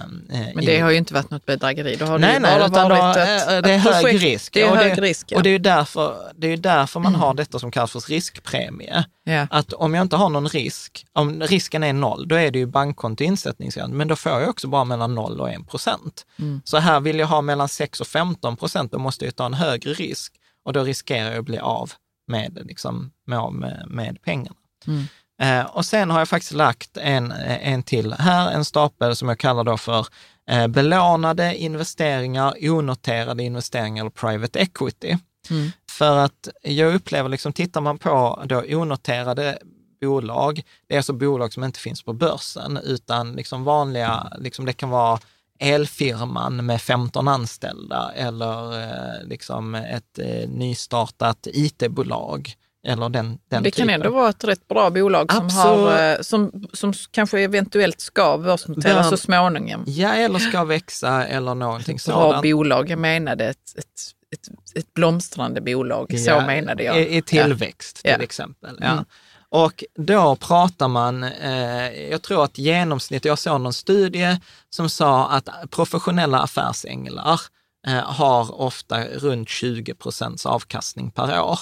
Men 0.56 0.66
det 0.66 0.76
i... 0.76 0.80
har 0.80 0.92
ju 0.92 0.98
inte 0.98 1.14
varit 1.14 1.30
något 1.30 1.46
bedrägeri. 1.46 1.96
Då 1.96 2.06
har 2.06 2.20
nej, 2.20 2.34
det 2.34 2.40
nej, 2.40 2.60
bara 2.60 2.68
utan 2.68 2.90
varit 2.90 3.16
då, 3.16 3.22
ett, 3.22 3.48
ett 3.48 3.64
det 3.64 3.74
är 3.74 3.78
hög 3.78 4.02
projekt. 4.02 4.24
risk. 4.24 4.54
Det 4.54 4.62
är 4.62 4.72
och 4.72 4.78
hög 4.78 4.96
det, 4.96 5.02
risk, 5.02 5.32
ja. 5.32 5.38
Och 5.38 5.44
det 5.44 5.50
är 5.50 5.60
därför, 5.60 6.32
det 6.36 6.48
är 6.48 6.58
därför 6.58 7.00
man 7.00 7.12
mm. 7.12 7.22
har 7.22 7.34
detta 7.34 7.60
som 7.60 7.72
kallas 7.72 7.92
för 7.92 8.00
riskpremie. 8.00 9.06
Ja. 9.24 9.48
Att 9.50 9.74
om 9.74 9.94
jag 9.94 10.02
inte 10.02 10.16
har 10.16 10.30
någon 10.30 10.50
risk, 10.50 11.06
om 11.14 11.42
risken 11.42 11.84
är 11.84 11.94
noll, 11.94 12.28
då 12.28 12.36
är 12.36 12.52
det 12.52 12.60
ju 12.60 12.66
bankkonto 12.66 13.24
insättningsgrad, 13.24 13.90
men 13.90 14.08
då 14.08 14.16
får 14.16 14.32
jag 14.32 14.50
också 14.50 14.68
bara 14.68 14.84
mellan 14.84 15.16
0 15.16 15.42
och 15.42 15.50
1 15.50 15.70
procent. 15.70 16.26
Mm. 16.40 16.62
Så 16.66 16.78
här 16.78 17.00
vill 17.00 17.20
jag 17.20 17.28
ha 17.28 17.42
mellan 17.42 17.70
6 17.70 18.02
och 18.02 18.08
15 18.08 18.58
procent, 18.58 18.92
då 18.92 19.00
måste 19.00 19.26
jag 19.26 19.36
ta 19.36 19.46
en 19.46 19.54
högre 19.54 19.94
risk 19.94 20.34
och 20.66 20.74
då 20.74 20.84
riskerar 20.84 21.30
jag 21.30 21.40
att 21.40 21.46
bli 21.46 21.60
av 21.60 21.92
med, 22.28 22.62
liksom, 22.66 23.12
med, 23.26 23.84
med 23.88 24.22
pengarna. 24.22 24.56
Mm. 24.88 25.06
Eh, 25.42 25.66
och 25.66 25.86
sen 25.86 26.10
har 26.10 26.20
jag 26.20 26.30
faktiskt 26.30 26.52
lagt 26.52 26.98
en, 26.98 27.32
en 27.32 27.84
till 27.84 28.14
här, 28.14 28.52
en 28.52 28.66
stapel 28.66 29.16
som 29.16 29.30
jag 29.30 29.40
kallar 29.40 29.64
då 29.64 29.78
för 29.78 30.08
eh, 30.50 30.68
belånade 30.68 31.56
investeringar, 31.56 32.54
onoterade 32.62 33.44
investeringar 33.44 34.04
eller 34.04 34.12
private 34.12 34.60
equity. 34.60 35.18
Mm. 35.50 35.72
För 35.90 36.18
att 36.18 36.48
jag 36.62 36.96
upplever, 36.96 37.30
liksom, 37.30 37.54
tittar 37.54 37.82
man 37.82 37.98
på 37.98 38.44
då 38.46 38.64
onoterade 38.70 39.58
bolag, 40.02 40.62
det 40.88 40.96
är 40.96 41.00
alltså 41.00 41.14
bolag 41.14 41.54
som 41.54 41.64
inte 41.64 41.80
finns 41.80 42.04
på 42.04 42.14
börsen, 42.14 42.80
utan 42.84 43.34
liksom 43.34 43.64
vanliga, 43.64 44.34
liksom 44.40 44.66
det 44.66 44.74
kan 44.74 44.90
vara 44.90 45.20
elfirman 45.62 46.66
med 46.66 46.82
15 46.82 47.28
anställda 47.28 48.12
eller 48.16 48.84
eh, 48.84 49.28
liksom 49.28 49.76
ett 49.76 50.20
eh, 50.20 50.50
nystartat 50.50 51.48
IT-bolag. 51.54 52.54
Eller 52.88 53.10
den, 53.10 53.40
den 53.50 53.64
det 53.64 53.72
typen. 53.72 53.88
kan 53.88 53.96
ändå 53.96 54.10
vara 54.10 54.30
ett 54.30 54.44
rätt 54.44 54.68
bra 54.68 54.90
bolag 54.90 55.34
som, 55.34 55.50
har, 55.50 56.12
eh, 56.12 56.22
som, 56.22 56.68
som 56.74 56.94
kanske 57.12 57.40
eventuellt 57.40 58.00
ska 58.00 58.38
börsnoteras 58.38 59.10
så 59.10 59.18
småningom. 59.18 59.84
Ja, 59.88 60.14
eller 60.14 60.40
ska 60.40 60.64
växa 60.64 61.28
eller 61.28 61.56
någonting 61.56 61.96
ett 61.96 62.06
bra 62.06 62.14
sådant. 62.14 62.44
bolag, 62.44 62.90
jag 62.90 63.00
menade 63.00 63.46
ett, 63.46 63.78
ett, 63.78 63.86
ett, 64.34 64.78
ett 64.78 64.94
blomstrande 64.94 65.62
bolag, 65.62 66.06
ja, 66.10 66.18
så 66.18 66.46
menade 66.46 66.84
jag. 66.84 67.02
I, 67.02 67.18
i 67.18 67.22
tillväxt 67.22 68.02
ja. 68.04 68.10
till 68.10 68.22
ja. 68.22 68.24
exempel. 68.24 68.78
Ja. 68.82 68.92
Mm. 68.92 69.06
Och 69.52 69.84
då 69.96 70.36
pratar 70.36 70.88
man, 70.88 71.24
eh, 71.24 72.10
jag 72.10 72.22
tror 72.22 72.44
att 72.44 72.58
genomsnitt, 72.58 73.26
jag 73.26 73.40
såg 73.40 73.62
någon 73.62 73.74
studie 73.74 74.40
som 74.70 74.90
sa 74.90 75.30
att 75.30 75.50
professionella 75.70 76.40
affärsänglar 76.40 77.42
eh, 77.88 77.94
har 77.94 78.62
ofta 78.62 79.04
runt 79.06 79.50
20 79.50 79.94
procents 79.94 80.46
avkastning 80.46 81.12
per 81.12 81.42
år. 81.42 81.60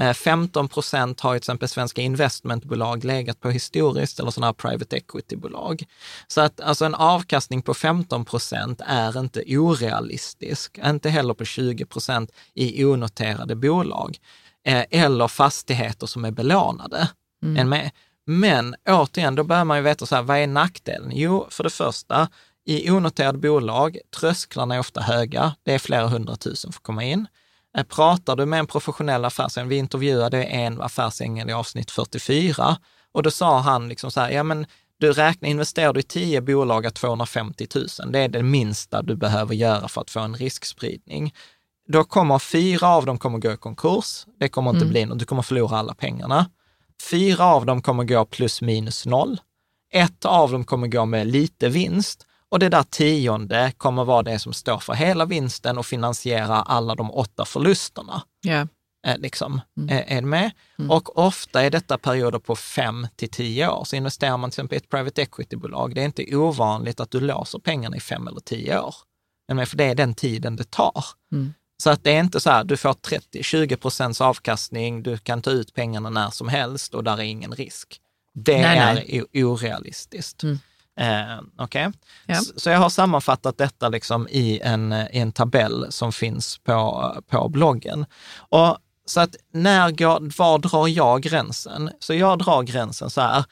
Eh, 0.00 0.12
15 0.12 0.68
procent 0.68 1.20
har 1.20 1.34
ju 1.34 1.38
till 1.38 1.42
exempel 1.42 1.68
svenska 1.68 2.02
investmentbolag 2.02 3.04
legat 3.04 3.40
på 3.40 3.50
historiskt, 3.50 4.20
eller 4.20 4.30
sådana 4.30 4.46
här 4.46 4.52
private 4.52 4.96
equity-bolag. 4.96 5.84
Så 6.28 6.40
att 6.40 6.60
alltså 6.60 6.84
en 6.84 6.94
avkastning 6.94 7.62
på 7.62 7.74
15 7.74 8.24
procent 8.24 8.80
är 8.86 9.18
inte 9.20 9.44
orealistisk, 9.48 10.78
inte 10.84 11.10
heller 11.10 11.34
på 11.34 11.44
20 11.44 11.84
procent 11.84 12.30
i 12.54 12.84
onoterade 12.84 13.56
bolag 13.56 14.18
eh, 14.66 14.84
eller 14.90 15.28
fastigheter 15.28 16.06
som 16.06 16.24
är 16.24 16.30
belånade 16.30 17.08
mm. 17.46 17.56
än 17.56 17.68
med. 17.68 17.90
Men 18.26 18.74
återigen, 18.88 19.34
då 19.34 19.44
börjar 19.44 19.64
man 19.64 19.76
ju 19.76 19.82
veta, 19.82 20.06
så 20.06 20.14
här, 20.14 20.22
vad 20.22 20.38
är 20.38 20.46
nackdelen? 20.46 21.10
Jo, 21.14 21.46
för 21.50 21.64
det 21.64 21.70
första, 21.70 22.28
i 22.64 22.90
onoterade 22.90 23.38
bolag, 23.38 23.98
trösklarna 24.20 24.74
är 24.74 24.78
ofta 24.78 25.00
höga. 25.00 25.54
Det 25.62 25.74
är 25.74 25.78
flera 25.78 26.06
hundratusen 26.06 26.72
för 26.72 26.78
att 26.78 26.82
komma 26.82 27.04
in. 27.04 27.26
Eh, 27.76 27.84
pratar 27.84 28.36
du 28.36 28.46
med 28.46 28.58
en 28.58 28.66
professionell 28.66 29.24
affärsängel, 29.24 29.68
vi 29.68 29.76
intervjuade 29.76 30.44
en 30.44 30.80
affärsängel 30.80 31.50
i 31.50 31.52
avsnitt 31.52 31.90
44 31.90 32.76
och 33.12 33.22
då 33.22 33.30
sa 33.30 33.58
han 33.58 33.88
liksom 33.88 34.10
så 34.10 34.20
här, 34.20 34.30
ja 34.30 34.42
men 34.42 34.66
du 34.98 35.12
räknar, 35.12 35.48
investerar 35.48 35.92
du 35.92 36.00
i 36.00 36.02
10 36.02 36.40
bolag 36.40 36.86
av 36.86 36.90
250 36.90 37.66
000, 37.74 38.12
det 38.12 38.18
är 38.18 38.28
det 38.28 38.42
minsta 38.42 39.02
du 39.02 39.16
behöver 39.16 39.54
göra 39.54 39.88
för 39.88 40.00
att 40.00 40.10
få 40.10 40.20
en 40.20 40.34
riskspridning. 40.34 41.34
Då 41.88 42.04
kommer 42.04 42.38
fyra 42.38 42.88
av 42.88 43.06
dem 43.06 43.18
kommer 43.18 43.38
gå 43.38 43.52
i 43.52 43.56
konkurs. 43.56 44.26
Det 44.40 44.48
kommer 44.48 44.70
inte 44.70 44.84
mm. 44.84 44.90
bli 44.90 45.04
något, 45.04 45.18
du 45.18 45.24
kommer 45.24 45.42
förlora 45.42 45.78
alla 45.78 45.94
pengarna. 45.94 46.50
Fyra 47.02 47.44
av 47.44 47.66
dem 47.66 47.82
kommer 47.82 48.04
gå 48.04 48.24
plus 48.24 48.62
minus 48.62 49.06
noll. 49.06 49.40
Ett 49.92 50.24
av 50.24 50.52
dem 50.52 50.64
kommer 50.64 50.86
gå 50.86 51.04
med 51.04 51.26
lite 51.26 51.68
vinst 51.68 52.26
och 52.48 52.58
det 52.58 52.68
där 52.68 52.82
tionde 52.82 53.72
kommer 53.76 54.04
vara 54.04 54.22
det 54.22 54.38
som 54.38 54.52
står 54.52 54.78
för 54.78 54.94
hela 54.94 55.24
vinsten 55.24 55.78
och 55.78 55.86
finansierar 55.86 56.62
alla 56.66 56.94
de 56.94 57.10
åtta 57.10 57.44
förlusterna. 57.44 58.22
Yeah. 58.46 58.66
Liksom. 59.16 59.60
Mm. 59.76 60.04
Är, 60.08 60.22
med? 60.22 60.50
Mm. 60.78 60.90
Och 60.90 61.18
ofta 61.18 61.62
är 61.62 61.70
detta 61.70 61.98
perioder 61.98 62.38
på 62.38 62.56
fem 62.56 63.06
till 63.16 63.30
tio 63.30 63.68
år. 63.68 63.84
Så 63.84 63.96
investerar 63.96 64.36
man 64.36 64.50
till 64.50 64.54
exempel 64.54 64.76
i 64.76 64.78
ett 64.78 64.88
private 64.88 65.22
equity-bolag, 65.22 65.94
det 65.94 66.00
är 66.00 66.04
inte 66.04 66.36
ovanligt 66.36 67.00
att 67.00 67.10
du 67.10 67.20
låser 67.20 67.58
pengarna 67.58 67.96
i 67.96 68.00
fem 68.00 68.28
eller 68.28 68.40
tio 68.40 68.80
år. 68.80 68.94
För 69.66 69.76
det 69.76 69.84
är 69.84 69.94
den 69.94 70.14
tiden 70.14 70.56
det 70.56 70.70
tar. 70.70 71.04
Mm. 71.32 71.54
Så 71.82 71.90
att 71.90 72.04
det 72.04 72.10
är 72.10 72.20
inte 72.20 72.40
så 72.40 72.50
här, 72.50 72.64
du 72.64 72.76
får 72.76 72.92
30-20 72.92 73.76
procents 73.76 74.20
avkastning, 74.20 75.02
du 75.02 75.18
kan 75.18 75.42
ta 75.42 75.50
ut 75.50 75.74
pengarna 75.74 76.10
när 76.10 76.30
som 76.30 76.48
helst 76.48 76.94
och 76.94 77.04
där 77.04 77.18
är 77.18 77.22
ingen 77.22 77.52
risk. 77.52 78.00
Det 78.34 78.60
nej, 78.60 78.78
är 78.78 78.94
nej. 78.94 79.44
orealistiskt. 79.44 80.42
Mm. 80.42 80.58
Eh, 81.00 81.64
okay? 81.64 81.92
ja. 82.26 82.34
så, 82.34 82.60
så, 82.60 82.70
jag 82.70 82.78
har 82.78 82.88
sammanfattat 82.88 83.58
detta 83.58 83.88
liksom 83.88 84.28
i, 84.28 84.60
en, 84.60 84.92
i 84.92 85.18
en 85.18 85.32
tabell 85.32 85.86
som 85.90 86.12
finns 86.12 86.58
på, 86.58 87.12
på 87.28 87.48
bloggen. 87.48 88.06
Och, 88.36 88.78
så 89.04 89.20
att 89.20 89.36
när 89.52 89.90
går, 89.90 90.38
var 90.38 90.58
drar 90.58 90.88
jag 90.88 91.22
gränsen? 91.22 91.90
Så 91.98 92.14
jag 92.14 92.38
drar 92.38 92.62
gränsen 92.62 93.10
så 93.10 93.20
här, 93.20 93.44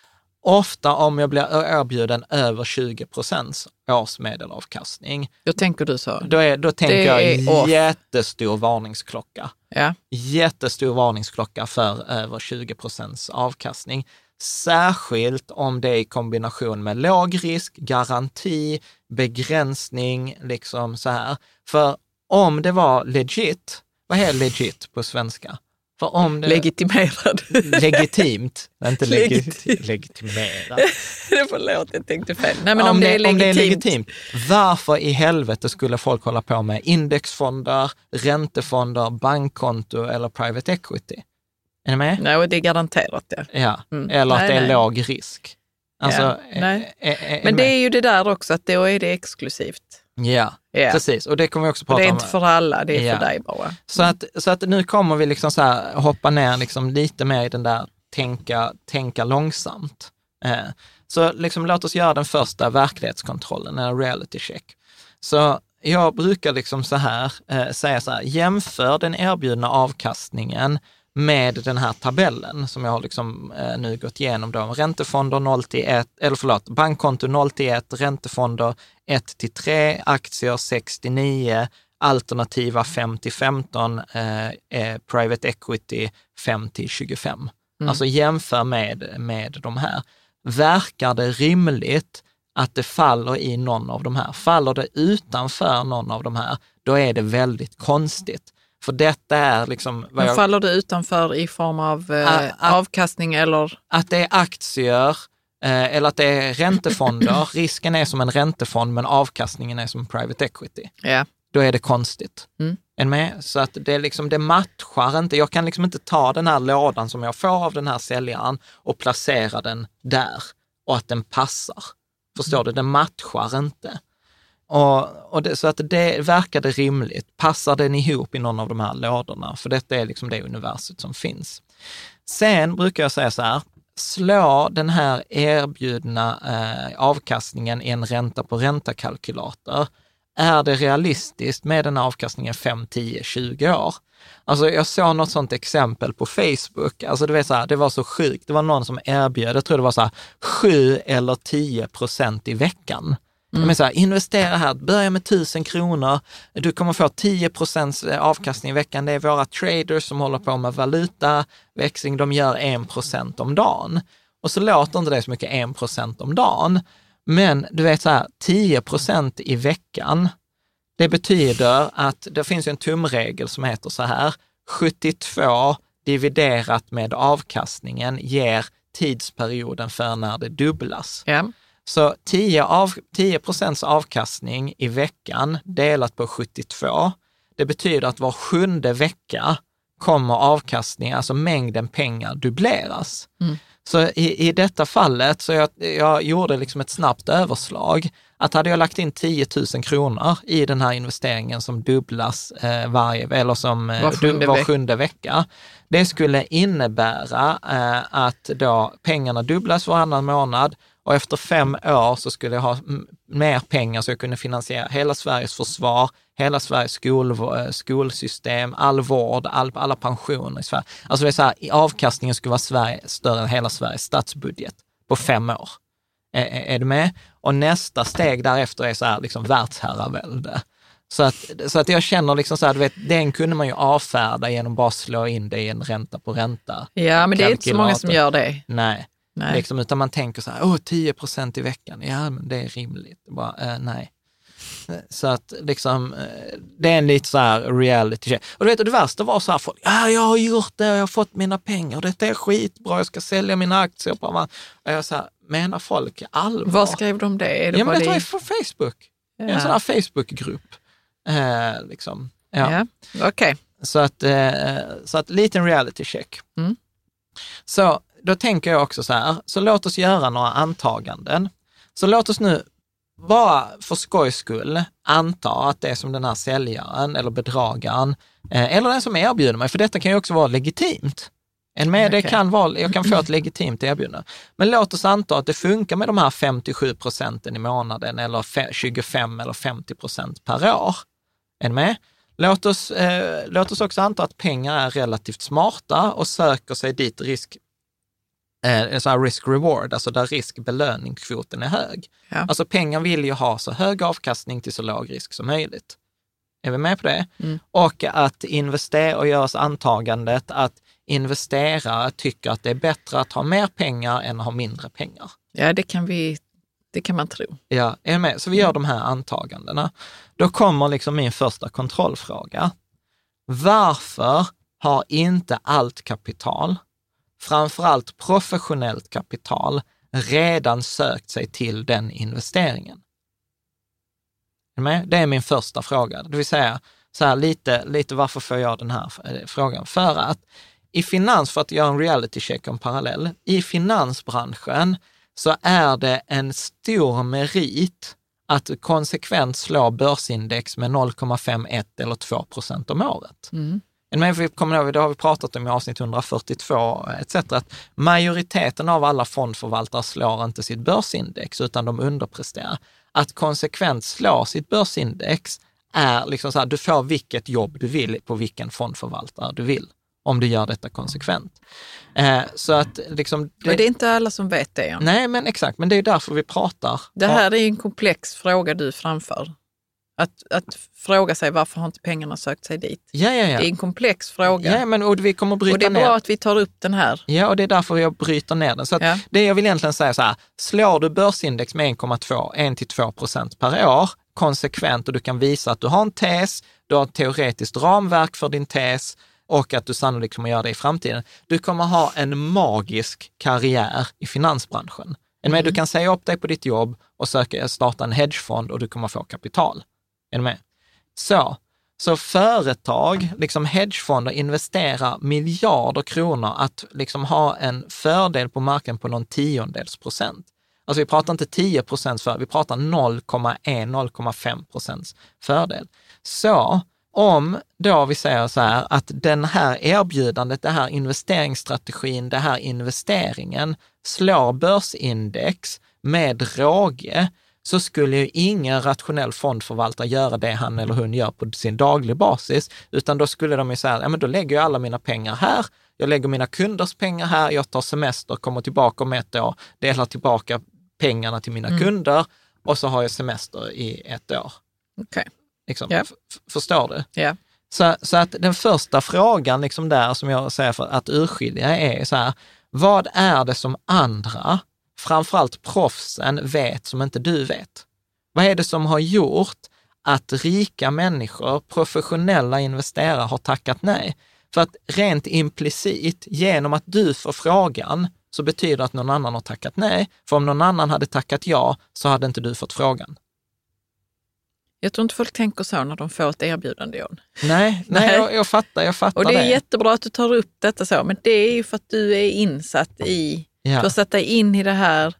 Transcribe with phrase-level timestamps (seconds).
[0.46, 5.30] Ofta om jag blir erbjuden över 20 procents årsmedelavkastning.
[5.44, 6.20] Då tänker du så?
[6.20, 9.50] Då, är, då tänker det jag jättestor varningsklocka.
[9.68, 9.94] Ja.
[10.10, 14.06] Jättestor varningsklocka för över 20 procents avkastning.
[14.42, 21.36] Särskilt om det är i kombination med låg risk, garanti, begränsning, liksom så här.
[21.68, 21.96] För
[22.28, 25.58] om det var legit, vad är legit på svenska?
[26.00, 27.42] För om det, Legitimerad.
[27.80, 29.76] legitimt, inte legi, Legitim.
[29.86, 30.80] legitimerad.
[31.50, 32.56] Förlåt, jag tänkte fel.
[32.64, 33.32] Nej, men om, om, det legitimt.
[33.32, 34.08] om det är legitimt,
[34.48, 41.16] varför i helvete skulle folk hålla på med indexfonder, räntefonder, bankkonto eller private equity?
[41.86, 42.18] Är ni med?
[42.22, 43.46] Nej, och det är garanterat det.
[43.52, 44.10] Ja, Mm.
[44.10, 44.72] eller att Nej, det är nej.
[44.72, 45.56] låg risk.
[46.02, 48.98] Alltså, Ja, är- är- är- Men det är ju det där också, att då är
[49.00, 49.80] det exklusivt.
[50.14, 50.90] Ja, Ja.
[50.92, 51.26] precis.
[51.26, 52.16] Och det kommer vi också prata det är om.
[52.16, 53.18] inte för alla, det är Ja.
[53.18, 53.74] för dig bara.
[53.86, 57.44] Så att, så att nu kommer vi liksom så här hoppa ner liksom lite mer
[57.44, 60.10] i den där tänka, tänka långsamt.
[60.44, 60.58] Eh,
[61.06, 64.64] så liksom låt oss göra den första verklighetskontrollen, en reality check.
[65.20, 70.78] Så jag brukar liksom så här eh, säga så här, jämför den erbjudna avkastningen
[71.16, 74.52] med den här tabellen som jag har liksom, eh, nu gått igenom.
[74.52, 74.60] Då.
[74.66, 78.74] Räntefonder 0 till 1, eller förlåt, bankkonto 0 till 1, räntefonder
[79.06, 81.68] 1 till 3, aktier 6 till 9,
[82.00, 86.10] alternativa 5 till 15, eh, eh, private equity
[86.44, 87.50] 5 till 25.
[87.84, 90.02] Alltså jämför med, med de här.
[90.48, 92.22] Verkar det rimligt
[92.54, 94.32] att det faller i någon av de här?
[94.32, 98.50] Faller det utanför någon av de här, då är det väldigt konstigt.
[98.84, 102.78] För detta är liksom, Men faller det utanför i form av eh, ah.
[102.78, 103.78] avkastning eller?
[103.88, 105.16] att det är aktier
[105.70, 107.48] eller att det är räntefonder.
[107.54, 110.82] Risken är som en räntefond, men avkastningen är som private equity.
[111.02, 111.26] Ja.
[111.52, 112.48] Då är det konstigt.
[112.60, 112.76] Mm.
[112.96, 113.44] En med?
[113.44, 115.36] Så att det, är liksom, det matchar inte.
[115.36, 118.58] Jag kan liksom inte ta den här lådan som jag får av den här säljaren
[118.66, 120.42] och placera den där
[120.86, 121.84] och att den passar.
[122.36, 122.72] Förstår du?
[122.72, 123.98] Den matchar inte.
[124.66, 127.36] Och, och det, så att det verkade rimligt.
[127.36, 129.56] Passar den ihop i någon av de här lådorna?
[129.56, 131.62] För detta är liksom det universet som finns.
[132.28, 133.62] Sen brukar jag säga så här,
[133.96, 139.86] slå den här erbjudna eh, avkastningen i en ränta på ränta-kalkylator.
[140.36, 143.94] Är det realistiskt med den här avkastningen 5, 10, 20 år?
[144.44, 147.90] Alltså jag såg något sånt exempel på Facebook, alltså det, var så här, det var
[147.90, 151.34] så sjukt, det var någon som erbjöd, jag tror det var så här 7 eller
[151.34, 153.16] 10 procent i veckan.
[153.56, 156.20] Men så här, investera här, börja med 1000 kronor,
[156.52, 159.04] du kommer få 10 procents eh, avkastning i veckan.
[159.04, 164.00] Det är våra traders som håller på med valutaväxling, de gör 1 procent om dagen.
[164.42, 166.80] Och så låter inte det så mycket 1 procent om dagen.
[167.26, 170.28] Men du vet så här, 10 procent i veckan,
[170.98, 174.34] det betyder att det finns en tumregel som heter så här,
[174.70, 175.76] 72
[176.06, 181.24] dividerat med avkastningen ger tidsperioden för när det dubblas.
[181.26, 181.46] Yeah.
[181.88, 187.12] Så 10, av, 10 procents avkastning i veckan delat på 72,
[187.56, 189.56] det betyder att var sjunde vecka
[189.98, 193.28] kommer avkastningen, alltså mängden pengar, dubbleras.
[193.88, 198.70] Så i, i detta fallet, så jag, jag gjorde liksom ett snabbt överslag, att hade
[198.70, 203.54] jag lagt in 10 000 kronor i den här investeringen som dubblas eh, varje, eller
[203.54, 205.44] som eh, Var sjunde var sjunde vecka,
[205.88, 212.30] det skulle innebära eh, att då pengarna dubblas varannan månad och efter fem år så
[212.30, 212.78] skulle jag ha
[213.28, 219.00] mer pengar så jag kunde finansiera hela Sveriges försvar, hela Sveriges skol, eh, skolsystem, all
[219.00, 220.84] vård, all, alla pensioner i Sverige.
[221.08, 224.74] Alltså det är så här, avkastningen skulle vara Sverige, större än hela Sveriges statsbudget
[225.08, 225.68] på fem år.
[226.32, 227.10] Är, är, du med?
[227.40, 230.62] Och nästa steg därefter är så här, liksom världsherravälde.
[231.08, 233.72] Så att, så att jag känner liksom så här, du vet, den kunde man ju
[233.72, 236.88] avfärda genom bara slå in det i en ränta på ränta.
[236.94, 238.62] ja, men det är inte så många som gör det.
[238.68, 239.06] Nej,
[239.36, 239.56] Nej.
[239.56, 242.68] Liksom, utan man tänker så här, åh, 10 procent i veckan, ja men det är
[242.68, 243.24] rimligt.
[243.28, 244.10] Bara, eh, nej.
[245.10, 248.42] Så att liksom, eh, det är en lite så här reality check.
[248.58, 250.86] Och du vet, och det värsta var så här, folk, ja, jag har gjort det,
[250.86, 254.14] jag har fått mina pengar, detta är skitbra, jag ska sälja mina aktier.
[254.14, 254.26] På.
[254.26, 256.72] Och jag så här, menar folk allvar?
[256.72, 257.66] Var skrev de det?
[257.66, 259.10] Är det ja, men det var ju från Facebook.
[259.36, 259.48] Ja.
[259.48, 260.74] En sån här Facebookgrupp.
[261.28, 262.30] Eh, liksom.
[262.50, 262.72] ja.
[262.72, 262.86] Ja.
[263.28, 263.56] Okej.
[263.82, 266.40] Så att, eh, så att liten reality check.
[266.58, 266.76] Mm.
[267.64, 271.48] Så då tänker jag också så här, så låt oss göra några antaganden.
[271.94, 272.62] Så låt oss nu
[273.28, 278.16] bara för skojs skull anta att det är som den här säljaren eller bedragaren,
[278.50, 281.30] eh, eller den som erbjuder mig, för detta kan ju också vara legitimt.
[281.78, 282.22] En med, Okej.
[282.22, 284.26] kan vara, jag kan få ett legitimt erbjudande.
[284.56, 288.38] Men låt oss anta att det funkar med de här 57 procenten i månaden eller
[288.42, 290.96] fe- 25 eller 50 procent per år.
[291.62, 291.96] Ni med?
[292.36, 296.92] Låt oss, eh, låt oss också anta att pengar är relativt smarta och söker sig
[296.92, 297.56] dit risk,
[298.64, 302.06] eh, så här risk-reward, alltså där risk-belöningskvoten är hög.
[302.28, 302.36] Ja.
[302.36, 305.98] Alltså pengar vill ju ha så hög avkastning till så låg risk som möjligt.
[306.62, 307.26] Är vi med på det?
[307.38, 307.58] Mm.
[307.70, 310.72] Och att investera och göra antagandet att
[311.06, 315.30] investerare tycker att det är bättre att ha mer pengar än att ha mindre pengar.
[315.52, 316.38] ja, det kan vi,
[316.92, 317.46] det kan man tro.
[317.68, 318.42] Ja, är med?
[318.42, 319.90] Så vi gör de här antagandena.
[320.36, 322.70] Då kommer liksom min första kontrollfråga.
[323.46, 324.46] Varför
[324.78, 326.76] har inte allt kapital,
[327.44, 329.80] framförallt professionellt kapital,
[330.12, 333.00] redan sökt sig till den investeringen.
[335.06, 336.80] Det är min första fråga, det vill säga
[337.12, 339.86] så här, lite, lite varför får jag den här eh, frågan?
[339.86, 340.38] För att
[340.92, 344.96] i finans, för att göra en reality check en parallell, i finansbranschen
[345.34, 348.16] så är det en stor merit
[348.46, 353.50] att konsekvent slå börsindex med 0,51 eller 2 procent om året.
[353.52, 353.80] Mm.
[354.16, 357.34] Men vi kommer ihåg, det har vi pratat om i avsnitt 142 etc.
[357.34, 362.78] att majoriteten av alla fondförvaltare slår inte sitt börsindex utan de underpresterar.
[363.12, 365.60] Att konsekvent slå sitt börsindex
[365.92, 369.86] är liksom så här, du får vilket jobb du vill på vilken fondförvaltare du vill
[370.24, 371.60] om du gör detta konsekvent.
[372.14, 373.42] Eh, så att liksom...
[373.42, 374.98] Det, men det är inte alla som vet det.
[375.00, 377.00] Nej, men exakt, men det är därför vi pratar.
[377.14, 379.52] Det här är en komplex fråga du framför.
[380.16, 383.00] Att, att fråga sig varför har inte pengarna sökt sig dit?
[383.12, 383.58] Ja, ja, ja.
[383.58, 384.78] Det är en komplex fråga.
[384.80, 386.94] Ja, men och vi kommer bryta och det är bra att vi tar upp den
[386.94, 387.22] här.
[387.26, 388.86] Ja, och det är därför jag bryter ner den.
[388.86, 389.18] Så ja.
[389.30, 393.86] det jag vill egentligen säga så här, slår du börsindex med 1,2, 1-2 procent per
[393.86, 397.76] år konsekvent och du kan visa att du har en tes, du har ett teoretiskt
[397.76, 401.22] ramverk för din tes, och att du sannolikt kommer göra det i framtiden.
[401.46, 405.16] Du kommer ha en magisk karriär i finansbranschen.
[405.46, 405.64] Mm.
[405.64, 408.88] Du kan säga upp dig på ditt jobb och söka, starta en hedgefond och du
[408.88, 409.84] kommer få kapital.
[410.34, 410.58] Är du med?
[411.14, 411.56] Så,
[412.02, 419.08] så företag, liksom hedgefonder, investerar miljarder kronor att liksom ha en fördel på marken på
[419.08, 420.46] någon tiondels procent.
[420.84, 425.88] Alltså vi pratar inte 10 procents fördel, vi pratar 0,1-0,5 procents fördel.
[426.22, 426.80] Så
[427.12, 432.58] om då vi säger så här att den här erbjudandet, det här investeringsstrategin, det här
[432.58, 433.76] investeringen
[434.06, 437.28] slår börsindex med råge,
[437.66, 442.16] så skulle ju ingen rationell fondförvaltare göra det han eller hon gör på sin daglig
[442.16, 445.34] basis, utan då skulle de ju säga, ja men då lägger jag alla mina pengar
[445.34, 449.54] här, jag lägger mina kunders pengar här, jag tar semester, kommer tillbaka om ett år,
[449.78, 450.60] delar tillbaka
[451.00, 451.80] pengarna till mina mm.
[451.80, 452.26] kunder
[452.64, 454.52] och så har jag semester i ett år.
[455.00, 455.24] Okay.
[455.66, 455.92] Liksom.
[455.92, 456.06] Yeah.
[456.50, 457.20] Förstår du?
[457.20, 457.36] Yeah.
[457.72, 462.04] Så, så att den första frågan liksom där som jag säger för att urskilja är
[462.04, 462.32] så här,
[462.70, 464.58] vad är det som andra,
[464.98, 467.86] framförallt proffsen, vet som inte du vet?
[468.32, 469.58] Vad är det som har gjort
[470.02, 474.16] att rika människor, professionella investerare har tackat nej?
[474.54, 479.34] För att rent implicit, genom att du får frågan, så betyder det att någon annan
[479.34, 480.08] har tackat nej.
[480.28, 483.18] För om någon annan hade tackat ja, så hade inte du fått frågan.
[484.80, 487.20] Jag tror inte folk tänker så när de får ett erbjudande, John.
[487.42, 489.48] Nej, nej, Jag, jag fattar, jag fattar Och det är det.
[489.48, 492.30] jättebra att du tar upp detta så, men det är ju för att du är
[492.30, 493.70] insatt i, ja.
[493.70, 495.14] du har satt dig in i det här,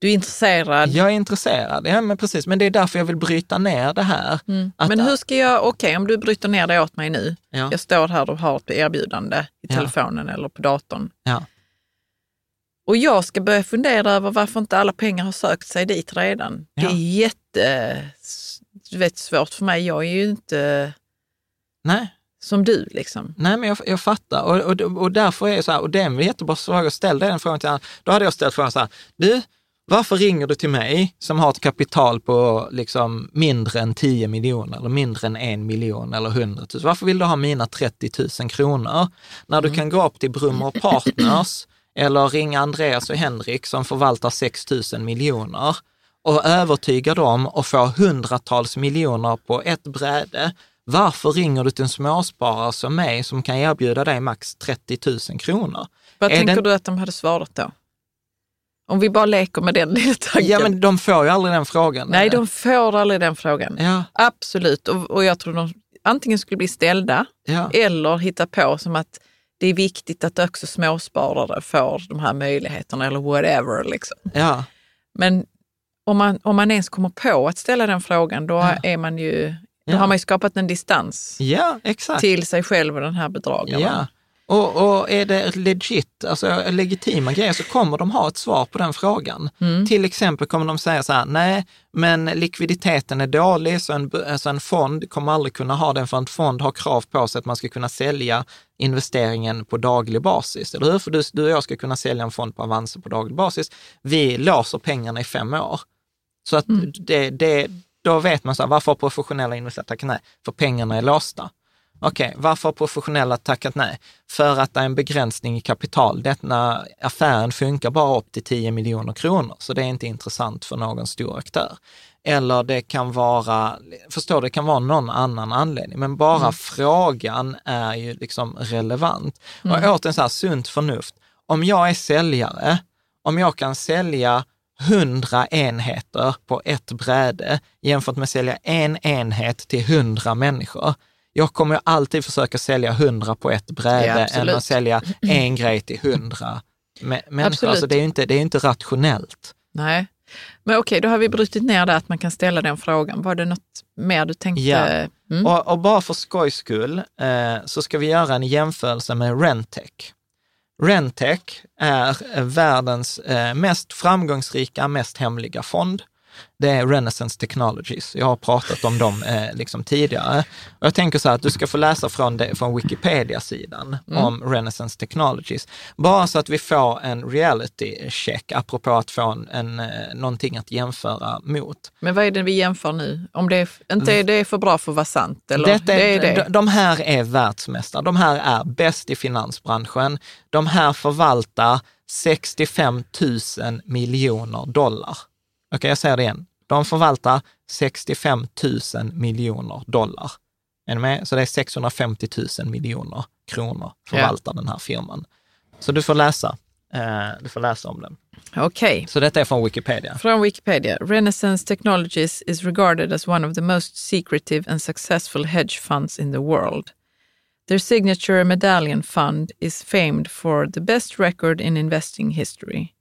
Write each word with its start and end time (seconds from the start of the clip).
du 0.00 0.08
är 0.08 0.14
intresserad. 0.14 0.90
Jag 0.90 1.06
är 1.06 1.10
intresserad, 1.10 1.86
ja 1.86 2.00
men 2.00 2.16
precis. 2.16 2.46
Men 2.46 2.58
det 2.58 2.64
är 2.64 2.70
därför 2.70 2.98
jag 2.98 3.06
vill 3.06 3.16
bryta 3.16 3.58
ner 3.58 3.94
det 3.94 4.02
här. 4.02 4.40
Mm. 4.48 4.72
Men 4.88 5.00
hur 5.00 5.16
ska 5.16 5.36
jag, 5.36 5.58
okej 5.58 5.68
okay, 5.68 5.96
om 5.96 6.06
du 6.06 6.18
bryter 6.18 6.48
ner 6.48 6.66
det 6.66 6.80
åt 6.80 6.96
mig 6.96 7.10
nu. 7.10 7.36
Ja. 7.50 7.68
Jag 7.70 7.80
står 7.80 8.08
här 8.08 8.30
och 8.30 8.38
har 8.38 8.56
ett 8.56 8.70
erbjudande 8.70 9.46
i 9.62 9.68
telefonen 9.68 10.28
eller 10.28 10.48
på 10.48 10.62
datorn. 10.62 11.10
Och 12.86 12.96
jag 12.96 13.24
ska 13.24 13.40
börja 13.40 13.64
fundera 13.64 14.12
över 14.12 14.30
varför 14.30 14.60
inte 14.60 14.78
alla 14.78 14.92
pengar 14.92 15.24
har 15.24 15.32
sökt 15.32 15.66
sig 15.66 15.86
dit 15.86 16.16
redan. 16.16 16.66
Det 16.76 16.86
är 16.86 16.94
jätte 16.94 17.96
vet, 18.92 19.18
svårt 19.18 19.48
för 19.48 19.64
mig. 19.64 19.86
Jag 19.86 20.04
är 20.04 20.10
ju 20.10 20.30
inte 20.30 20.92
Nej. 21.84 22.14
Som 22.42 22.64
du. 22.64 22.88
Liksom. 22.90 23.34
Nej, 23.38 23.56
men 23.56 23.68
jag, 23.68 23.78
jag 23.86 24.00
fattar. 24.00 24.42
Och, 24.42 24.56
och, 24.56 25.02
och 25.02 25.12
därför 25.12 25.48
är 25.48 25.56
det 25.56 25.62
så 25.62 25.72
här, 25.72 25.80
och 25.80 25.90
det 25.90 26.00
är 26.00 26.06
en 26.06 26.18
jättebra 26.18 26.56
fråga. 26.56 26.90
Ställ 26.90 27.18
den 27.18 27.40
frågan 27.40 27.60
till 27.60 27.68
honom. 27.68 27.80
Då 28.02 28.12
hade 28.12 28.24
jag 28.24 28.34
ställt 28.34 28.54
frågan 28.54 28.72
så 28.72 28.78
här, 28.78 28.88
du, 29.16 29.42
varför 29.90 30.16
ringer 30.16 30.46
du 30.46 30.54
till 30.54 30.68
mig 30.68 31.14
som 31.18 31.38
har 31.38 31.50
ett 31.50 31.60
kapital 31.60 32.20
på 32.20 32.68
liksom 32.72 33.30
mindre 33.32 33.80
än 33.80 33.94
10 33.94 34.28
miljoner 34.28 34.78
eller 34.78 34.88
mindre 34.88 35.26
än 35.26 35.36
en 35.36 35.66
miljon 35.66 36.14
eller 36.14 36.30
100 36.30 36.66
000? 36.74 36.82
Varför 36.82 37.06
vill 37.06 37.18
du 37.18 37.24
ha 37.24 37.36
mina 37.36 37.66
30 37.66 38.10
000 38.40 38.50
kronor? 38.50 39.08
När 39.46 39.58
mm. 39.58 39.70
du 39.70 39.76
kan 39.76 39.88
gå 39.88 40.06
upp 40.06 40.18
till 40.18 40.30
Brummer 40.30 40.70
Partners 40.70 41.66
eller 41.98 42.28
ringa 42.28 42.60
Andreas 42.60 43.10
och 43.10 43.16
Henrik 43.16 43.66
som 43.66 43.84
förvaltar 43.84 44.30
6 44.30 44.66
000 44.92 45.02
miljoner 45.02 45.76
och 46.24 46.44
övertyga 46.44 47.14
dem 47.14 47.46
och 47.46 47.66
få 47.66 47.86
hundratals 47.86 48.76
miljoner 48.76 49.36
på 49.36 49.62
ett 49.62 49.82
bräde. 49.82 50.52
Varför 50.84 51.32
ringer 51.32 51.64
du 51.64 51.70
till 51.70 51.82
en 51.82 51.88
småsparare 51.88 52.72
som 52.72 52.96
mig 52.96 53.24
som 53.24 53.42
kan 53.42 53.56
erbjuda 53.56 54.04
dig 54.04 54.20
max 54.20 54.54
30 54.54 54.98
000 55.30 55.38
kronor? 55.38 55.86
Vad 56.18 56.32
är 56.32 56.36
tänker 56.36 56.54
den... 56.54 56.64
du 56.64 56.74
att 56.74 56.84
de 56.84 56.98
hade 56.98 57.12
svarat 57.12 57.54
då? 57.54 57.70
Om 58.88 59.00
vi 59.00 59.10
bara 59.10 59.26
leker 59.26 59.62
med 59.62 59.74
den 59.74 59.88
lilla 59.94 60.14
tanken. 60.14 60.50
Ja, 60.50 60.58
men 60.58 60.80
de 60.80 60.98
får 60.98 61.24
ju 61.24 61.30
aldrig 61.30 61.54
den 61.54 61.66
frågan. 61.66 62.08
Nej, 62.08 62.20
eller? 62.20 62.36
de 62.36 62.46
får 62.46 62.96
aldrig 62.96 63.20
den 63.20 63.36
frågan. 63.36 63.76
Ja. 63.80 64.04
Absolut. 64.12 64.88
Och, 64.88 65.10
och 65.10 65.24
jag 65.24 65.38
tror 65.38 65.54
de 65.54 65.72
antingen 66.02 66.38
skulle 66.38 66.56
bli 66.56 66.68
ställda 66.68 67.26
ja. 67.46 67.70
eller 67.74 68.18
hitta 68.18 68.46
på 68.46 68.78
som 68.78 68.96
att 68.96 69.20
det 69.58 69.66
är 69.66 69.74
viktigt 69.74 70.24
att 70.24 70.38
också 70.38 70.66
småsparare 70.66 71.60
får 71.60 72.02
de 72.08 72.20
här 72.20 72.34
möjligheterna 72.34 73.06
eller 73.06 73.20
whatever. 73.20 73.84
Liksom. 73.84 74.16
Ja. 74.34 74.64
Men 75.14 75.46
om 76.04 76.16
man, 76.16 76.38
om 76.42 76.56
man 76.56 76.70
ens 76.70 76.88
kommer 76.88 77.08
på 77.08 77.48
att 77.48 77.58
ställa 77.58 77.86
den 77.86 78.00
frågan, 78.00 78.46
då, 78.46 78.54
ja. 78.54 78.76
är 78.82 78.96
man 78.96 79.18
ju, 79.18 79.54
då 79.86 79.92
ja. 79.92 79.96
har 79.96 80.06
man 80.06 80.14
ju 80.14 80.18
skapat 80.18 80.56
en 80.56 80.66
distans 80.66 81.36
ja, 81.40 81.80
till 82.20 82.46
sig 82.46 82.62
själv 82.62 82.94
och 82.94 83.00
den 83.00 83.14
här 83.14 83.28
bedragaren. 83.28 83.80
Ja. 83.80 84.06
Och, 84.50 84.76
och, 84.76 85.10
är 85.10 85.24
det 85.24 85.56
legit, 85.56 86.24
alltså 86.24 86.62
legitima 86.70 87.32
grejer 87.32 87.52
så 87.52 87.64
kommer 87.64 87.98
de 87.98 88.10
ha 88.10 88.28
ett 88.28 88.36
svar 88.36 88.64
på 88.64 88.78
den 88.78 88.92
frågan. 88.92 89.50
Mm. 89.60 89.86
Till 89.86 90.04
exempel 90.04 90.46
kommer 90.46 90.66
de 90.66 90.78
säga 90.78 91.02
så 91.02 91.12
här, 91.12 91.24
nej, 91.26 91.66
men 91.92 92.24
likviditeten 92.24 93.20
är 93.20 93.26
dålig 93.26 93.80
så 93.80 93.92
en, 93.92 94.10
alltså 94.26 94.50
en 94.50 94.60
fond 94.60 95.10
kommer 95.10 95.32
aldrig 95.32 95.52
kunna 95.52 95.76
ha 95.76 95.92
den 95.92 96.06
för 96.06 96.16
en 96.16 96.26
fond 96.26 96.62
har 96.62 96.72
krav 96.72 97.04
på 97.10 97.28
sig 97.28 97.38
att 97.38 97.44
man 97.44 97.56
ska 97.56 97.68
kunna 97.68 97.88
sälja 97.88 98.44
investeringen 98.78 99.64
på 99.64 99.76
daglig 99.76 100.22
basis, 100.22 100.74
eller 100.74 100.92
hur? 100.92 100.98
För 100.98 101.10
du, 101.10 101.22
du 101.32 101.42
och 101.42 101.50
jag 101.50 101.62
ska 101.62 101.76
kunna 101.76 101.96
sälja 101.96 102.24
en 102.24 102.30
fond 102.30 102.56
på 102.56 102.62
Avanza 102.62 103.00
på 103.00 103.08
daglig 103.08 103.36
basis. 103.36 103.70
Vi 104.02 104.38
låser 104.38 104.78
pengarna 104.78 105.20
i 105.20 105.24
fem 105.24 105.54
år. 105.54 105.80
Så 106.48 106.56
att 106.56 106.68
mm. 106.68 106.92
det, 106.94 107.30
det, 107.30 107.66
då 108.04 108.20
vet 108.20 108.44
man 108.44 108.54
så 108.54 108.62
här, 108.62 108.70
varför 108.70 108.92
har 108.92 108.96
professionella 108.96 109.56
investerare 109.56 109.86
tackat 109.86 110.06
nej? 110.06 110.18
För 110.44 110.52
pengarna 110.52 110.96
är 110.96 111.02
låsta. 111.02 111.50
Okej, 112.02 112.28
okay, 112.28 112.42
varför 112.42 112.68
har 112.68 112.72
professionella 112.72 113.36
tackat 113.36 113.74
nej? 113.74 114.00
För 114.30 114.60
att 114.60 114.74
det 114.74 114.80
är 114.80 114.84
en 114.84 114.94
begränsning 114.94 115.56
i 115.56 115.60
kapital. 115.60 116.22
Denna 116.22 116.84
affären 117.00 117.52
funkar 117.52 117.90
bara 117.90 118.18
upp 118.18 118.32
till 118.32 118.44
10 118.44 118.70
miljoner 118.70 119.12
kronor, 119.12 119.56
så 119.58 119.72
det 119.72 119.82
är 119.82 119.86
inte 119.86 120.06
intressant 120.06 120.64
för 120.64 120.76
någon 120.76 121.06
stor 121.06 121.38
aktör. 121.38 121.76
eller 122.24 122.62
det 122.62 122.82
kan 122.82 123.12
vara, 123.12 123.78
förstår 124.10 124.40
det 124.40 124.50
kan 124.50 124.66
vara 124.66 124.78
någon 124.78 125.10
annan 125.10 125.52
anledning, 125.52 125.98
men 125.98 126.16
bara 126.16 126.40
mm. 126.40 126.52
frågan 126.52 127.56
är 127.64 127.94
ju 127.94 128.14
liksom 128.14 128.56
relevant. 128.60 129.40
Mm. 129.64 129.76
Och 129.76 129.94
återigen 129.94 130.14
så 130.14 130.20
här, 130.20 130.28
sunt 130.28 130.68
förnuft. 130.68 131.14
Om 131.46 131.64
jag 131.64 131.90
är 131.90 131.94
säljare, 131.94 132.78
om 133.22 133.38
jag 133.38 133.56
kan 133.56 133.74
sälja 133.74 134.44
hundra 134.88 135.46
enheter 135.46 136.36
på 136.46 136.62
ett 136.64 136.92
bräde 136.92 137.60
jämfört 137.82 138.16
med 138.16 138.22
att 138.22 138.30
sälja 138.30 138.56
en 138.62 138.96
enhet 138.96 139.58
till 139.58 139.84
hundra 139.84 140.34
människor. 140.34 140.94
Jag 141.32 141.52
kommer 141.52 141.80
alltid 141.84 142.24
försöka 142.24 142.58
sälja 142.58 142.92
hundra 142.92 143.34
på 143.34 143.50
ett 143.50 143.70
bräde 143.70 144.28
ja, 144.34 144.40
än 144.40 144.48
att 144.48 144.64
sälja 144.64 145.02
en 145.22 145.56
grej 145.56 145.80
till 145.80 145.98
hundra 146.02 146.62
människor. 147.30 147.68
Alltså 147.68 147.86
det 147.86 147.96
är 147.96 148.02
inte, 148.02 148.26
det 148.26 148.34
är 148.34 148.40
inte 148.40 148.58
rationellt. 148.58 149.54
Nej, 149.72 150.06
men 150.64 150.76
okej, 150.76 151.00
då 151.00 151.08
har 151.08 151.18
vi 151.18 151.28
brutit 151.28 151.62
ner 151.62 151.86
det 151.86 151.96
att 151.96 152.08
man 152.08 152.18
kan 152.18 152.30
ställa 152.30 152.62
den 152.62 152.76
frågan. 152.76 153.22
Var 153.22 153.34
det 153.34 153.44
något 153.44 153.84
mer 153.96 154.26
du 154.26 154.34
tänkte? 154.34 154.62
Ja, 154.62 154.86
mm. 155.30 155.46
och, 155.46 155.68
och, 155.68 155.78
bara 155.78 156.00
för 156.00 156.14
skojs 156.14 156.54
skull 156.54 156.98
eh, 157.20 157.56
så 157.64 157.82
ska 157.82 157.98
vi 157.98 158.06
göra 158.06 158.34
en 158.34 158.42
jämförelse 158.42 159.14
med 159.14 159.42
Rentec. 159.42 159.90
Rentec 160.82 161.40
är 161.80 162.42
världens 162.42 163.18
eh, 163.18 163.54
mest 163.54 163.92
framgångsrika, 163.92 164.88
mest 164.88 165.18
hemliga 165.18 165.62
fond 165.62 166.02
det 166.58 166.70
är 166.70 166.86
Renaissance 166.86 167.38
Technologies. 167.38 168.16
Jag 168.16 168.26
har 168.26 168.36
pratat 168.36 168.84
om 168.84 168.98
dem 168.98 169.22
eh, 169.22 169.56
liksom 169.56 169.84
tidigare. 169.84 170.44
Och 170.78 170.86
jag 170.86 170.94
tänker 170.94 171.18
så 171.18 171.28
här 171.28 171.36
att 171.36 171.42
du 171.42 171.50
ska 171.50 171.66
få 171.66 171.76
läsa 171.76 172.08
från, 172.08 172.36
det, 172.36 172.54
från 172.54 172.76
Wikipedia-sidan 172.76 173.96
mm. 174.08 174.24
om 174.24 174.42
Renaissance 174.44 174.98
Technologies. 174.98 175.68
Bara 175.96 176.26
så 176.26 176.38
att 176.38 176.48
vi 176.48 176.58
får 176.58 177.00
en 177.02 177.24
reality 177.24 178.10
check, 178.10 178.52
apropå 178.52 178.90
att 178.90 179.10
få 179.10 179.30
en, 179.30 179.48
en, 179.48 179.80
eh, 179.80 180.14
någonting 180.14 180.56
att 180.56 180.72
jämföra 180.72 181.40
mot. 181.42 181.78
Men 182.00 182.14
vad 182.14 182.24
är 182.24 182.30
det 182.30 182.42
vi 182.42 182.52
jämför 182.52 182.92
nu? 182.92 183.28
Om 183.32 183.48
det 183.48 183.56
är, 183.56 183.68
inte 183.92 184.12
är 184.12 184.24
det 184.24 184.44
för 184.44 184.58
bra 184.58 184.78
för 184.78 184.92
att 184.92 184.96
vara 184.96 185.04
sant? 185.04 185.50
Eller? 185.50 185.68
Detta 185.68 185.84
det 185.84 186.14
är 186.14 186.20
det. 186.20 186.44
De, 186.44 186.52
de 186.52 186.68
här 186.68 187.00
är 187.00 187.22
världsmästare. 187.22 188.02
De 188.02 188.16
här 188.16 188.36
är 188.36 188.64
bäst 188.64 189.10
i 189.10 189.16
finansbranschen. 189.16 190.18
De 190.50 190.66
här 190.66 190.92
förvaltar 190.92 191.80
65 192.10 193.04
000 193.20 193.80
miljoner 193.84 194.66
dollar. 194.66 195.18
Okej, 195.70 195.76
okay, 195.76 195.88
jag 195.88 195.98
säger 195.98 196.16
det 196.16 196.22
igen. 196.22 196.46
De 196.66 196.84
förvaltar 196.84 197.40
65 197.70 198.46
000 198.94 199.12
miljoner 199.12 199.82
dollar. 199.86 200.32
Är 200.86 200.94
ni 200.94 201.00
med? 201.00 201.28
Så 201.28 201.36
det 201.36 201.42
är 201.42 201.46
650 201.46 202.28
000 202.58 202.68
miljoner 202.68 203.24
kronor 203.46 203.92
förvaltar 204.08 204.52
yeah. 204.52 204.62
den 204.62 204.68
här 204.68 204.78
firman. 204.78 205.24
Så 205.78 205.92
du 205.92 206.02
får 206.02 206.14
läsa. 206.14 206.56
Eh, 206.94 207.28
du 207.40 207.48
får 207.48 207.60
läsa 207.60 207.88
om 207.88 208.00
den. 208.00 208.16
Okej. 208.56 208.96
Okay. 208.96 209.06
Så 209.06 209.20
detta 209.20 209.40
är 209.40 209.44
från 209.44 209.64
Wikipedia. 209.64 210.18
Från 210.18 210.40
Wikipedia. 210.40 210.96
Renaissance 210.96 211.66
Technologies 211.66 212.42
is 212.46 212.62
regarded 212.62 213.12
as 213.12 213.28
one 213.28 213.46
of 213.46 213.54
the 213.54 213.60
most 213.60 213.96
secretive 213.96 214.70
and 214.70 214.82
successful 214.82 215.44
hedge 215.44 215.78
funds 215.80 216.18
in 216.18 216.32
the 216.32 216.38
world. 216.38 216.90
Their 217.68 217.78
signature 217.78 218.44
medallion 218.44 219.02
fund 219.02 219.52
is 219.60 219.82
famed 219.82 220.30
for 220.30 220.66
the 220.66 220.80
best 220.80 221.18
record 221.18 221.60
in 221.60 221.76
investing 221.76 222.30
history. 222.30 222.94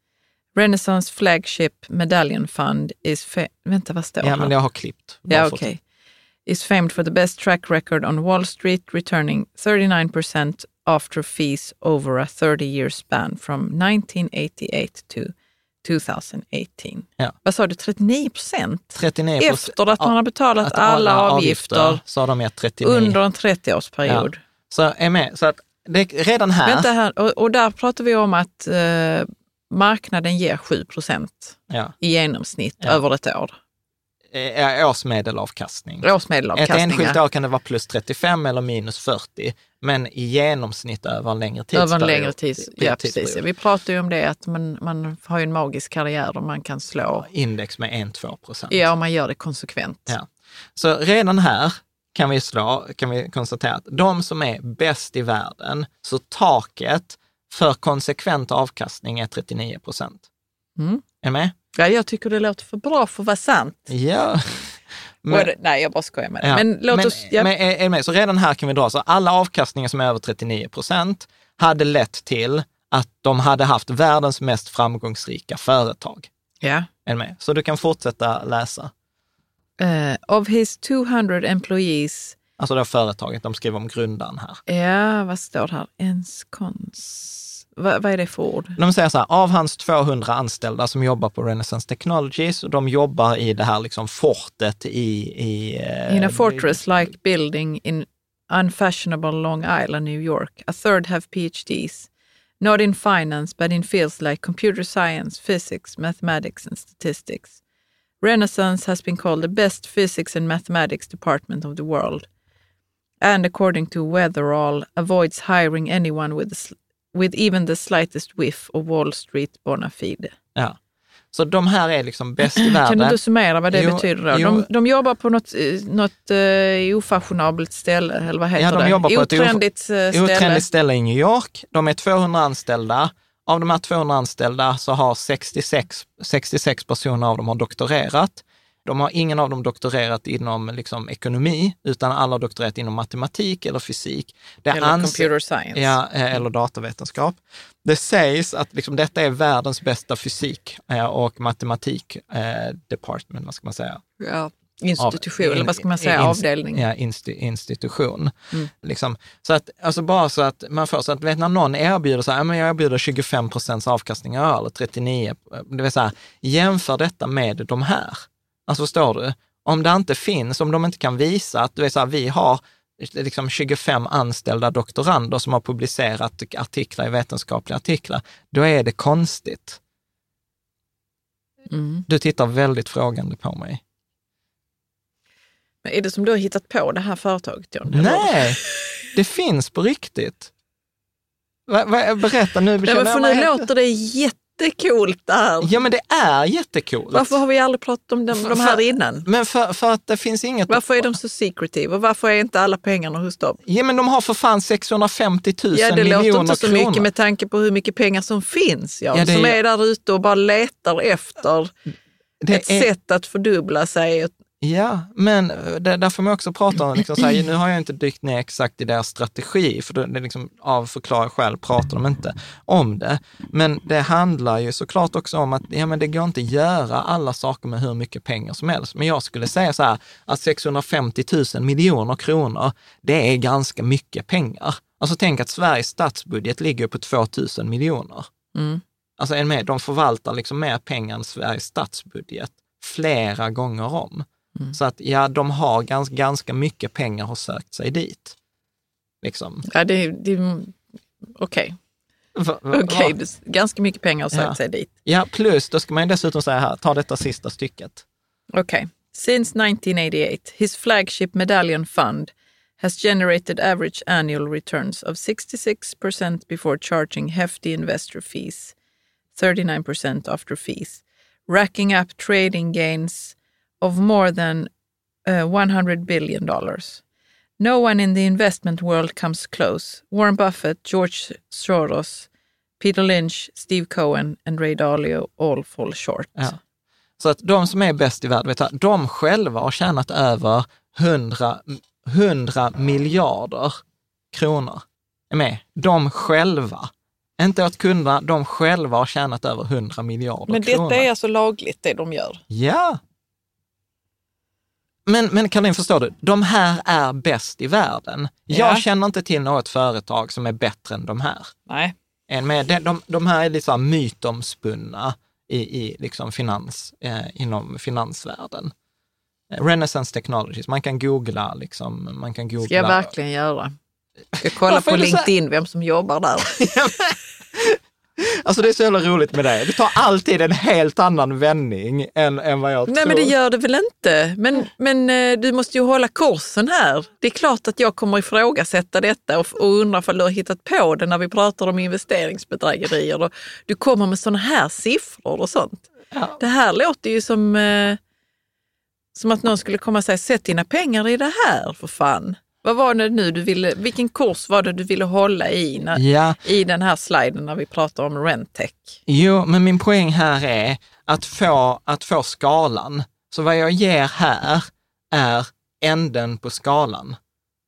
Renaissance 0.60 1.14
Flagship 1.14 1.86
Medallion 1.90 2.48
Fund 2.48 2.92
is... 3.04 3.38
Vänta, 3.66 3.94
vad 3.94 4.06
står 4.06 4.26
Ja, 4.26 4.36
men 4.36 4.52
jag 4.52 4.60
har 4.60 4.70
klippt. 4.70 5.20
Ja, 5.22 5.48
okej. 5.48 5.58
Okay. 5.58 5.78
Is 6.46 6.64
famed 6.64 6.92
for 6.92 7.04
the 7.04 7.12
best 7.12 7.40
track 7.40 7.72
record 7.72 8.06
on 8.06 8.24
Wall 8.24 8.46
Street, 8.46 8.82
returning 8.92 9.46
39% 9.58 10.66
after 10.86 11.22
fees 11.22 11.74
over 11.82 12.20
a 12.20 12.26
30-year 12.26 12.90
span 12.90 13.38
from 13.38 13.62
1988 13.82 15.04
to 15.08 15.22
2018. 15.88 17.06
Ja. 17.18 17.32
Vad 17.44 17.56
sa 17.56 17.68
du, 17.68 17.76
39 17.76 18.30
procent? 18.30 18.88
39 18.88 19.42
Efter 19.44 19.90
att 19.90 20.00
man 20.00 20.16
har 20.16 20.24
betalat 20.24 20.74
alla, 20.74 21.12
alla 21.12 21.32
avgifter, 21.32 21.80
avgifter 21.80 22.10
så 22.10 22.20
har 22.20 22.28
de 22.28 22.42
gett 22.42 22.56
39. 22.56 22.94
under 22.94 23.22
en 23.22 23.32
30-årsperiod. 23.32 24.36
Ja. 24.36 24.42
Så 24.70 24.94
är 24.98 25.10
med. 25.10 25.40
Så 25.40 25.46
att 25.46 25.56
det, 25.90 26.04
redan 26.04 26.52
här... 26.52 26.74
Vänta 26.74 26.92
här, 26.92 27.20
och, 27.20 27.30
och 27.30 27.52
där 27.52 27.72
pratar 27.72 28.04
vi 28.04 28.16
om 28.16 28.34
att 28.34 28.68
eh, 28.68 29.36
marknaden 29.70 30.38
ger 30.38 30.58
7 30.58 30.86
procent 30.86 31.58
ja. 31.68 31.94
i 32.00 32.08
genomsnitt 32.08 32.78
ja. 32.80 32.90
över 32.90 33.14
ett 33.14 33.28
år. 33.28 33.52
Årsmedelavkastning. 34.86 36.06
Årsmedelavkastning. 36.06 36.78
Ett 36.78 36.84
enskilt 36.84 37.18
år 37.18 37.30
kan 37.30 37.42
det 37.42 37.48
vara 37.48 37.60
plus 37.60 37.88
35 37.88 38.46
eller 38.46 38.62
minus 38.62 39.00
40, 39.00 39.54
men 39.82 40.08
i 40.08 40.24
genomsnitt 40.24 41.06
över 41.06 41.32
en 41.32 41.40
längre 41.40 41.64
tidsperiod. 41.64 41.90
Över 41.90 42.02
en 42.02 42.08
längre 42.08 42.34
tids, 42.34 42.70
ja, 42.76 42.96
precis. 42.96 43.38
Vi 43.38 43.54
pratar 43.54 43.94
ju 43.94 44.00
om 44.00 44.10
det 44.10 44.30
att 44.30 44.48
man, 44.48 44.78
man 44.82 45.18
har 45.24 45.38
ju 45.40 45.44
en 45.44 45.54
magisk 45.54 45.92
karriär 45.92 46.38
och 46.38 46.44
man 46.44 46.62
kan 46.62 46.80
slå 46.80 47.26
index 47.32 47.80
med 47.80 47.90
1-2 47.92 48.38
procent. 48.38 48.74
Ja, 48.74 48.92
om 48.92 49.00
man 49.00 49.12
gör 49.12 49.28
det 49.28 49.36
konsekvent. 49.36 50.02
Ja. 50.10 50.28
Så 50.74 50.98
redan 50.98 51.40
här 51.40 51.74
kan 52.14 52.30
vi, 52.30 52.42
slå, 52.42 52.88
kan 52.96 53.10
vi 53.10 53.30
konstatera 53.30 53.76
att 53.76 53.88
de 53.92 54.24
som 54.24 54.42
är 54.42 54.62
bäst 54.62 55.16
i 55.16 55.22
världen, 55.22 55.86
så 56.02 56.18
taket 56.18 57.18
för 57.54 57.74
konsekvent 57.74 58.52
avkastning 58.52 59.20
är 59.20 59.28
39 59.28 59.80
procent. 59.80 60.22
Mm. 60.80 61.02
Är 61.22 61.32
med? 61.32 61.50
Ja, 61.78 61.88
jag 61.88 62.06
tycker 62.06 62.30
det 62.30 62.40
låter 62.40 62.66
för 62.66 62.78
bra 62.78 63.08
för 63.08 63.24
att 63.24 63.28
vara 63.28 63.36
sant. 63.36 63.76
Ja. 63.88 64.42
Men, 65.22 65.46
det, 65.46 65.56
nej, 65.60 65.82
jag 65.82 65.92
bara 65.92 66.02
skojar 66.02 66.30
med 66.30 66.44
det. 66.44 66.48
Ja, 66.48 66.56
men 66.56 66.78
låt 66.82 66.98
men, 66.98 67.08
oss... 67.08 67.26
Ja. 67.32 67.44
Men, 67.44 67.54
är, 67.54 67.76
är 67.76 67.90
med? 67.90 68.06
Så 68.06 68.12
redan 68.12 68.38
här 68.38 68.54
kan 68.54 68.68
vi 68.68 68.74
dra, 68.74 68.90
så 68.90 69.00
alla 69.00 69.34
avkastningar 69.34 69.90
som 69.90 70.02
är 70.02 70.06
över 70.06 70.20
39 70.20 70.70
procent 70.70 71.28
hade 71.58 71.86
lett 71.86 72.26
till 72.26 72.64
att 72.92 73.08
de 73.22 73.40
hade 73.40 73.64
haft 73.64 73.90
världens 73.90 74.42
mest 74.42 74.70
framgångsrika 74.70 75.58
företag. 75.58 76.28
Ja. 76.60 76.84
Är 77.06 77.16
med? 77.16 77.36
Så 77.40 77.54
du 77.54 77.64
kan 77.64 77.78
fortsätta 77.78 78.44
läsa. 78.44 78.92
Uh, 79.82 80.38
of 80.38 80.48
his 80.48 80.78
200 80.78 81.48
employees 81.48 82.36
Alltså 82.60 82.76
det 82.76 82.86
företaget, 82.86 83.44
de 83.44 83.54
skriver 83.54 83.78
om 83.78 83.88
grundaren 83.88 84.40
här. 84.40 84.76
Ja, 84.76 85.24
vad 85.24 85.40
står 85.40 85.68
det 85.68 85.74
här? 85.74 85.88
Ens 85.98 86.44
konst 86.44 87.50
vad, 87.80 88.06
är 88.06 88.18
det 88.18 88.28
för 88.28 88.44
ord? 88.44 88.72
De 88.78 88.94
säger 88.94 89.10
så 89.10 89.18
här, 89.18 89.26
av 89.30 89.50
hans 89.50 89.78
200 89.78 90.34
anställda 90.34 90.88
som 90.88 91.04
jobbar 91.04 91.30
på 91.30 91.44
Renaissance 91.44 91.88
Technologies, 91.88 92.64
och 92.64 92.70
de 92.70 92.88
jobbar 92.88 93.36
i 93.38 93.54
det 93.54 93.64
här 93.64 93.80
liksom 93.80 94.08
fortet 94.08 94.86
i... 94.86 94.90
i 94.90 95.80
uh, 95.80 96.18
in 96.18 96.24
a 96.24 96.30
fortress-like 96.30 97.18
building 97.24 97.80
in 97.84 98.06
unfashionable 98.54 99.32
Long 99.32 99.66
Island, 99.84 100.06
New 100.06 100.22
York. 100.22 100.64
A 100.68 100.74
third 100.74 101.08
have 101.08 101.22
PhDs. 101.22 102.10
Not 102.62 102.82
in 102.82 102.94
finance, 102.94 103.56
but 103.58 103.72
in 103.72 103.84
fields 103.84 104.22
like 104.22 104.42
computer 104.42 104.84
science, 104.84 105.42
physics, 105.42 105.98
mathematics 105.98 106.68
and 106.68 106.78
statistics. 106.78 107.62
Renaissance 108.22 108.92
has 108.92 109.04
been 109.04 109.18
called 109.18 109.42
the 109.42 109.48
best 109.48 109.88
physics 109.88 110.36
and 110.36 110.48
mathematics 110.48 111.08
department 111.08 111.66
of 111.66 111.76
the 111.76 111.84
world. 111.84 112.28
And 113.22 113.46
according 113.46 113.86
to 113.88 114.06
Weatherall, 114.06 114.84
avoids 114.96 115.40
hiring 115.40 115.92
anyone 115.92 116.36
with 116.36 116.74
with 117.14 117.36
even 117.36 117.66
the 117.66 117.76
slightest 117.76 118.32
whiff 118.36 118.70
of 118.74 118.86
Wall 118.86 119.14
Street 119.14 119.64
bona 119.64 119.90
fide. 119.90 120.30
Ja. 120.54 120.78
Så 121.32 121.46
de 121.46 121.68
här 121.68 121.90
är 121.90 122.04
liksom 122.04 122.36
bäst 122.36 122.58
i 122.58 122.70
världen. 122.70 123.00
Kan 123.00 123.12
du 123.12 123.18
summera 123.18 123.60
vad 123.60 123.72
det 123.72 123.82
jo, 123.82 123.92
betyder 123.92 124.24
då? 124.24 124.38
De, 124.38 124.66
de, 124.70 124.88
jobbar 124.88 125.16
på 125.16 125.30
något, 125.30 125.54
eh, 125.54 125.86
något 125.86 126.32
uh, 126.32 126.98
ofashionabelt 126.98 127.74
ställe, 127.74 128.14
eller 128.14 128.40
vad 128.40 128.50
heter 128.50 128.66
ja, 128.66 128.72
de 128.72 128.84
det? 128.84 128.90
Jobbar 128.90 129.10
på 129.10 129.22
otrendigt, 129.22 129.80
ett 129.80 129.90
eh, 129.90 130.12
ställe. 130.12 130.36
otrendigt 130.36 130.66
ställe 130.66 130.94
i 130.94 131.02
New 131.02 131.18
York. 131.18 131.64
De 131.70 131.88
är 131.88 131.94
200 131.94 132.40
anställda. 132.42 133.12
Av 133.46 133.60
de 133.60 133.70
här 133.70 133.78
200 133.78 134.16
anställda 134.16 134.78
så 134.78 134.92
har 134.92 135.16
66, 135.16 136.04
66 136.24 136.84
personer 136.84 137.28
av 137.28 137.38
dem 137.38 137.48
har 137.48 137.56
doktorerat. 137.56 138.32
De 138.90 139.00
har 139.00 139.10
ingen 139.14 139.40
av 139.40 139.50
dem 139.50 139.64
doktorerat 139.64 140.28
inom 140.28 140.70
liksom, 140.70 141.10
ekonomi, 141.10 141.76
utan 141.84 142.12
alla 142.12 142.34
har 142.34 142.40
doktorerat 142.40 142.78
inom 142.78 142.94
matematik 142.94 143.66
eller 143.66 143.80
fysik. 143.80 144.36
Det 144.62 144.70
eller 144.70 145.02
computer 145.02 145.40
science. 145.40 145.80
Ja, 145.80 146.10
eh, 146.14 146.36
eller 146.36 146.50
datavetenskap. 146.50 147.36
Det 147.84 147.96
sägs 147.96 148.54
att 148.54 148.74
liksom, 148.74 148.96
detta 148.96 149.22
är 149.22 149.30
världens 149.30 149.82
bästa 149.82 150.16
fysik 150.16 150.78
eh, 150.92 151.06
och 151.06 151.40
matematik 151.40 152.18
eh, 152.34 152.76
department, 152.88 153.46
vad 153.46 153.54
ska 153.54 153.68
man 153.68 153.74
säga? 153.74 154.02
Ja. 154.24 154.52
Institution, 154.82 155.46
av, 155.46 155.52
eller 155.52 155.66
vad 155.66 155.76
ska 155.76 155.88
man 155.88 155.98
säga, 155.98 156.16
in, 156.16 156.22
avdelning? 156.22 156.80
Ja, 156.80 156.94
insti, 156.94 157.32
institution. 157.32 158.32
Mm. 158.54 158.68
Liksom. 158.82 159.18
Så 159.42 159.54
att, 159.54 159.70
alltså 159.82 160.02
bara 160.02 160.30
så 160.30 160.42
att 160.42 160.64
man 160.70 160.88
får, 160.88 161.02
så 161.02 161.12
att 161.12 161.24
vet, 161.24 161.38
när 161.38 161.50
någon 161.50 161.76
erbjuder 161.76 162.22
så 162.22 162.32
här, 162.32 162.44
men 162.44 162.58
jag 162.58 162.70
erbjuder 162.70 162.98
25 162.98 163.50
procents 163.50 163.88
avkastning 163.88 164.36
eller 164.36 164.70
39, 164.70 165.36
det 165.66 165.84
vill 165.84 165.92
säga 165.92 166.12
jämför 166.42 166.98
detta 166.98 167.28
med 167.28 167.66
de 167.66 167.82
här. 167.82 168.18
Alltså 168.70 168.84
förstår 168.84 169.14
du? 169.14 169.34
Om 169.64 169.84
det 169.84 169.90
inte 169.90 170.16
finns, 170.16 170.62
om 170.62 170.72
de 170.72 170.86
inte 170.86 170.98
kan 170.98 171.18
visa 171.18 171.62
att 171.62 171.76
du 171.76 171.86
är 171.86 171.90
så 171.90 172.00
här, 172.00 172.06
vi 172.06 172.28
har 172.28 172.60
liksom 173.12 173.50
25 173.50 174.08
anställda 174.08 174.72
doktorander 174.72 175.38
som 175.38 175.54
har 175.54 175.62
publicerat 175.62 176.44
artiklar 176.58 177.08
i 177.08 177.10
vetenskapliga 177.10 177.78
artiklar, 177.78 178.22
då 178.50 178.62
är 178.62 178.84
det 178.84 178.92
konstigt. 178.92 179.82
Mm. 181.72 182.04
Du 182.08 182.20
tittar 182.20 182.46
väldigt 182.46 182.90
frågande 182.90 183.36
på 183.36 183.56
mig. 183.56 183.84
Men 185.84 185.94
är 185.94 186.02
det 186.02 186.12
som 186.12 186.26
du 186.26 186.32
har 186.32 186.38
hittat 186.38 186.70
på 186.70 186.92
det 186.92 187.02
här 187.02 187.16
företaget, 187.16 187.76
John? 187.76 187.92
Nej, 188.04 188.56
det 189.16 189.24
finns 189.24 189.70
på 189.70 189.82
riktigt. 189.82 190.54
Berätta 191.68 192.60
nu. 192.60 192.78
Men 192.78 193.06
för 193.06 193.20
nu 193.20 193.46
låter 193.46 193.76
det 193.76 193.90
jätte 193.90 194.39
jättecoolt 194.66 195.22
det 195.26 195.34
här. 195.34 195.68
Ja, 195.72 195.80
men 195.80 195.92
det 195.92 196.00
är 196.24 196.46
jättekult. 196.46 197.08
Varför 197.12 197.38
har 197.38 197.48
vi 197.48 197.58
aldrig 197.60 197.82
pratat 197.82 198.12
om 198.12 198.26
dem, 198.26 198.44
de 198.50 198.60
här 198.60 198.76
För- 198.76 198.82
innan? 198.82 199.24
Men 199.28 199.46
för, 199.46 199.74
för 199.74 199.92
att 199.92 200.08
det 200.08 200.18
finns 200.18 200.44
inget... 200.44 200.70
Varför 200.70 200.96
är 200.96 201.02
de 201.02 201.14
så 201.14 201.30
secretive 201.30 201.96
och 201.96 202.02
varför 202.02 202.30
är 202.30 202.40
inte 202.40 202.60
alla 202.62 202.78
pengarna 202.78 203.20
hos 203.20 203.38
dem? 203.38 203.58
Ja, 203.66 203.84
men 203.84 203.96
de 203.96 204.08
har 204.08 204.22
för 204.22 204.34
fan 204.34 204.62
650 204.62 205.54
000 205.64 205.80
Ja, 205.80 205.90
det 205.92 206.04
miljoner 206.04 206.24
låter 206.28 206.40
inte 206.42 206.56
så 206.56 206.68
kronor. 206.68 206.86
mycket 206.88 207.02
med 207.04 207.16
tanke 207.16 207.48
på 207.48 207.58
hur 207.58 207.72
mycket 207.72 207.96
pengar 207.96 208.22
som 208.22 208.42
finns. 208.42 209.02
Ja, 209.02 209.18
Ja, 209.18 209.26
det 209.26 209.34
som 209.34 209.46
är- 209.46 209.50
är 209.50 209.64
där 209.64 209.86
ute 209.86 210.14
och 210.14 210.22
bara 210.22 210.36
letar 210.36 211.02
efter 211.02 211.70
Det 212.46 212.54
ett 212.56 212.70
är- 212.70 212.82
sätt 212.82 213.12
att 213.12 213.26
fördubbla 213.26 213.86
sig. 213.86 214.28
Ja, 214.62 215.00
men 215.16 215.52
eh, 215.52 215.76
det, 215.76 215.98
där 215.98 216.10
får 216.10 216.24
man 216.24 216.34
också 216.34 216.54
prata 216.54 216.86
om, 216.86 216.98
liksom 216.98 217.16
så 217.16 217.26
här, 217.26 217.44
nu 217.44 217.54
har 217.54 217.70
jag 217.70 217.78
inte 217.78 217.94
dykt 217.94 218.24
ner 218.24 218.38
exakt 218.38 218.82
i 218.82 218.86
deras 218.86 219.08
strategi, 219.08 219.82
för 219.82 219.94
det, 219.94 220.20
liksom, 220.20 220.50
av 220.62 220.86
förklara 220.86 221.30
själv 221.30 221.58
pratar 221.58 221.98
de 221.98 222.08
inte 222.08 222.36
om 222.66 223.00
det. 223.00 223.20
Men 223.38 223.80
det 223.84 224.00
handlar 224.00 224.60
ju 224.60 224.72
såklart 224.72 225.16
också 225.16 225.38
om 225.38 225.54
att 225.54 225.62
ja, 225.70 225.86
men 225.86 226.00
det 226.00 226.08
går 226.08 226.24
inte 226.24 226.42
att 226.42 226.52
göra 226.52 227.02
alla 227.02 227.34
saker 227.34 227.68
med 227.70 227.82
hur 227.82 227.94
mycket 227.94 228.24
pengar 228.24 228.54
som 228.54 228.70
helst. 228.70 228.96
Men 228.96 229.08
jag 229.08 229.24
skulle 229.24 229.48
säga 229.48 229.74
så 229.74 229.84
här, 229.84 229.98
att 230.26 230.40
650 230.40 231.24
000 231.56 231.64
miljoner 231.64 232.16
kronor, 232.16 232.72
det 233.02 233.34
är 233.34 233.38
ganska 233.38 233.84
mycket 233.84 234.28
pengar. 234.28 234.76
Alltså 235.00 235.16
tänk 235.16 235.40
att 235.40 235.50
Sveriges 235.50 235.88
statsbudget 235.88 236.62
ligger 236.62 236.88
på 236.88 237.00
2 237.00 237.26
000 237.58 237.68
miljoner. 237.68 238.26
Mm. 238.58 238.82
Alltså 239.18 239.44
med, 239.46 239.66
de 239.66 239.80
förvaltar 239.80 240.34
liksom 240.34 240.60
mer 240.60 240.78
pengar 240.78 241.16
än 241.16 241.24
Sveriges 241.24 241.64
statsbudget 241.64 242.52
flera 242.84 243.50
gånger 243.50 243.94
om. 243.94 244.24
Mm. 244.60 244.74
Så 244.74 244.86
att 244.86 245.00
ja, 245.02 245.28
de 245.28 245.52
har 245.52 245.84
ganska, 245.84 246.16
ganska 246.16 246.54
mycket 246.54 246.94
pengar 246.94 247.26
har 247.26 247.36
sökt 247.36 247.74
sig 247.74 247.92
dit. 247.92 248.36
Liksom. 249.22 249.64
Ja, 249.74 249.84
det, 249.84 250.08
det, 250.12 250.38
Okej, 251.36 251.76
Okej, 252.62 253.14
va- 253.14 253.20
det- 253.20 253.40
ganska 253.46 253.82
mycket 253.82 254.02
pengar 254.02 254.26
har 254.26 254.30
sökt 254.30 254.44
Ja. 254.44 254.56
sig 254.56 254.70
dit. 254.70 254.90
Ja, 255.04 255.28
plus 255.32 255.70
då 255.70 255.80
ska 255.80 255.94
man 255.94 256.04
ju 256.04 256.08
dessutom 256.10 256.42
säga 256.42 256.60
här, 256.60 256.76
ta 256.76 256.94
detta 256.94 257.18
sista 257.18 257.50
stycket. 257.50 258.06
Okay. 258.54 258.86
Since 259.14 259.60
1988, 259.68 260.52
his 260.58 260.76
flagship 260.76 261.34
medallion 261.34 261.86
fund 261.86 262.32
has 262.82 262.98
generated 263.02 263.60
average 263.60 264.04
annual 264.08 264.48
returns 264.52 265.04
of 265.04 265.18
66% 265.18 266.48
before 266.48 266.78
charging 266.82 267.28
hefty 267.30 267.74
investor 267.74 268.22
fees, 268.22 268.76
39% 269.42 270.28
after 270.34 270.56
fees, 270.56 271.04
racking 271.48 271.96
up 271.96 272.18
trading 272.18 272.72
gains 272.72 273.36
of 273.82 274.00
more 274.00 274.32
than 274.32 274.68
uh, 275.28 275.46
100 275.48 276.06
billion 276.06 276.46
dollars. 276.46 277.04
No 277.60 277.80
one 277.80 278.04
in 278.04 278.16
the 278.16 278.26
investment 278.26 278.82
world 278.82 279.16
comes 279.16 279.48
close. 279.48 280.04
Warren 280.12 280.36
Buffett, 280.36 280.84
George 280.84 281.34
Soros, 281.50 282.30
Peter 282.82 283.04
Lynch, 283.04 283.50
Steve 283.56 283.86
Cohen 283.86 284.38
and 284.46 284.60
Ray 284.60 284.76
Dalio 284.76 285.28
all 285.38 285.64
fall 285.64 285.94
short. 285.94 286.28
Ja. 286.34 286.54
Så 287.22 287.30
att 287.30 287.40
de 287.40 287.68
som 287.68 287.82
är 287.82 287.94
bäst 287.94 288.26
i 288.26 288.28
världen, 288.28 288.48
vet 288.48 288.58
du, 288.58 288.78
de 288.78 289.08
själva 289.08 289.60
har 289.60 289.72
tjänat 289.72 290.12
över 290.12 290.66
100, 291.00 291.62
100 292.08 292.72
miljarder 292.78 293.74
kronor. 294.38 294.82
Är 295.30 295.36
med? 295.36 295.58
De 295.76 296.12
själva. 296.12 296.90
Inte 297.42 297.66
åt 297.66 297.78
kunderna, 297.78 298.22
de 298.22 298.46
själva 298.46 298.98
har 298.98 299.06
tjänat 299.06 299.46
över 299.46 299.64
100 299.64 300.04
miljarder 300.04 300.52
Men 300.54 300.64
kronor. 300.64 300.90
detta 300.90 301.04
är 301.04 301.10
alltså 301.10 301.28
lagligt 301.28 301.78
det 301.82 301.94
de 301.94 302.14
gör? 302.14 302.40
Ja. 302.48 303.00
Men, 305.12 305.26
men 305.26 305.50
Caroline, 305.50 305.74
förstår 305.74 306.00
du? 306.00 306.14
De 306.22 306.44
här 306.44 306.82
är 306.86 307.14
bäst 307.14 307.62
i 307.62 307.68
världen. 307.68 308.28
Jag 308.46 308.72
Ja. 308.72 308.76
känner 308.76 309.06
inte 309.06 309.22
till 309.22 309.42
något 309.42 309.70
företag 309.70 310.32
som 310.32 310.46
är 310.46 310.52
bättre 310.52 310.96
än 310.96 311.06
de 311.06 311.22
här. 311.22 311.48
Nej. 311.70 311.96
Än 312.32 312.48
med, 312.48 312.66
de, 312.66 312.80
de, 312.80 313.02
de 313.08 313.28
här 313.28 313.46
är 313.46 313.72
här 313.72 313.78
mytomspunna 313.78 315.14
i, 315.50 315.58
i 315.58 315.96
liksom 316.00 316.32
finans, 316.32 316.94
eh, 317.02 317.42
inom 317.42 317.80
finansvärlden. 317.80 318.72
Eh, 319.54 319.64
Renaissance 319.66 320.14
Technologies, 320.14 320.68
man 320.68 320.82
kan 320.82 321.00
googla 321.00 321.54
liksom, 321.54 322.20
man 322.20 322.34
kan 322.34 322.48
googla. 322.48 322.66
Ska 322.66 322.76
jag 322.76 322.88
verkligen 322.88 323.30
göra? 323.32 323.72
Jag 324.44 324.54
kolla 324.54 324.74
Varför 324.74 324.92
på 324.92 324.98
LinkedIn 324.98 325.50
vem 325.50 325.66
som 325.66 325.84
jobbar 325.84 326.20
där? 326.20 326.40
Alltså 328.44 328.62
det 328.62 328.70
är 328.70 328.74
så 328.74 328.84
jävla 328.84 329.00
roligt 329.00 329.36
med 329.36 329.46
det. 329.46 329.66
Du 329.66 329.72
tar 329.72 329.90
alltid 329.96 330.42
en 330.42 330.52
helt 330.52 331.00
annan 331.00 331.40
vändning 331.40 332.08
än, 332.16 332.40
än 332.40 332.62
vad 332.62 332.74
jag 332.74 332.88
Nej 332.88 332.96
tror. 332.96 333.08
men 333.08 333.16
det 333.16 333.24
gör 333.24 333.50
det 333.50 333.58
väl 333.58 333.76
inte. 333.76 334.36
Men, 334.38 334.66
men 334.78 335.10
eh, 335.10 335.40
du 335.40 335.52
måste 335.52 335.78
ju 335.78 335.84
hålla 335.84 336.08
kursen 336.08 336.68
här. 336.68 337.06
Det 337.20 337.28
är 337.28 337.32
klart 337.32 337.68
att 337.68 337.80
jag 337.80 337.96
kommer 337.96 338.18
ifrågasätta 338.18 339.02
detta 339.02 339.40
och, 339.40 339.48
och 339.54 339.80
undra 339.80 340.04
om 340.08 340.18
du 340.18 340.24
har 340.24 340.30
hittat 340.30 340.64
på 340.64 340.96
det 340.96 341.06
när 341.06 341.18
vi 341.18 341.30
pratar 341.30 341.68
om 341.68 341.80
investeringsbedrägerier. 341.80 343.22
Och 343.22 343.34
du 343.66 343.76
kommer 343.76 344.06
med 344.06 344.20
sådana 344.20 344.38
här 344.38 344.70
siffror 344.70 345.42
och 345.42 345.50
sånt. 345.50 345.82
Ja. 346.14 346.38
Det 346.40 346.48
här 346.48 346.74
låter 346.74 347.10
ju 347.10 347.22
som, 347.22 347.56
eh, 347.56 347.98
som 349.20 349.32
att 349.32 349.44
någon 349.44 349.58
skulle 349.58 349.78
komma 349.78 349.98
och 349.98 350.06
säga, 350.06 350.18
sätt 350.18 350.44
dina 350.44 350.66
pengar 350.66 351.08
i 351.08 351.18
det 351.18 351.32
här 351.46 351.74
för 351.74 351.88
fan. 351.88 352.36
Vad 352.70 352.76
var 352.76 352.94
det 352.94 353.10
nu 353.10 353.32
du 353.32 353.42
ville, 353.42 353.74
vilken 353.78 354.10
kurs 354.10 354.50
var 354.50 354.62
det 354.62 354.74
du 354.74 354.84
ville 354.84 355.06
hålla 355.06 355.50
i 355.52 355.80
när, 355.80 356.00
Ja, 356.00 356.36
i 356.46 356.64
den 356.64 356.82
här 356.82 356.96
sliden 356.96 357.46
när 357.46 357.56
vi 357.56 357.66
pratar 357.66 358.04
om 358.04 358.18
Rentec? 358.18 358.72
Jo, 359.06 359.46
men 359.46 359.64
min 359.64 359.80
poäng 359.80 360.12
här 360.12 360.46
är 360.46 360.78
att 361.06 361.26
få, 361.26 361.80
att 361.84 362.04
få 362.04 362.24
skalan. 362.24 363.04
Så 363.36 363.42
vad 363.42 363.58
jag 363.58 363.72
ger 363.72 364.08
här 364.08 364.64
är 365.16 365.48
änden 365.86 366.38
på 366.38 366.50
skalan. 366.50 367.16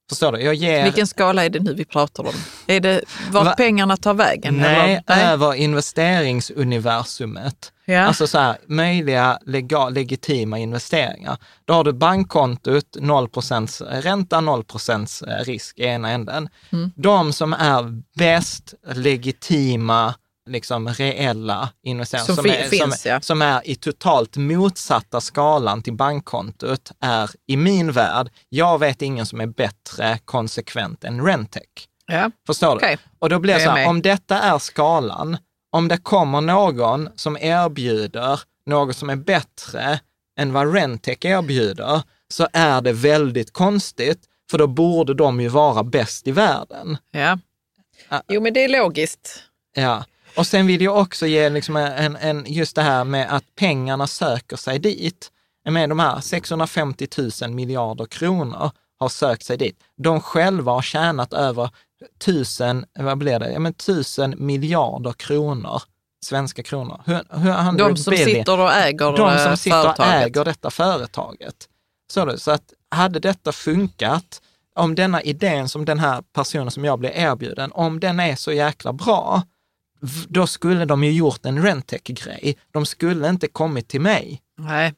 Förstår 0.09 0.31
du? 0.31 0.39
Jag 0.41 0.55
ger 0.55 0.83
Vilken 0.83 1.07
skala 1.07 1.45
är 1.45 1.49
det 1.49 1.59
nu 1.59 1.73
vi 1.73 1.85
pratar 1.85 2.23
om? 2.23 2.33
Är 2.67 2.79
det 2.79 3.01
vart 3.31 3.45
Va- 3.45 3.53
pengarna 3.57 3.97
tar 3.97 4.13
vägen? 4.13 4.57
nej, 4.57 5.03
eller? 5.07 5.31
över 5.33 5.53
investeringsuniversumet. 5.53 7.71
Ja. 7.91 8.01
Alltså 8.01 8.27
så 8.27 8.37
här, 8.37 8.57
möjliga 8.67 9.39
legal, 9.45 9.93
legitima 9.93 10.57
investeringar. 10.57 11.37
Då 11.65 11.73
har 11.73 11.83
du 11.83 11.93
bankkontot, 11.93 12.97
0% 12.97 14.01
ränta, 14.01 14.37
0% 14.37 15.43
risk 15.43 15.79
i 15.79 15.83
ena 15.83 16.09
änden. 16.09 16.49
Mm. 16.69 16.91
De 16.95 17.33
som 17.33 17.53
är 17.53 18.01
bäst 18.17 18.73
legitima, 18.93 20.15
liksom 20.49 20.89
reella 20.89 21.69
investeringar, 21.83 22.25
Som 22.25 22.35
som, 22.35 22.45
är, 22.45 22.63
finns, 22.63 23.01
som, 23.01 23.11
ja. 23.11 23.21
som 23.21 23.41
är 23.41 23.67
i 23.67 23.75
totalt 23.75 24.37
motsatta 24.37 25.21
skalan 25.21 25.83
till 25.83 25.93
bankkontot, 25.93 26.91
är 26.99 27.29
i 27.47 27.57
min 27.57 27.91
värld, 27.91 28.29
jag 28.49 28.79
vet 28.79 29.01
ingen 29.01 29.25
som 29.25 29.41
är 29.41 29.47
bättre 29.47 30.19
konsekvent 30.25 31.03
än 31.03 31.25
Rentec. 31.25 31.63
Ja. 32.05 32.31
Förstår 32.47 32.75
Okej. 32.75 32.97
du? 33.03 33.09
Och 33.19 33.29
då 33.29 33.39
blir 33.39 33.53
det 33.53 33.59
så 33.59 33.69
här, 33.69 33.87
om 33.87 34.01
detta 34.01 34.39
är 34.39 34.59
skalan, 34.59 35.37
om 35.72 35.88
det 35.88 35.97
kommer 35.97 36.41
någon 36.41 37.09
som 37.15 37.38
erbjuder 37.38 38.39
något 38.65 38.97
som 38.97 39.09
är 39.09 39.15
bättre 39.15 39.99
än 40.39 40.53
vad 40.53 40.74
Rentec 40.74 41.17
erbjuder, 41.22 42.01
så 42.28 42.47
är 42.53 42.82
det 42.82 42.93
väldigt 42.93 43.53
konstigt, 43.53 44.19
för 44.51 44.57
då 44.57 44.67
borde 44.67 45.13
de 45.13 45.41
ju 45.41 45.47
vara 45.47 45.84
bäst 45.84 46.28
i 46.28 46.32
världen. 46.32 46.97
ja. 48.09 48.22
Jo, 48.28 48.41
men 48.41 48.53
det 48.53 48.63
är 48.63 48.69
logiskt. 48.69 49.43
Ja. 49.76 50.05
Och 50.38 50.47
sen 50.47 50.67
vill 50.67 50.82
jag 50.82 50.97
också 50.97 51.28
ge 51.28 51.49
liksom 51.49 51.76
en, 51.76 52.15
en, 52.15 52.45
just 52.47 52.76
det 52.76 52.82
här 52.82 53.03
med 53.03 53.36
att 53.36 53.43
pengarna 53.55 54.07
söker 54.07 54.55
sig 54.55 54.80
dit. 54.80 55.32
Menar, 55.65 55.88
de 55.88 55.99
här 55.99 56.19
650 56.19 57.07
000 57.41 57.51
miljarder 57.51 58.05
kronor 58.05 58.72
har 58.99 59.09
sökt 59.09 59.43
sig 59.43 59.57
dit. 59.57 59.80
De 59.97 60.22
själva 60.22 60.72
har 60.72 60.82
tjänat 60.82 61.34
över 61.34 61.69
tusen, 62.19 62.85
vad 62.99 63.17
blir 63.17 63.39
det, 63.39 63.51
ja 63.51 63.59
men 63.59 63.73
tusen 63.73 64.35
miljarder 64.37 65.13
kronor, 65.13 65.81
svenska 66.25 66.63
kronor. 66.63 67.01
Hur, 67.05 67.13
hur, 67.29 67.77
De 67.77 67.97
som 67.97 68.13
sitter 68.17 68.59
och 68.59 68.73
äger 68.73 69.17
de 69.17 69.29
eh, 69.29 69.43
som 69.45 69.57
sitter 69.57 69.77
och 69.89 69.95
företaget. 69.95 70.25
äger 70.27 70.45
detta 70.45 70.69
företaget. 70.71 71.55
Så, 72.13 72.37
så 72.37 72.51
att 72.51 72.73
hade 72.91 73.19
detta 73.19 73.51
funkat, 73.51 74.41
om 74.75 74.95
denna 74.95 75.21
idén 75.21 75.69
som 75.69 75.85
den 75.85 75.99
här 75.99 76.23
personen 76.33 76.71
som 76.71 76.85
jag 76.85 76.99
blev 76.99 77.11
erbjuden, 77.15 77.71
om 77.71 77.99
den 77.99 78.19
är 78.19 78.35
så 78.35 78.51
jäkla 78.51 78.93
bra, 78.93 79.41
då 80.27 80.47
skulle 80.47 80.85
de 80.85 81.03
ju 81.03 81.11
gjort 81.11 81.45
en 81.45 81.63
Rentec-grej. 81.63 82.57
De 82.71 82.85
skulle 82.85 83.29
inte 83.29 83.47
kommit 83.47 83.87
till 83.87 84.01
mig. 84.01 84.41
Nej, 84.57 84.93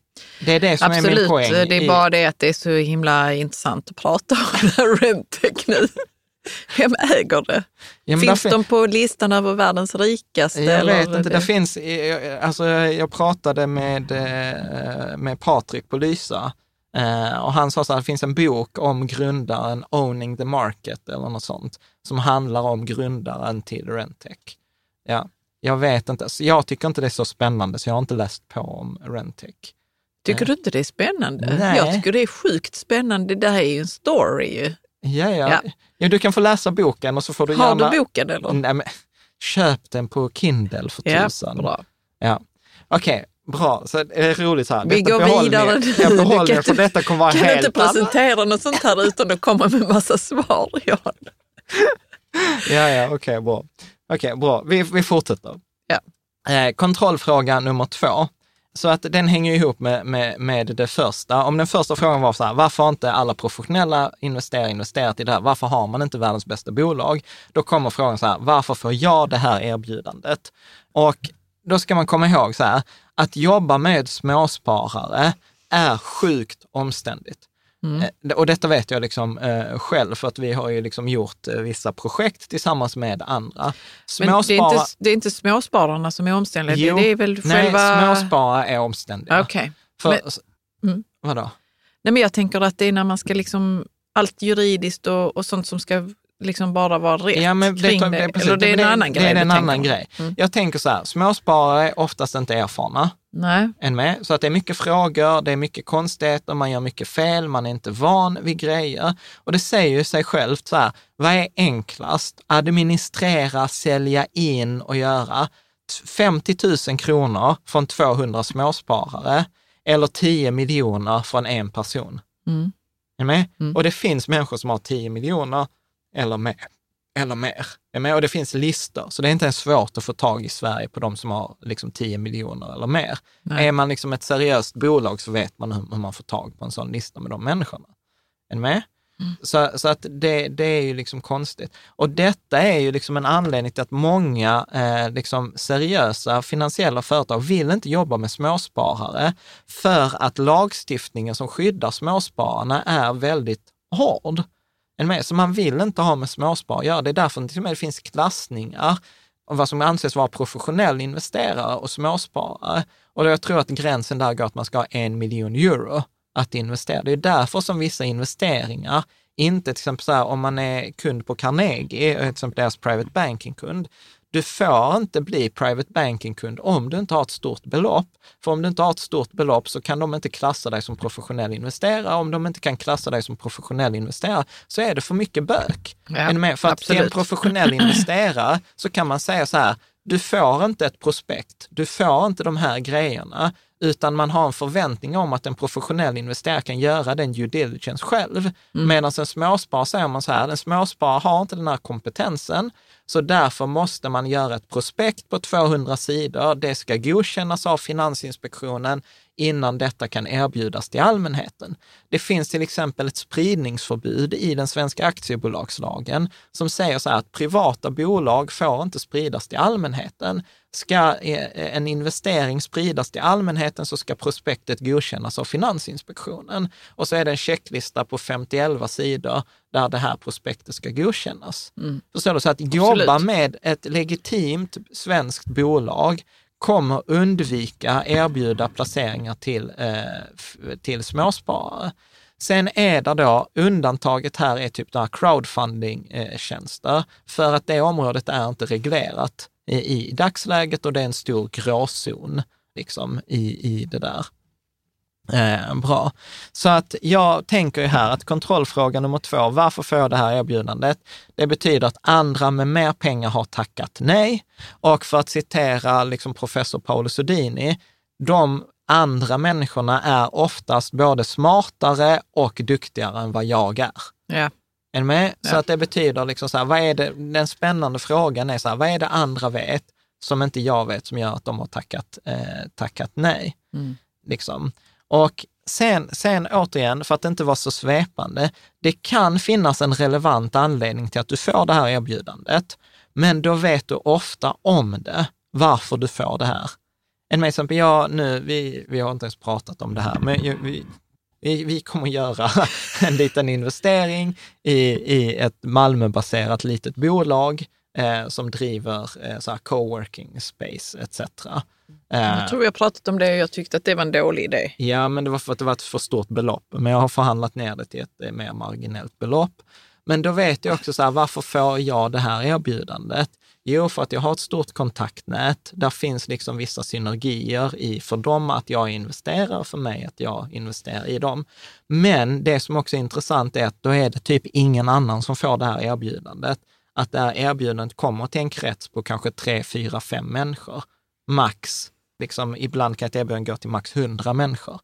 Det 0.45 0.51
är 0.51 0.59
det 0.59 0.77
som 0.77 0.91
är 0.91 0.95
min 1.01 1.05
absolut. 1.05 1.27
poäng. 1.29 1.51
Det 1.51 1.61
är 1.61 1.81
i- 1.81 1.87
bara 1.87 2.09
det 2.09 2.25
att 2.25 2.39
det 2.39 2.49
är 2.49 2.53
så 2.53 2.69
himla 2.69 3.33
intressant 3.33 3.89
att 3.89 3.95
prata 3.95 4.35
om 4.77 4.97
Rentec 5.01 5.67
nu. 5.67 5.87
Vem 6.77 6.91
äger 7.13 7.41
det? 7.47 7.63
Ja, 8.05 8.17
Finns 8.17 8.43
de 8.43 8.63
på 8.63 8.85
listan 8.85 9.31
över 9.31 9.53
världens 9.53 9.95
rikaste? 9.95 10.63
Jag 10.63 10.85
vet 10.85 11.07
inte, 11.07 11.29
det 11.29 11.41
finns, 11.41 11.77
eh, 11.77 12.45
alltså 12.45 12.65
jag 12.67 13.11
pratade 13.11 13.67
med, 13.67 14.11
eh, 14.11 15.17
med 15.17 15.39
Patrik 15.39 15.89
på 15.89 15.97
Lysa 15.97 16.53
eh, 16.97 17.37
och 17.43 17.53
han 17.53 17.71
sa 17.71 17.83
så 17.83 17.93
här, 17.93 17.99
det 17.99 18.05
finns 18.05 18.23
en 18.23 18.33
bok 18.33 18.79
om 18.79 19.07
grundaren 19.07 19.85
Owning 19.89 20.37
the 20.37 20.45
Market 20.45 21.09
eller 21.09 21.29
något 21.29 21.43
sånt, 21.43 21.79
som 22.07 22.19
handlar 22.19 22.61
om 22.61 22.85
grundaren 22.85 23.61
till 23.61 23.89
Rentec. 23.89 24.37
Ja, 25.07 25.29
jag 25.59 25.77
vet 25.77 26.09
inte, 26.09 26.29
så 26.29 26.43
jag 26.43 26.65
tycker 26.65 26.87
inte 26.87 27.01
det 27.01 27.07
är 27.07 27.09
så 27.09 27.25
spännande 27.25 27.79
så 27.79 27.89
jag 27.89 27.93
har 27.93 27.99
inte 27.99 28.15
läst 28.15 28.47
på 28.47 28.61
om 28.61 28.97
Rentec. 29.05 29.55
Tycker 30.25 30.45
du 30.45 30.53
inte 30.53 30.71
det 30.71 30.79
är 30.79 30.83
spännande? 30.83 31.55
Nej. 31.59 31.77
Jag 31.77 31.93
tycker 31.93 32.11
det 32.11 32.19
är 32.19 32.27
sjukt 32.27 32.75
spännande. 32.75 33.35
Det 33.35 33.49
här 33.49 33.61
är 33.61 33.73
ju 33.73 33.79
en 33.79 33.87
story 33.87 34.55
ju. 34.55 34.73
Ja, 35.03 35.29
ja. 35.31 35.61
Ja. 35.97 36.07
du 36.07 36.19
kan 36.19 36.33
få 36.33 36.39
läsa 36.39 36.71
boken 36.71 37.17
och 37.17 37.23
så 37.23 37.33
får 37.33 37.47
du 37.47 37.55
Har 37.55 37.67
gärna... 37.67 37.89
du 37.89 37.97
boken 37.97 38.29
eller? 38.29 38.53
Nej, 38.53 38.73
men, 38.73 38.87
köp 39.39 39.91
den 39.91 40.07
på 40.07 40.29
Kindle 40.33 40.89
för 40.89 41.03
Ja, 41.05 41.23
tusan. 41.23 41.57
bra. 41.57 41.83
Ja. 42.19 42.39
Okej, 42.87 43.25
bra. 43.51 43.83
Så 43.85 44.03
det 44.03 44.15
är 44.15 44.35
roligt 44.35 44.69
här. 44.69 44.85
Vi 44.85 45.01
Detta 45.01 45.17
går 45.17 45.41
vidare. 45.43 45.79
Ni. 45.79 45.95
Jag 45.99 46.17
behåller 46.17 46.45
Du 46.45 46.53
kan 46.53 46.63
för 46.63 46.73
detta 46.73 47.03
kommer 47.03 47.19
vara 47.19 47.31
Kan 47.31 47.41
helt 47.43 47.65
inte 47.65 47.71
presentera 47.79 48.45
något 48.45 48.61
sånt 48.61 48.83
här 48.83 49.03
utan 49.07 49.31
att 49.31 49.41
komma 49.41 49.67
med 49.67 49.89
massa 49.89 50.17
svar? 50.17 50.69
Ja. 50.85 50.97
Ja, 52.69 52.89
ja, 52.89 53.09
okej, 53.15 53.41
bra. 53.41 53.63
Okej, 54.13 54.35
bra. 54.35 54.61
Vi, 54.61 54.83
vi 54.83 55.03
fortsätter. 55.03 55.59
Ja. 55.87 56.53
Eh, 56.53 56.73
kontrollfråga 56.73 57.59
nummer 57.59 57.85
två. 57.85 58.27
Så 58.75 58.87
att 58.87 59.01
den 59.01 59.27
hänger 59.27 59.53
ihop 59.53 59.79
med, 59.79 60.05
med, 60.05 60.39
med 60.39 60.75
det 60.75 60.87
första. 60.87 61.43
Om 61.43 61.57
den 61.57 61.67
första 61.67 61.95
frågan 61.95 62.21
var 62.21 62.33
så 62.33 62.43
här, 62.43 62.53
varför 62.53 62.83
har 62.83 62.89
inte 62.89 63.11
alla 63.11 63.33
professionella 63.33 64.11
investerare 64.19 64.69
investerat 64.69 65.19
i 65.19 65.23
det 65.23 65.31
här? 65.31 65.41
Varför 65.41 65.67
har 65.67 65.87
man 65.87 66.01
inte 66.01 66.17
världens 66.17 66.45
bästa 66.45 66.71
bolag? 66.71 67.25
Då 67.51 67.63
kommer 67.63 67.89
frågan 67.89 68.17
så 68.17 68.25
här, 68.25 68.37
varför 68.39 68.73
får 68.73 68.93
jag 68.93 69.29
det 69.29 69.37
här 69.37 69.61
erbjudandet? 69.61 70.51
Och 70.91 71.17
då 71.65 71.79
ska 71.79 71.95
man 71.95 72.05
komma 72.05 72.27
ihåg 72.27 72.55
så 72.55 72.63
här, 72.63 72.81
att 73.15 73.35
jobba 73.35 73.77
med 73.77 74.09
småsparare 74.09 75.33
är 75.69 75.97
sjukt 75.97 76.65
omständigt. 76.71 77.39
Eh, 77.83 78.31
Och 78.31 78.45
detta 78.45 78.67
vet 78.67 78.91
jag 78.91 79.01
liksom 79.01 79.37
eh, 79.37 79.79
själv, 79.79 80.15
för 80.15 80.27
att 80.27 80.39
vi 80.39 80.53
har 80.53 80.69
ju 80.69 80.81
liksom 80.81 81.07
gjort 81.07 81.47
eh, 81.47 81.53
vissa 81.55 81.93
projekt 81.93 82.49
tillsammans 82.49 82.95
med 82.95 83.21
andra. 83.21 83.63
Men 84.19 84.27
det 84.27 84.33
är, 84.33 84.41
Småspara- 84.41 84.73
inte, 84.73 84.85
det 84.99 85.09
är 85.09 85.13
inte 85.13 85.31
småspararna 85.31 86.11
som 86.11 86.27
är 86.27 86.33
omständliga, 86.35 86.75
Jo, 86.77 86.97
det 86.97 87.11
är 87.11 87.15
väl 87.15 87.41
Nej, 87.43 87.63
själva... 87.63 88.15
småsparare 88.15 88.65
är 88.65 88.79
omständiga. 88.79 89.41
Okej. 89.41 89.71
För, 90.01 90.09
Men- 90.09 90.19
Mm. 90.91 91.03
Vadå? 91.21 91.49
Nej, 92.03 92.11
men 92.11 92.21
jag 92.21 92.33
tänker 92.33 92.61
att 92.61 92.77
det 92.77 92.85
är 92.85 92.91
när 92.91 93.03
man 93.03 93.17
ska 93.17 93.33
liksom, 93.33 93.85
allt 94.15 94.41
juridiskt 94.41 95.07
och, 95.07 95.37
och 95.37 95.45
sånt 95.45 95.67
som 95.67 95.79
ska 95.79 96.09
liksom 96.43 96.73
bara 96.73 96.97
vara 96.97 97.17
rätt 97.17 97.41
Ja, 97.41 97.53
men 97.53 97.77
kring 97.77 97.99
det. 98.11 98.17
är 98.17 98.27
precis- 98.29 98.47
Eller 98.47 98.57
det 98.57 98.67
är 98.69 98.73
en 98.73 98.77
men 98.79 98.87
annan 98.87 99.13
grej 99.13 99.23
Det 99.23 99.29
är 99.39 99.41
en 99.41 99.51
annan 99.51 99.83
grej. 99.83 100.07
Mm. 100.19 100.33
Jag 100.37 100.51
tänker 100.51 100.79
så 100.79 100.89
här, 100.89 101.03
småsparare 101.03 101.89
är 101.89 101.99
oftast 101.99 102.35
inte 102.35 102.53
erfarna 102.55 103.09
Nej. 103.33 103.69
än 103.81 103.95
med. 103.95 104.15
Så 104.21 104.33
att 104.33 104.41
det 104.41 104.47
är 104.47 104.51
mycket 104.51 104.77
frågor, 104.77 105.41
det 105.41 105.51
är 105.51 105.55
mycket 105.55 105.85
konstigheter, 105.85 106.53
man 106.53 106.71
gör 106.71 106.79
mycket 106.79 107.07
fel, 107.07 107.47
man 107.47 107.65
är 107.65 107.69
inte 107.69 107.91
van 107.91 108.37
vid 108.41 108.57
grejer. 108.57 109.15
Och 109.35 109.51
det 109.51 109.59
säger 109.59 109.97
ju 109.97 110.03
sig 110.03 110.23
självt 110.23 110.67
så 110.67 110.75
här, 110.75 110.91
vad 111.15 111.31
är 111.31 111.47
enklast? 111.57 112.41
Administrera, 112.47 113.67
sälja 113.67 114.25
in 114.33 114.81
och 114.81 114.95
göra 114.95 115.49
50 116.05 116.55
000 116.89 116.97
kronor 116.97 117.55
från 117.65 117.87
200 117.87 118.43
småsparare 118.43 119.45
eller 119.85 120.07
10 120.07 120.51
miljoner 120.51 121.19
från 121.19 121.45
en 121.45 121.71
person. 121.71 122.21
Mm. 122.47 122.71
Är 123.17 123.23
med? 123.25 123.45
Mm. 123.59 123.75
Och 123.75 123.83
det 123.83 123.91
finns 123.91 124.27
människor 124.27 124.57
som 124.57 124.69
har 124.69 124.77
10 124.77 125.09
miljoner 125.09 125.67
eller 126.13 126.37
mer. 126.37 126.67
Eller 127.19 127.35
mer. 127.99 128.15
Och 128.15 128.21
det 128.21 128.27
finns 128.27 128.53
listor, 128.53 129.09
så 129.09 129.21
det 129.21 129.27
är 129.27 129.31
inte 129.31 129.45
ens 129.45 129.57
svårt 129.57 129.97
att 129.97 130.03
få 130.03 130.13
tag 130.13 130.45
i 130.45 130.49
Sverige 130.49 130.89
på 130.89 130.99
de 130.99 131.15
som 131.15 131.31
har 131.31 131.55
liksom 131.61 131.91
10 131.91 132.17
miljoner 132.17 132.73
eller 132.73 132.87
mer. 132.87 133.19
Nej. 133.41 133.67
Är 133.67 133.71
man 133.71 133.89
liksom 133.89 134.13
ett 134.13 134.23
seriöst 134.23 134.75
bolag 134.75 135.21
så 135.21 135.31
vet 135.31 135.59
man 135.59 135.71
hur, 135.71 135.87
hur 135.91 135.97
man 135.97 136.13
får 136.13 136.23
tag 136.23 136.59
på 136.59 136.65
en 136.65 136.71
sån 136.71 136.91
lista 136.91 137.19
med 137.19 137.31
de 137.31 137.43
människorna. 137.43 137.87
Är 138.49 138.55
ni 138.55 138.61
med? 138.61 138.81
Mm. 139.19 139.33
Så, 139.41 139.69
så 139.75 139.87
att 139.87 140.05
det, 140.09 140.47
det 140.47 140.65
är 140.65 140.81
ju 140.81 140.93
liksom 140.93 141.21
konstigt. 141.21 141.73
Och 141.85 142.09
detta 142.09 142.61
är 142.61 142.79
ju 142.79 142.91
liksom 142.91 143.17
en 143.17 143.25
anledning 143.25 143.71
till 143.71 143.81
att 143.81 143.91
många 143.91 144.65
eh, 144.73 145.09
liksom 145.11 145.53
seriösa 145.55 146.41
finansiella 146.41 147.01
företag 147.01 147.39
vill 147.39 147.71
inte 147.71 147.89
jobba 147.89 148.17
med 148.17 148.31
småsparare 148.31 149.33
för 149.67 150.23
att 150.23 150.37
lagstiftningen 150.37 151.35
som 151.35 151.47
skyddar 151.47 151.91
småspararna 151.91 152.83
är 152.83 153.13
väldigt 153.13 153.69
hård 153.95 154.43
än 155.01 155.07
ni? 155.07 155.23
Så 155.23 155.35
man 155.35 155.53
vill 155.53 155.81
inte 155.81 156.01
ha 156.01 156.15
med 156.15 156.29
småsparare 156.29 156.79
att 156.79 156.85
göra. 156.85 157.01
Det 157.01 157.09
är 157.09 157.13
därför 157.13 157.41
det 157.41 157.47
till 157.47 157.57
och 157.57 157.63
med 157.63 157.77
finns 157.77 157.99
klassningar 157.99 158.97
av 159.51 159.57
vad 159.57 159.69
som 159.69 159.81
anses 159.81 160.15
vara 160.15 160.27
professionell 160.27 161.01
investerare 161.01 161.75
och 161.75 161.89
småsparare. 161.89 162.83
Och 163.13 163.25
jag 163.25 163.41
tror 163.41 163.59
att 163.59 163.69
gränsen 163.69 164.17
där 164.17 164.33
går 164.33 164.45
att 164.45 164.55
man 164.55 164.65
ska 164.65 164.77
ha 164.77 164.85
en 164.85 165.17
miljon 165.17 165.55
euro 165.55 166.03
att 166.35 166.55
investera. 166.55 167.03
Det 167.03 167.11
är 167.11 167.17
därför 167.17 167.61
som 167.61 167.79
vissa 167.79 168.05
investeringar 168.05 169.03
inte, 169.35 169.73
till 169.73 169.81
exempel 169.81 170.03
så 170.03 170.11
här, 170.11 170.23
om 170.23 170.39
man 170.39 170.59
är 170.59 170.91
kund 170.91 171.25
på 171.25 171.35
Carnegie, 171.35 172.13
eh, 172.13 172.19
till 172.19 172.29
exempel 172.29 172.55
deras 172.55 172.77
private 172.77 173.09
banking-kund, 173.13 173.87
du 174.33 174.41
får 174.41 174.95
inte 174.95 175.21
bli 175.21 175.49
private 175.49 175.91
banking-kund 175.93 176.59
om 176.61 176.89
du 176.89 176.99
inte 176.99 177.13
har 177.13 177.21
ett 177.21 177.31
stort 177.31 177.63
belopp. 177.63 178.07
För 178.43 178.51
om 178.51 178.61
du 178.61 178.67
inte 178.67 178.81
har 178.81 178.91
ett 178.91 178.99
stort 178.99 179.31
belopp 179.31 179.69
så 179.69 179.81
kan 179.81 179.99
de 179.99 180.13
inte 180.15 180.29
klassa 180.29 180.69
dig 180.69 180.81
som 180.81 180.97
professionell 180.97 181.53
investerare. 181.53 182.15
Om 182.15 182.31
de 182.31 182.47
inte 182.47 182.59
kan 182.59 182.77
klassa 182.77 183.11
dig 183.11 183.23
som 183.23 183.37
professionell 183.37 183.95
investerare 183.95 184.45
så 184.67 184.81
är 184.81 184.95
det 184.95 185.01
för 185.01 185.15
mycket 185.15 185.43
bök. 185.43 185.95
Ja? 186.07 186.57
För 186.57 186.69
att 186.69 186.77
till 186.77 186.91
en 186.91 186.97
absolut. 186.97 187.13
professionell 187.13 187.73
investerare 187.81 188.59
så 188.75 188.89
kan 188.89 189.07
man 189.07 189.19
säga 189.19 189.45
så 189.45 189.57
här, 189.57 189.75
du 190.05 190.19
får 190.19 190.65
inte 190.65 190.85
ett 190.85 190.99
prospekt, 190.99 191.67
du 191.69 191.85
får 191.85 192.25
inte 192.25 192.43
de 192.43 192.57
här 192.57 192.79
grejerna, 192.79 193.53
utan 193.79 194.15
man 194.15 194.31
har 194.31 194.45
en 194.45 194.53
förväntning 194.53 195.17
om 195.17 195.33
att 195.33 195.45
en 195.45 195.55
professionell 195.55 196.17
investerare 196.17 196.61
kan 196.61 196.79
göra 196.79 197.15
den 197.15 197.31
due 197.31 197.47
diligence 197.47 198.05
själv. 198.05 198.51
Medan 198.71 199.11
en 199.17 199.25
småsparare 199.25 199.85
säger 199.85 200.07
man 200.07 200.21
så 200.21 200.31
här, 200.31 200.47
en 200.47 200.57
småsparare 200.57 201.19
har 201.19 201.41
inte 201.41 201.55
den 201.55 201.67
här 201.67 201.77
kompetensen, 201.77 202.71
så 203.05 203.21
därför 203.21 203.65
måste 203.65 204.09
man 204.09 204.27
göra 204.27 204.55
ett 204.55 204.69
prospekt 204.69 205.29
på 205.29 205.39
200 205.39 205.97
sidor. 205.97 206.55
Det 206.55 206.75
ska 206.75 206.97
godkännas 206.97 207.65
av 207.65 207.77
Finansinspektionen 207.77 209.01
innan 209.35 209.77
detta 209.77 210.07
kan 210.07 210.27
erbjudas 210.27 210.89
till 210.89 211.01
allmänheten. 211.01 211.75
Det 212.09 212.19
finns 212.19 212.49
till 212.49 212.61
exempel 212.61 213.07
ett 213.07 213.17
spridningsförbud 213.17 214.33
i 214.33 214.55
den 214.55 214.67
svenska 214.67 215.05
aktiebolagslagen 215.05 216.29
som 216.51 216.69
säger 216.69 216.99
så 216.99 217.09
här 217.09 217.17
att 217.17 217.31
privata 217.31 217.91
bolag 217.91 218.51
får 218.51 218.83
inte 218.83 218.99
spridas 218.99 219.47
till 219.47 219.57
allmänheten. 219.57 220.43
Ska 220.71 221.15
eh, 221.15 221.75
en 221.75 221.87
investering 221.87 222.61
spridas 222.61 223.11
till 223.11 223.21
allmänheten 223.21 223.85
så 223.85 223.97
ska 223.97 224.15
prospektet 224.15 224.79
godkännas 224.79 225.39
av 225.39 225.43
Finansinspektionen. 225.45 226.69
Och 226.95 227.07
så 227.07 227.15
är 227.15 227.25
det 227.25 227.31
en 227.31 227.37
checklista 227.37 228.05
på 228.05 228.17
51 228.17 228.91
sidor 228.91 229.43
där 229.73 229.89
det 229.89 229.97
här 229.97 230.17
prospektet 230.17 230.75
ska 230.75 230.89
godkännas. 230.89 231.73
Förstår 232.13 232.33
du? 232.33 232.39
Så 232.39 232.49
att 232.49 232.73
jobba 232.75 233.19
med 233.19 233.55
ett 233.61 233.85
legitimt 233.85 234.77
svenskt 234.91 235.45
bolag 235.45 236.23
kommer 236.63 237.03
undvika 237.07 238.03
erbjuda 238.05 238.69
placeringar 238.69 239.33
till, 239.33 239.71
eh, 239.77 240.77
till 240.81 241.03
småsparare. 241.03 241.91
Sen 242.41 242.69
är 242.75 243.01
det 243.01 243.13
då, 243.13 243.47
undantaget 243.55 244.37
här 244.37 244.57
är 244.57 244.69
typ 244.69 244.93
några 244.93 245.07
crowdfunding-tjänster, 245.07 247.03
för 247.25 247.53
att 247.53 247.67
det 247.67 247.81
området 247.81 248.29
är 248.29 248.49
inte 248.49 248.65
reglerat 248.65 249.49
i, 249.67 249.75
i 249.75 250.11
dagsläget 250.11 250.85
och 250.85 250.93
det 250.93 251.01
är 251.01 251.05
en 251.05 251.13
stor 251.13 251.49
gråzon 251.51 252.41
liksom, 252.75 253.21
i, 253.27 253.67
i 253.73 253.85
det 253.85 253.99
där. 253.99 254.25
Eh, 255.31 255.75
bra. 255.75 256.11
Så 256.51 256.69
att 256.69 256.95
jag 257.01 257.47
tänker 257.47 257.81
ju 257.81 257.87
här 257.87 258.09
att 258.11 258.23
kontrollfråga 258.23 258.99
nummer 258.99 259.17
två, 259.17 259.49
varför 259.49 259.83
får 259.83 259.97
jag 259.97 260.09
det 260.09 260.17
här 260.17 260.33
erbjudandet? 260.33 260.97
Det 261.35 261.47
betyder 261.47 261.87
att 261.87 261.97
andra 262.01 262.51
med 262.51 262.67
mer 262.67 262.93
pengar 262.93 263.29
har 263.29 263.43
tackat 263.43 263.97
nej. 264.01 264.43
Och 264.69 265.05
för 265.05 265.19
att 265.19 265.29
citera 265.29 266.03
liksom 266.03 266.33
professor 266.33 266.79
Paolo 266.79 267.09
Sodini, 267.09 267.79
de 268.23 268.63
andra 268.87 269.37
människorna 269.37 270.01
är 270.01 270.35
oftast 270.35 270.91
både 270.91 271.23
smartare 271.23 272.21
och 272.35 272.61
duktigare 272.63 273.21
än 273.21 273.31
vad 273.31 273.45
jag 273.45 273.79
är. 273.79 273.91
Ja. 274.27 274.49
Är 274.95 274.99
ni 274.99 275.03
med? 275.03 275.33
Så 275.41 275.55
Ja. 275.55 275.59
att 275.59 275.67
det 275.67 275.77
betyder 275.77 276.25
liksom 276.25 276.49
så 276.49 276.57
här, 276.57 276.65
vad 276.65 276.79
är 276.79 276.93
det, 276.93 277.11
den 277.15 277.47
spännande 277.47 277.99
frågan 277.99 278.49
är 278.49 278.57
så 278.57 278.69
här, 278.69 278.75
vad 278.75 278.89
är 278.89 278.99
det 278.99 279.07
andra 279.07 279.49
vet 279.49 279.83
som 280.25 280.41
inte 280.43 280.59
jag 280.61 280.85
vet 280.85 281.05
som 281.05 281.17
gör 281.17 281.33
att 281.33 281.45
de 281.45 281.59
har 281.59 281.65
tackat, 281.67 282.17
eh, 282.25 282.37
tackat 282.75 283.11
nej? 283.13 283.55
Mm. 283.73 283.97
Liksom. 284.27 284.71
Och 285.13 285.45
sen, 285.69 286.09
sen 286.11 286.47
återigen, 286.51 287.03
för 287.03 287.15
att 287.15 287.25
inte 287.25 287.43
vara 287.43 287.55
så 287.55 287.71
svepande, 287.71 288.51
det 288.81 288.91
kan 288.91 289.39
finnas 289.39 289.81
en 289.81 289.93
relevant 289.93 290.55
anledning 290.55 291.09
till 291.09 291.21
att 291.21 291.27
du 291.27 291.37
får 291.37 291.65
det 291.65 291.73
här 291.73 291.87
erbjudandet, 291.87 292.77
men 293.13 293.41
då 293.41 293.53
vet 293.53 293.87
du 293.87 293.95
ofta 293.95 294.55
om 294.61 294.97
det, 294.99 295.27
varför 295.51 295.97
du 295.97 296.07
får 296.07 296.37
det 296.37 296.45
här. 296.45 296.71
En 297.29 297.39
med 297.39 297.47
exempel, 297.47 297.77
jag 297.77 298.11
nu, 298.11 298.39
vi, 298.39 298.85
vi 298.89 298.99
har 298.99 299.11
inte 299.11 299.25
ens 299.25 299.35
pratat 299.35 299.81
om 299.81 299.95
det 299.95 300.01
här, 300.01 300.19
men 300.19 300.41
vi, 300.63 300.85
vi, 301.41 301.63
vi 301.63 301.79
kommer 301.79 302.07
göra 302.07 302.49
en 303.01 303.15
liten 303.15 303.49
investering 303.49 304.37
i, 304.63 304.77
i 305.17 305.35
ett 305.35 305.63
Malmöbaserat 305.63 306.63
litet 306.63 306.95
bolag 306.95 307.65
eh, 307.97 308.27
som 308.27 308.51
driver 308.51 309.09
eh, 309.25 309.39
så 309.39 309.51
här 309.51 309.57
coworking 309.57 310.41
space 310.41 310.99
etc. 310.99 311.21
Eh, 312.13 312.21
Jag 312.21 312.47
tror 312.47 312.59
vi 312.59 312.65
har 312.65 312.71
pratat 312.71 313.07
om 313.07 313.19
det 313.19 313.31
och 313.31 313.37
jag 313.37 313.51
tyckte 313.51 313.77
att 313.77 313.85
det 313.85 313.95
var 313.95 314.01
en 314.01 314.11
dålig 314.11 314.43
idé. 314.43 314.71
Ja, 314.77 315.07
men 315.09 315.23
det 315.23 315.29
var 315.29 315.39
för 315.39 315.51
att 315.53 315.59
det 315.59 315.65
var 315.65 315.73
ett 315.73 315.81
för 315.81 315.97
stort 315.97 316.27
belopp. 316.27 316.65
Men 316.71 316.91
jag 316.91 316.99
har 316.99 317.07
förhandlat 317.07 317.55
ner 317.55 317.75
det 317.75 317.85
till 317.85 318.01
ett 318.01 318.21
eh, 318.23 318.31
mer 318.31 318.53
marginellt 318.53 319.19
belopp. 319.19 319.61
Men 320.05 320.21
då 320.21 320.31
vet 320.31 320.65
jag 320.65 320.73
också 320.73 320.93
så 320.93 321.03
här, 321.03 321.11
varför 321.11 321.41
får 321.41 321.79
jag 321.79 322.11
det 322.11 322.19
här 322.19 322.43
erbjudandet? 322.43 323.29
Jo, 323.65 323.89
för 323.89 324.03
att 324.03 324.11
jag 324.11 324.21
har 324.21 324.31
ett 324.31 324.39
stort 324.39 324.71
kontaktnät. 324.73 325.71
Där 325.73 325.89
finns 325.89 326.27
liksom 326.27 326.57
vissa 326.57 326.83
synergier 326.83 327.75
i 327.75 327.99
för 327.99 328.17
dem 328.17 328.49
att 328.49 328.69
jag 328.69 328.89
investerar, 328.89 329.63
för 329.63 329.77
mig 329.77 330.05
att 330.05 330.19
jag 330.19 330.51
investerar 330.51 331.05
i 331.07 331.19
dem. 331.19 331.45
Men 331.87 332.43
det 332.43 332.59
som 332.59 332.77
också 332.77 332.95
är 332.95 332.99
intressant 332.99 333.55
är 333.55 333.65
att 333.65 333.83
då 333.83 333.89
är 333.89 334.09
det 334.09 334.19
typ 334.19 334.45
ingen 334.45 334.89
annan 334.89 335.21
som 335.21 335.35
får 335.35 335.57
det 335.57 335.65
här 335.65 335.81
erbjudandet. 335.83 336.59
att 336.95 337.11
det 337.11 337.19
här 337.19 337.33
erbjudandet 337.37 337.97
kommer 337.97 338.27
till 338.27 338.41
en 338.41 338.49
krets 338.49 338.87
på 338.89 339.03
kanske 339.03 339.31
tre, 339.31 339.63
fyra, 339.63 339.99
fem 339.99 340.25
människor. 340.25 340.83
Max, 341.27 341.91
liksom, 342.19 342.55
ibland 342.55 342.97
kan 342.97 343.05
ett 343.05 343.15
erbjudande 343.15 343.51
gå 343.51 343.57
till 343.57 343.69
max 343.69 343.95
hundra 343.95 344.33
människor. 344.33 344.79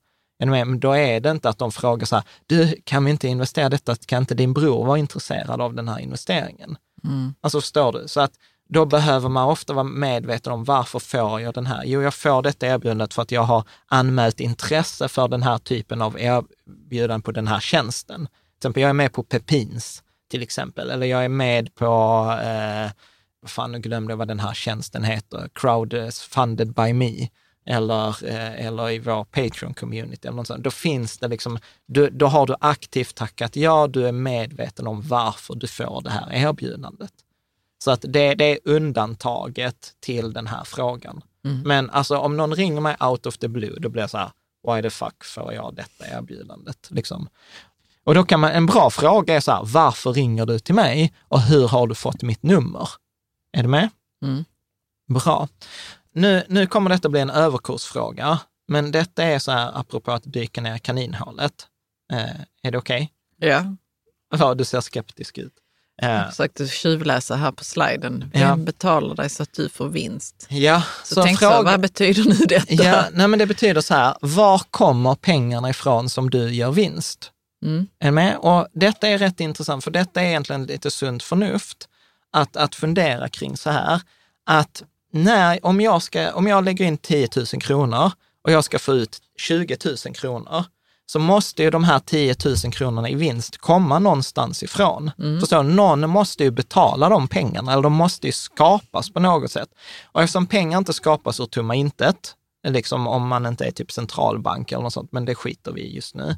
Men 0.45 0.79
då 0.79 0.91
är 0.91 1.19
det 1.19 1.31
inte 1.31 1.49
att 1.49 1.57
de 1.57 1.71
frågar 1.71 2.05
så 2.05 2.15
här, 2.15 2.25
du, 2.45 2.75
kan 2.83 3.05
vi 3.05 3.11
inte 3.11 3.27
investera 3.27 3.69
detta? 3.69 3.95
Kan 3.95 4.23
inte 4.23 4.35
din 4.35 4.53
bror 4.53 4.85
vara 4.85 4.97
intresserad 4.97 5.61
av 5.61 5.73
den 5.73 5.87
här 5.87 5.99
investeringen? 5.99 6.77
Mm. 7.03 7.33
Alltså 7.41 7.61
förstår 7.61 7.91
du? 7.91 8.07
Så 8.07 8.21
att 8.21 8.31
då 8.69 8.85
behöver 8.85 9.29
man 9.29 9.47
ofta 9.47 9.73
vara 9.73 9.83
medveten 9.83 10.53
om 10.53 10.63
varför 10.63 10.99
får 10.99 11.41
jag 11.41 11.53
den 11.53 11.65
här? 11.65 11.83
Jo, 11.85 12.01
jag 12.01 12.13
får 12.13 12.41
detta 12.41 12.67
erbjudandet 12.67 13.13
för 13.13 13.21
att 13.21 13.31
jag 13.31 13.41
har 13.41 13.63
anmält 13.87 14.39
intresse 14.39 15.07
för 15.07 15.27
den 15.27 15.43
här 15.43 15.57
typen 15.57 16.01
av 16.01 16.19
erbjudande 16.19 17.23
på 17.23 17.31
den 17.31 17.47
här 17.47 17.59
tjänsten. 17.59 18.27
Till 18.27 18.57
exempel, 18.57 18.81
jag 18.81 18.89
är 18.89 18.93
med 18.93 19.13
på 19.13 19.23
Pepins 19.23 20.03
till 20.31 20.41
exempel, 20.41 20.89
eller 20.89 21.07
jag 21.07 21.25
är 21.25 21.29
med 21.29 21.75
på, 21.75 21.85
eh, 22.43 22.91
fan, 23.47 23.71
nu 23.71 23.79
glömde 23.79 24.11
jag 24.11 24.17
vad 24.17 24.27
den 24.27 24.39
här 24.39 24.53
tjänsten 24.53 25.03
heter, 25.03 25.49
Crowd 25.53 26.13
Funded 26.13 26.73
by 26.73 26.93
Me 26.93 27.29
eller, 27.65 28.27
eh, 28.27 28.65
eller 28.65 28.89
i 28.89 28.99
vår 28.99 29.23
Patreon-community 29.23 30.27
eller 30.27 30.35
något 30.35 30.47
sånt. 30.47 30.63
Då 30.63 30.71
finns 30.71 31.17
det 31.17 31.27
liksom, 31.27 31.59
du, 31.85 32.09
då 32.09 32.27
har 32.27 32.47
du 32.47 32.55
aktivt 32.59 33.15
tackat 33.15 33.55
ja, 33.55 33.87
du 33.87 34.07
är 34.07 34.11
medveten 34.11 34.87
om 34.87 35.01
varför 35.01 35.55
du 35.55 35.67
får 35.67 36.01
det 36.01 36.09
här 36.09 36.33
erbjudandet. 36.33 37.11
Så 37.83 37.91
att 37.91 38.05
det, 38.07 38.35
det 38.35 38.45
är 38.45 38.59
undantaget 38.63 39.93
till 39.99 40.33
den 40.33 40.47
här 40.47 40.63
frågan. 40.63 41.21
Mm. 41.45 41.61
Men 41.61 41.89
alltså 41.89 42.17
om 42.17 42.37
någon 42.37 42.55
ringer 42.55 42.81
mig 42.81 42.95
out 42.99 43.25
of 43.25 43.37
the 43.37 43.47
blue, 43.47 43.75
då 43.79 43.89
blir 43.89 44.03
jag 44.03 44.09
så 44.09 44.17
här, 44.17 44.31
why 44.67 44.81
the 44.81 44.89
fuck 44.89 45.23
får 45.23 45.53
jag 45.53 45.75
detta 45.75 46.17
erbjudandet? 46.17 46.87
Liksom. 46.91 47.29
Och 48.03 48.15
då 48.15 48.23
kan 48.23 48.39
man, 48.39 48.51
en 48.51 48.65
bra 48.65 48.89
fråga 48.89 49.35
är 49.35 49.39
så 49.39 49.51
här, 49.51 49.61
varför 49.63 50.13
ringer 50.13 50.45
du 50.45 50.59
till 50.59 50.75
mig 50.75 51.13
och 51.27 51.41
hur 51.41 51.67
har 51.67 51.87
du 51.87 51.95
fått 51.95 52.21
mitt 52.21 52.43
nummer? 52.43 52.89
Är 53.57 53.63
du 53.63 53.69
med? 53.69 53.89
Mm. 54.25 54.45
Bra. 55.13 55.47
Nu, 56.13 56.43
nu 56.49 56.67
kommer 56.67 56.89
detta 56.89 57.09
bli 57.09 57.19
en 57.19 57.29
överkursfråga, 57.29 58.39
men 58.67 58.91
detta 58.91 59.23
är 59.23 59.39
så 59.39 59.51
här, 59.51 59.79
apropå 59.79 60.11
att 60.11 60.23
dyka 60.25 60.61
ner 60.61 60.75
i 60.75 60.79
kaninhålet. 60.79 61.67
Eh, 62.13 62.41
är 62.63 62.71
det 62.71 62.77
okej? 62.77 63.11
Okay? 63.37 63.49
Ja. 63.49 63.75
Ja, 64.37 64.53
du 64.53 64.65
ser 64.65 64.81
skeptisk 64.81 65.37
ut. 65.37 65.53
Jag 66.01 66.29
försökte 66.29 66.67
tjuvläsa 66.67 67.35
här 67.35 67.51
på 67.51 67.63
sliden. 67.63 68.29
Vem 68.33 68.41
ja. 68.41 68.55
betalar 68.55 69.15
dig 69.15 69.29
så 69.29 69.43
att 69.43 69.53
du 69.53 69.69
får 69.69 69.89
vinst? 69.89 70.47
Ja, 70.49 70.83
så, 71.03 71.15
så 71.15 71.23
tänk 71.23 71.39
fråga... 71.39 71.57
så, 71.57 71.63
vad 71.63 71.81
betyder 71.81 72.23
nu 72.23 72.35
detta? 72.45 72.73
Ja, 72.73 73.05
nej, 73.13 73.27
men 73.27 73.39
det 73.39 73.45
betyder 73.45 73.81
så 73.81 73.93
här, 73.93 74.15
var 74.21 74.61
kommer 74.71 75.15
pengarna 75.15 75.69
ifrån 75.69 76.09
som 76.09 76.29
du 76.29 76.53
gör 76.53 76.71
vinst? 76.71 77.31
Mm. 77.65 77.87
Är 77.99 78.11
med? 78.11 78.37
Och 78.37 78.67
detta 78.73 79.07
är 79.07 79.17
rätt 79.17 79.39
intressant, 79.39 79.83
för 79.83 79.91
detta 79.91 80.21
är 80.21 80.25
egentligen 80.25 80.65
lite 80.65 80.91
sunt 80.91 81.23
förnuft 81.23 81.89
att, 82.31 82.57
att 82.57 82.75
fundera 82.75 83.29
kring 83.29 83.57
så 83.57 83.69
här, 83.69 84.01
att 84.45 84.83
när, 85.11 85.65
om, 85.65 85.81
jag 85.81 86.03
ska, 86.03 86.33
om 86.33 86.47
jag 86.47 86.63
lägger 86.63 86.85
in 86.85 86.97
10 86.97 87.29
000 87.35 87.45
kronor 87.45 88.11
och 88.43 88.51
jag 88.51 88.63
ska 88.63 88.79
få 88.79 88.93
ut 88.93 89.21
20 89.37 89.77
000 89.85 90.15
kronor, 90.15 90.63
så 91.05 91.19
måste 91.19 91.63
ju 91.63 91.69
de 91.69 91.83
här 91.83 91.99
10 91.99 92.35
000 92.45 92.55
kronorna 92.73 93.09
i 93.09 93.15
vinst 93.15 93.57
komma 93.57 93.99
någonstans 93.99 94.63
ifrån. 94.63 95.11
Mm. 95.19 95.39
Förstår 95.39 95.63
du? 95.63 95.69
Någon 95.69 96.09
måste 96.09 96.43
ju 96.43 96.51
betala 96.51 97.09
de 97.09 97.27
pengarna, 97.27 97.71
eller 97.71 97.83
de 97.83 97.93
måste 97.93 98.27
ju 98.27 98.33
skapas 98.33 99.09
på 99.09 99.19
något 99.19 99.51
sätt. 99.51 99.69
Och 100.05 100.21
eftersom 100.21 100.47
pengar 100.47 100.77
inte 100.77 100.93
skapas 100.93 101.39
ur 101.39 101.45
tomma 101.45 101.75
intet, 101.75 102.35
liksom 102.67 103.07
om 103.07 103.27
man 103.27 103.45
inte 103.45 103.65
är 103.65 103.71
typ 103.71 103.91
centralbank 103.91 104.71
eller 104.71 104.83
något 104.83 104.93
sånt, 104.93 105.11
men 105.11 105.25
det 105.25 105.35
skiter 105.35 105.71
vi 105.71 105.81
i 105.81 105.95
just 105.95 106.15
nu, 106.15 106.35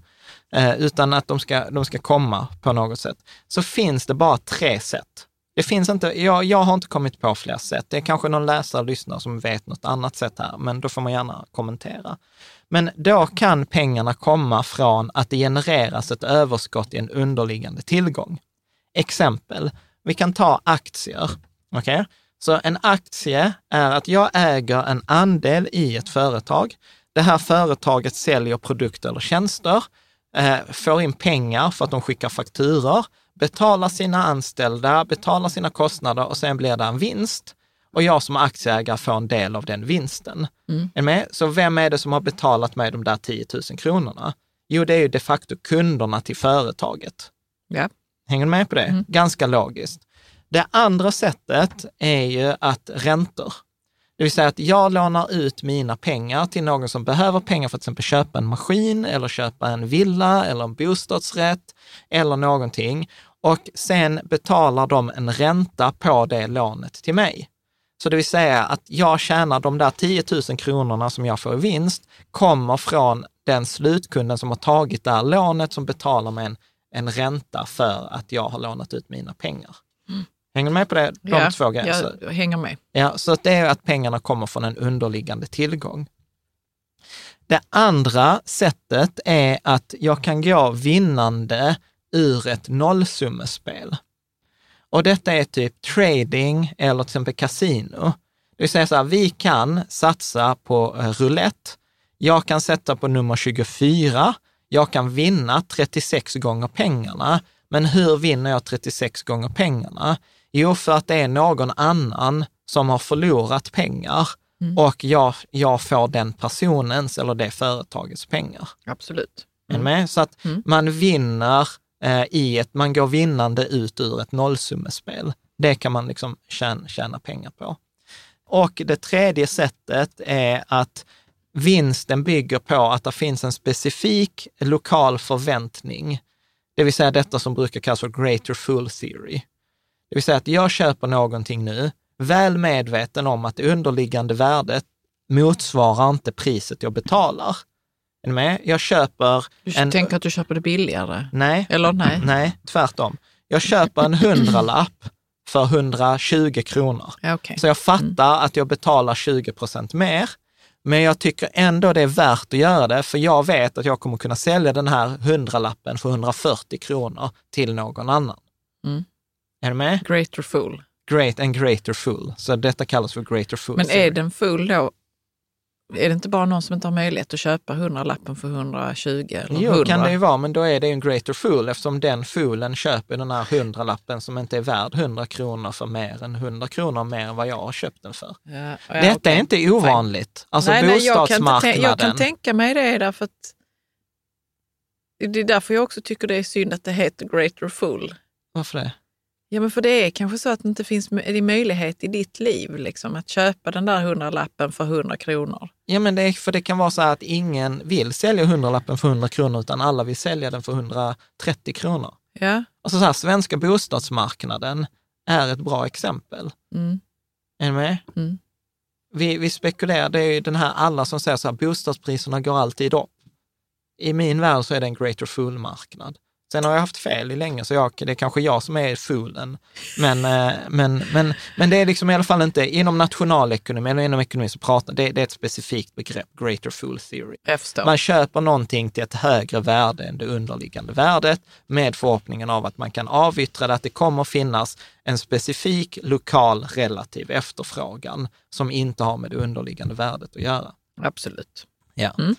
eh, 0.53 0.75
utan 0.75 1.13
att 1.13 1.27
de 1.27 1.39
ska, 1.39 1.69
de 1.69 1.85
ska 1.85 1.97
komma 1.99 2.47
på 2.61 2.73
något 2.73 2.99
sätt, 2.99 3.17
så 3.47 3.61
finns 3.61 4.05
det 4.05 4.13
bara 4.13 4.37
tre 4.37 4.79
sätt. 4.79 5.27
Det 5.55 5.63
finns 5.63 5.89
inte, 5.89 6.21
jag, 6.21 6.43
jag 6.43 6.63
har 6.63 6.73
inte 6.73 6.87
kommit 6.87 7.19
på 7.19 7.35
fler 7.35 7.57
sätt. 7.57 7.85
Det 7.89 7.97
är 7.97 8.01
kanske 8.01 8.29
någon 8.29 8.45
läsare 8.45 8.79
och 8.79 8.85
lyssnare 8.85 9.19
som 9.19 9.39
vet 9.39 9.67
något 9.67 9.85
annat 9.85 10.15
sätt 10.15 10.39
här, 10.39 10.57
men 10.57 10.81
då 10.81 10.89
får 10.89 11.01
man 11.01 11.11
gärna 11.11 11.45
kommentera. 11.51 12.17
Men 12.69 12.89
då 12.95 13.25
kan 13.25 13.65
pengarna 13.65 14.13
komma 14.13 14.63
från 14.63 15.11
att 15.13 15.29
det 15.29 15.37
genereras 15.37 16.11
ett 16.11 16.23
överskott 16.23 16.93
i 16.93 16.97
en 16.97 17.09
underliggande 17.09 17.81
tillgång. 17.81 18.39
Exempel, 18.93 19.71
vi 20.03 20.13
kan 20.13 20.33
ta 20.33 20.61
aktier. 20.63 21.29
Okay? 21.75 22.03
Så 22.39 22.59
en 22.63 22.77
aktie 22.81 23.53
är 23.69 23.91
att 23.91 24.07
jag 24.07 24.29
äger 24.33 24.83
en 24.83 25.01
andel 25.05 25.69
i 25.71 25.97
ett 25.97 26.09
företag. 26.09 26.75
Det 27.13 27.21
här 27.21 27.37
företaget 27.37 28.15
säljer 28.15 28.57
produkter 28.57 29.09
eller 29.09 29.19
tjänster, 29.19 29.83
eh, 30.37 30.57
får 30.71 31.01
in 31.01 31.13
pengar 31.13 31.71
för 31.71 31.85
att 31.85 31.91
de 31.91 32.01
skickar 32.01 32.29
fakturor, 32.29 33.05
betalar 33.41 33.89
sina 33.89 34.23
anställda, 34.23 35.05
betalar 35.05 35.49
sina 35.49 35.69
kostnader 35.69 36.25
och 36.25 36.37
sen 36.37 36.57
blir 36.57 36.77
det 36.77 36.83
en 36.83 36.97
vinst 36.97 37.55
och 37.93 38.03
jag 38.03 38.23
som 38.23 38.35
aktieägare 38.35 38.97
får 38.97 39.13
en 39.13 39.27
del 39.27 39.55
av 39.55 39.65
den 39.65 39.85
vinsten. 39.85 40.47
Mm. 40.69 40.89
Är 40.95 41.01
med? 41.01 41.27
Så 41.31 41.47
vem 41.47 41.77
är 41.77 41.89
det 41.89 41.97
som 41.97 42.11
har 42.11 42.21
betalat 42.21 42.75
mig 42.75 42.91
de 42.91 43.03
där 43.03 43.17
10 43.17 43.45
000 43.53 43.61
kronorna? 43.77 44.33
Jo, 44.69 44.85
det 44.85 44.93
är 44.93 44.99
ju 44.99 45.07
de 45.07 45.19
facto 45.19 45.55
kunderna 45.61 46.21
till 46.21 46.35
företaget. 46.35 47.31
Ja. 47.67 47.89
Hänger 48.27 48.45
du 48.45 48.51
med 48.51 48.69
på 48.69 48.75
det? 48.75 48.85
Mm. 48.85 49.05
Ganska 49.07 49.47
logiskt. 49.47 50.01
Det 50.49 50.65
andra 50.71 51.11
sättet 51.11 51.85
är 51.99 52.23
ju 52.23 52.53
att 52.59 52.89
räntor. 52.93 53.53
Det 54.17 54.23
vill 54.23 54.31
säga 54.31 54.47
att 54.47 54.59
jag 54.59 54.91
lånar 54.91 55.31
ut 55.31 55.63
mina 55.63 55.97
pengar 55.97 56.45
till 56.45 56.63
någon 56.63 56.89
som 56.89 57.03
behöver 57.03 57.39
pengar 57.39 57.69
för 57.69 57.77
att 57.77 57.81
till 57.81 57.91
exempel 57.91 58.03
köpa 58.03 58.37
en 58.37 58.45
maskin 58.45 59.05
eller 59.05 59.27
köpa 59.27 59.69
en 59.69 59.87
villa 59.87 60.45
eller 60.45 60.63
en 60.63 60.73
bostadsrätt 60.73 61.75
eller 62.09 62.35
någonting. 62.35 63.09
Och 63.41 63.69
sen 63.73 64.19
betalar 64.23 64.87
de 64.87 65.11
en 65.15 65.33
ränta 65.33 65.91
på 65.91 66.25
det 66.25 66.47
lånet 66.47 66.93
till 66.93 67.13
mig. 67.13 67.49
Så 68.03 68.09
det 68.09 68.15
vill 68.15 68.25
säga 68.25 68.63
att 68.63 68.81
jag 68.85 69.19
tjänar 69.19 69.59
de 69.59 69.77
där 69.77 69.89
10 69.89 70.23
000 70.49 70.57
kronorna 70.57 71.09
som 71.09 71.25
jag 71.25 71.39
får 71.39 71.53
i 71.53 71.57
vinst, 71.57 72.03
kommer 72.31 72.77
från 72.77 73.25
den 73.45 73.65
slutkunden 73.65 74.37
som 74.37 74.49
har 74.49 74.55
tagit 74.55 75.03
det 75.03 75.11
här 75.11 75.23
lånet 75.23 75.73
som 75.73 75.85
betalar 75.85 76.31
mig 76.31 76.45
en, 76.45 76.57
en 76.95 77.11
ränta 77.11 77.65
för 77.65 78.07
att 78.11 78.31
jag 78.31 78.49
har 78.49 78.59
lånat 78.59 78.93
ut 78.93 79.09
mina 79.09 79.33
pengar. 79.33 79.75
Mm. 80.09 80.25
Hänger 80.55 80.69
du 80.69 80.73
med 80.73 80.89
på 80.89 80.95
det? 80.95 81.11
De 81.21 81.31
ja, 81.31 81.51
två 81.51 81.69
gränser. 81.69 82.17
jag 82.21 82.31
hänger 82.31 82.57
med. 82.57 82.77
Ja, 82.91 83.17
så 83.17 83.35
det 83.43 83.53
är 83.53 83.69
att 83.69 83.83
pengarna 83.83 84.19
kommer 84.19 84.45
från 84.45 84.63
en 84.63 84.77
underliggande 84.77 85.47
tillgång. 85.47 86.07
Det 87.47 87.61
andra 87.69 88.41
sättet 88.45 89.19
är 89.25 89.59
att 89.63 89.95
jag 89.99 90.23
kan 90.23 90.41
gå 90.41 90.71
vinnande 90.71 91.75
ur 92.11 92.47
ett 92.47 92.69
nollsummespel. 92.69 93.95
Och 94.89 95.03
detta 95.03 95.33
är 95.33 95.43
typ 95.43 95.81
trading 95.81 96.73
eller 96.77 97.03
till 97.03 97.09
exempel 97.09 97.33
kasino. 97.33 98.13
Det 98.57 98.63
vill 98.63 98.69
säga 98.69 98.87
så 98.87 98.95
här, 98.95 99.03
vi 99.03 99.29
kan 99.29 99.81
satsa 99.89 100.55
på 100.55 100.95
eh, 100.99 101.09
roulette. 101.09 101.71
Jag 102.17 102.45
kan 102.45 102.61
sätta 102.61 102.95
på 102.95 103.07
nummer 103.07 103.35
24. 103.35 104.33
Jag 104.69 104.91
kan 104.91 105.13
vinna 105.13 105.61
36 105.61 106.35
gånger 106.35 106.67
pengarna. 106.67 107.39
Men 107.69 107.85
hur 107.85 108.17
vinner 108.17 108.49
jag 108.51 108.63
36 108.63 109.23
gånger 109.23 109.49
pengarna? 109.49 110.17
Jo, 110.51 110.75
för 110.75 110.91
att 110.91 111.07
det 111.07 111.15
är 111.15 111.27
någon 111.27 111.71
annan 111.75 112.45
som 112.65 112.89
har 112.89 112.97
förlorat 112.97 113.71
pengar 113.71 114.29
mm. 114.61 114.77
och 114.77 115.03
jag, 115.03 115.35
jag 115.51 115.81
får 115.81 116.07
den 116.07 116.33
personens 116.33 117.17
eller 117.17 117.35
det 117.35 117.51
företagets 117.51 118.25
pengar. 118.25 118.69
Absolut. 118.85 119.45
Mm. 119.73 120.07
Så 120.07 120.21
att 120.21 120.45
mm. 120.45 120.63
man 120.65 120.91
vinner 120.91 121.67
eh, 122.01 122.23
i 122.31 122.57
ett, 122.57 122.73
man 122.73 122.93
går 122.93 123.07
vinnande 123.07 123.65
ut 123.65 123.99
ur 123.99 124.21
ett 124.21 124.31
nollsummespel. 124.31 125.33
Det 125.57 125.75
kan 125.75 125.91
man 125.91 126.07
liksom 126.07 126.37
tjäna, 126.47 126.87
tjäna 126.87 127.19
pengar 127.19 127.49
på. 127.49 127.77
Och 128.45 128.81
det 128.85 129.01
tredje 129.01 129.47
sättet 129.47 130.21
är 130.25 130.63
att 130.67 131.05
vinsten 131.53 132.23
bygger 132.23 132.59
på 132.59 132.75
att 132.75 133.03
det 133.03 133.11
finns 133.11 133.43
en 133.43 133.51
specifik 133.51 134.47
lokal 134.59 135.19
förväntning. 135.19 136.21
Det 136.75 136.83
vill 136.83 136.93
säga 136.93 137.11
detta 137.11 137.39
som 137.39 137.53
brukar 137.53 137.79
kallas 137.79 137.99
för 137.99 138.23
greater 138.23 138.53
full 138.53 138.89
theory. 138.89 139.41
Det 140.09 140.15
vill 140.15 140.23
säga 140.23 140.37
att 140.37 140.47
jag 140.47 140.71
köper 140.71 141.07
någonting 141.07 141.65
nu, 141.65 141.91
väl 142.17 142.57
medveten 142.57 143.27
om 143.27 143.45
att 143.45 143.55
det 143.55 143.71
underliggande 143.71 144.33
värdet 144.33 144.85
motsvarar 145.29 146.09
inte 146.09 146.31
priset 146.31 146.83
jag 146.83 146.93
betalar. 146.93 147.57
Är 148.23 148.27
ni 148.27 148.33
med? 148.33 148.61
Jag 148.63 148.79
köper... 148.79 149.45
Du 149.63 149.71
en... 149.75 149.91
tänker 149.91 150.15
att 150.15 150.21
du 150.21 150.31
köper 150.31 150.55
det 150.55 150.61
billigare? 150.61 151.27
Nej. 151.31 151.67
Eller 151.69 151.93
nej? 151.93 152.21
Nej, 152.25 152.57
tvärtom. 152.67 153.17
Jag 153.47 153.61
köper 153.61 154.03
en 154.03 154.13
hundralapp 154.13 155.05
för 155.49 155.63
120 155.63 156.61
kronor. 156.65 157.13
Okay. 157.33 157.57
Så 157.57 157.67
jag 157.67 157.77
fattar 157.77 158.33
mm. 158.33 158.45
att 158.45 158.55
jag 158.55 158.67
betalar 158.67 159.15
20 159.15 159.51
procent 159.51 159.93
mer, 159.93 160.29
men 160.83 161.01
jag 161.01 161.19
tycker 161.19 161.49
ändå 161.53 161.93
det 161.93 162.01
är 162.01 162.07
värt 162.07 162.53
att 162.53 162.59
göra 162.59 162.87
det, 162.87 163.03
för 163.03 163.17
jag 163.17 163.45
vet 163.45 163.77
att 163.77 163.85
jag 163.85 163.99
kommer 163.99 164.17
kunna 164.17 164.35
sälja 164.35 164.73
den 164.73 164.87
här 164.87 165.07
hundralappen 165.07 165.97
för 165.97 166.09
140 166.09 166.79
kronor 166.79 167.29
till 167.53 167.73
någon 167.73 168.09
annan. 168.09 168.39
Mm. 168.87 169.03
Är 169.61 169.69
du 169.69 169.75
med? 169.75 170.07
Greater 170.07 170.41
full. 170.41 170.83
Great 171.11 171.39
and 171.39 171.55
greater 171.55 171.93
full. 171.93 172.33
Så 172.37 172.55
detta 172.55 172.85
kallas 172.85 173.13
för 173.13 173.21
greater 173.21 173.57
full. 173.57 173.77
Men 173.77 173.89
är 173.89 174.11
den 174.11 174.31
full 174.31 174.67
då 174.67 174.91
är 175.95 176.09
det 176.09 176.13
inte 176.13 176.29
bara 176.29 176.45
någon 176.45 176.61
som 176.61 176.73
inte 176.73 176.87
har 176.87 176.95
möjlighet 176.95 177.33
att 177.33 177.39
köpa 177.39 177.73
100-lappen 177.73 178.35
för 178.35 178.47
120 178.47 179.09
eller 179.09 179.37
100? 179.37 179.59
Jo, 179.77 179.85
kan 179.85 179.99
det 179.99 180.11
ju 180.11 180.17
vara, 180.17 180.37
men 180.37 180.53
då 180.53 180.61
är 180.61 180.79
det 180.79 180.87
ju 180.87 180.93
en 180.93 180.99
greater 180.99 181.33
fool 181.33 181.69
eftersom 181.69 181.99
den 181.99 182.25
foolen 182.25 182.75
köper 182.75 183.17
den 183.17 183.31
här 183.31 183.43
100-lappen 183.43 184.21
som 184.21 184.37
inte 184.37 184.57
är 184.57 184.61
värd 184.61 184.95
100 184.95 185.25
kronor 185.25 185.71
för 185.71 185.85
mer 185.85 186.23
än 186.23 186.35
100 186.35 186.67
kronor 186.67 187.03
mer 187.03 187.19
än 187.27 187.35
vad 187.35 187.47
jag 187.47 187.57
har 187.57 187.71
köpt 187.71 188.03
den 188.03 188.13
för. 188.13 188.35
Ja, 188.43 188.77
ja, 188.87 189.01
Detta 189.01 189.15
okej. 189.15 189.33
är 189.33 189.39
inte 189.39 189.71
ovanligt. 189.71 190.47
Alltså 190.49 190.71
nej, 190.71 190.87
nej, 190.87 191.05
jag 191.05 191.15
kan, 191.15 191.21
bostadsmarknaden. 191.21 191.81
jag 191.81 191.99
kan 191.99 192.15
tänka 192.15 192.53
mig 192.53 192.73
det 192.73 192.97
därför 192.97 193.25
att 193.25 193.31
det 195.19 195.39
är 195.39 195.43
därför 195.43 195.73
jag 195.73 195.83
också 195.83 196.01
tycker 196.01 196.27
det 196.27 196.35
är 196.35 196.43
synd 196.43 196.73
att 196.73 196.83
det 196.83 196.91
heter 196.91 197.25
Greater 197.25 197.67
Fool. 197.67 198.13
Varför 198.53 198.79
det? 198.79 198.91
Ja, 199.53 199.61
men 199.61 199.71
för 199.71 199.81
det 199.81 199.89
är 199.89 200.09
kanske 200.11 200.37
så 200.37 200.49
att 200.49 200.59
det 200.59 200.67
inte 200.69 200.83
finns 200.83 201.07
det 201.09 201.41
möjlighet 201.41 202.03
i 202.03 202.07
ditt 202.07 202.39
liv 202.39 202.75
liksom, 202.75 203.15
att 203.15 203.29
köpa 203.29 203.71
den 203.71 203.85
där 203.85 204.15
100-lappen 204.15 204.71
för 204.71 204.83
100 204.83 205.17
kronor. 205.17 205.69
Ja, 205.85 205.99
men 205.99 206.15
det 206.15 206.21
är, 206.21 206.33
för 206.33 206.51
det 206.51 206.61
kan 206.61 206.77
vara 206.77 206.91
så 206.91 207.01
här 207.01 207.13
att 207.13 207.23
ingen 207.23 207.81
vill 207.85 208.13
sälja 208.13 208.43
100-lappen 208.45 208.97
för 208.97 209.07
100 209.07 209.29
kronor, 209.29 209.59
utan 209.59 209.81
alla 209.81 210.03
vill 210.03 210.15
sälja 210.15 210.51
den 210.51 210.63
för 210.63 210.71
130 210.71 211.73
kronor. 211.73 212.13
Ja, 212.39 212.63
Alltså 212.83 212.99
så 212.99 213.05
här, 213.05 213.13
svenska 213.13 213.57
bostadsmarknaden 213.57 214.85
är 215.29 215.53
ett 215.53 215.59
bra 215.59 215.85
exempel. 215.85 216.51
mm. 216.75 216.99
Är 217.59 217.65
ni 217.65 217.71
med? 217.71 217.97
Mm. 218.15 218.39
Vi, 219.13 219.37
vi 219.37 219.49
spekulerar, 219.49 220.09
det 220.09 220.19
är 220.19 220.33
ju 220.33 220.39
den 220.39 220.55
här, 220.55 220.73
alla 220.75 221.05
som 221.05 221.19
säger 221.19 221.37
så 221.37 221.47
här, 221.47 221.53
bostadspriserna 221.55 222.41
går 222.41 222.57
alltid 222.59 222.93
upp. 222.93 223.09
I 224.01 224.13
min 224.13 224.41
värld 224.41 224.65
så 224.65 224.73
är 224.73 224.79
det 224.79 224.87
en 224.87 224.93
greater 224.93 225.25
fool-marknad. 225.25 226.17
Sen 226.51 226.63
har 226.63 226.71
jag 226.71 226.79
haft 226.79 226.97
fel 226.97 227.31
i 227.31 227.35
länge, 227.35 227.65
så 227.65 227.73
jag, 227.73 227.93
det 227.97 228.11
är 228.11 228.15
kanske 228.15 228.41
jag 228.41 228.63
som 228.63 228.77
är 228.77 228.95
foolen. 228.95 229.57
Men, 229.97 230.25
eh, 230.25 230.53
men, 230.69 231.03
men, 231.13 231.33
men 231.57 231.69
det 231.69 231.77
är 231.77 231.85
liksom 231.85 232.09
i 232.09 232.13
alla 232.13 232.23
fall 232.23 232.41
inte, 232.41 232.75
inom 232.75 232.97
nationalekonomi 232.97 233.89
eller 233.89 234.03
inom 234.03 234.19
ekonomi 234.19 234.49
så 234.49 234.59
pratar, 234.59 234.93
det, 234.93 235.11
det 235.11 235.21
är 235.21 235.23
ett 235.23 235.31
specifikt 235.31 235.95
begrepp, 235.95 236.27
greater 236.39 236.69
fool 236.69 236.99
theory. 236.99 237.37
Man 237.85 237.97
köper 237.97 238.41
någonting 238.41 238.89
till 238.89 239.03
ett 239.03 239.13
högre 239.13 239.59
värde 239.59 240.03
än 240.03 240.17
det 240.17 240.25
underliggande 240.25 240.93
värdet 240.93 241.41
med 241.67 241.95
förhoppningen 241.95 242.49
av 242.49 242.65
att 242.65 242.77
man 242.77 242.91
kan 242.91 243.07
avyttra 243.07 243.67
det, 243.67 243.73
att 243.73 243.83
det 243.83 243.89
kommer 243.89 244.23
finnas 244.23 244.77
en 245.03 245.17
specifik 245.17 245.99
lokal 246.03 246.63
relativ 246.63 247.31
efterfrågan 247.31 248.27
som 248.49 248.71
inte 248.71 249.03
har 249.03 249.17
med 249.17 249.31
det 249.31 249.37
underliggande 249.37 249.93
värdet 249.93 250.35
att 250.35 250.41
göra. 250.41 250.71
Absolut. 251.01 251.67
Ja. 251.93 252.11
Mm. 252.19 252.35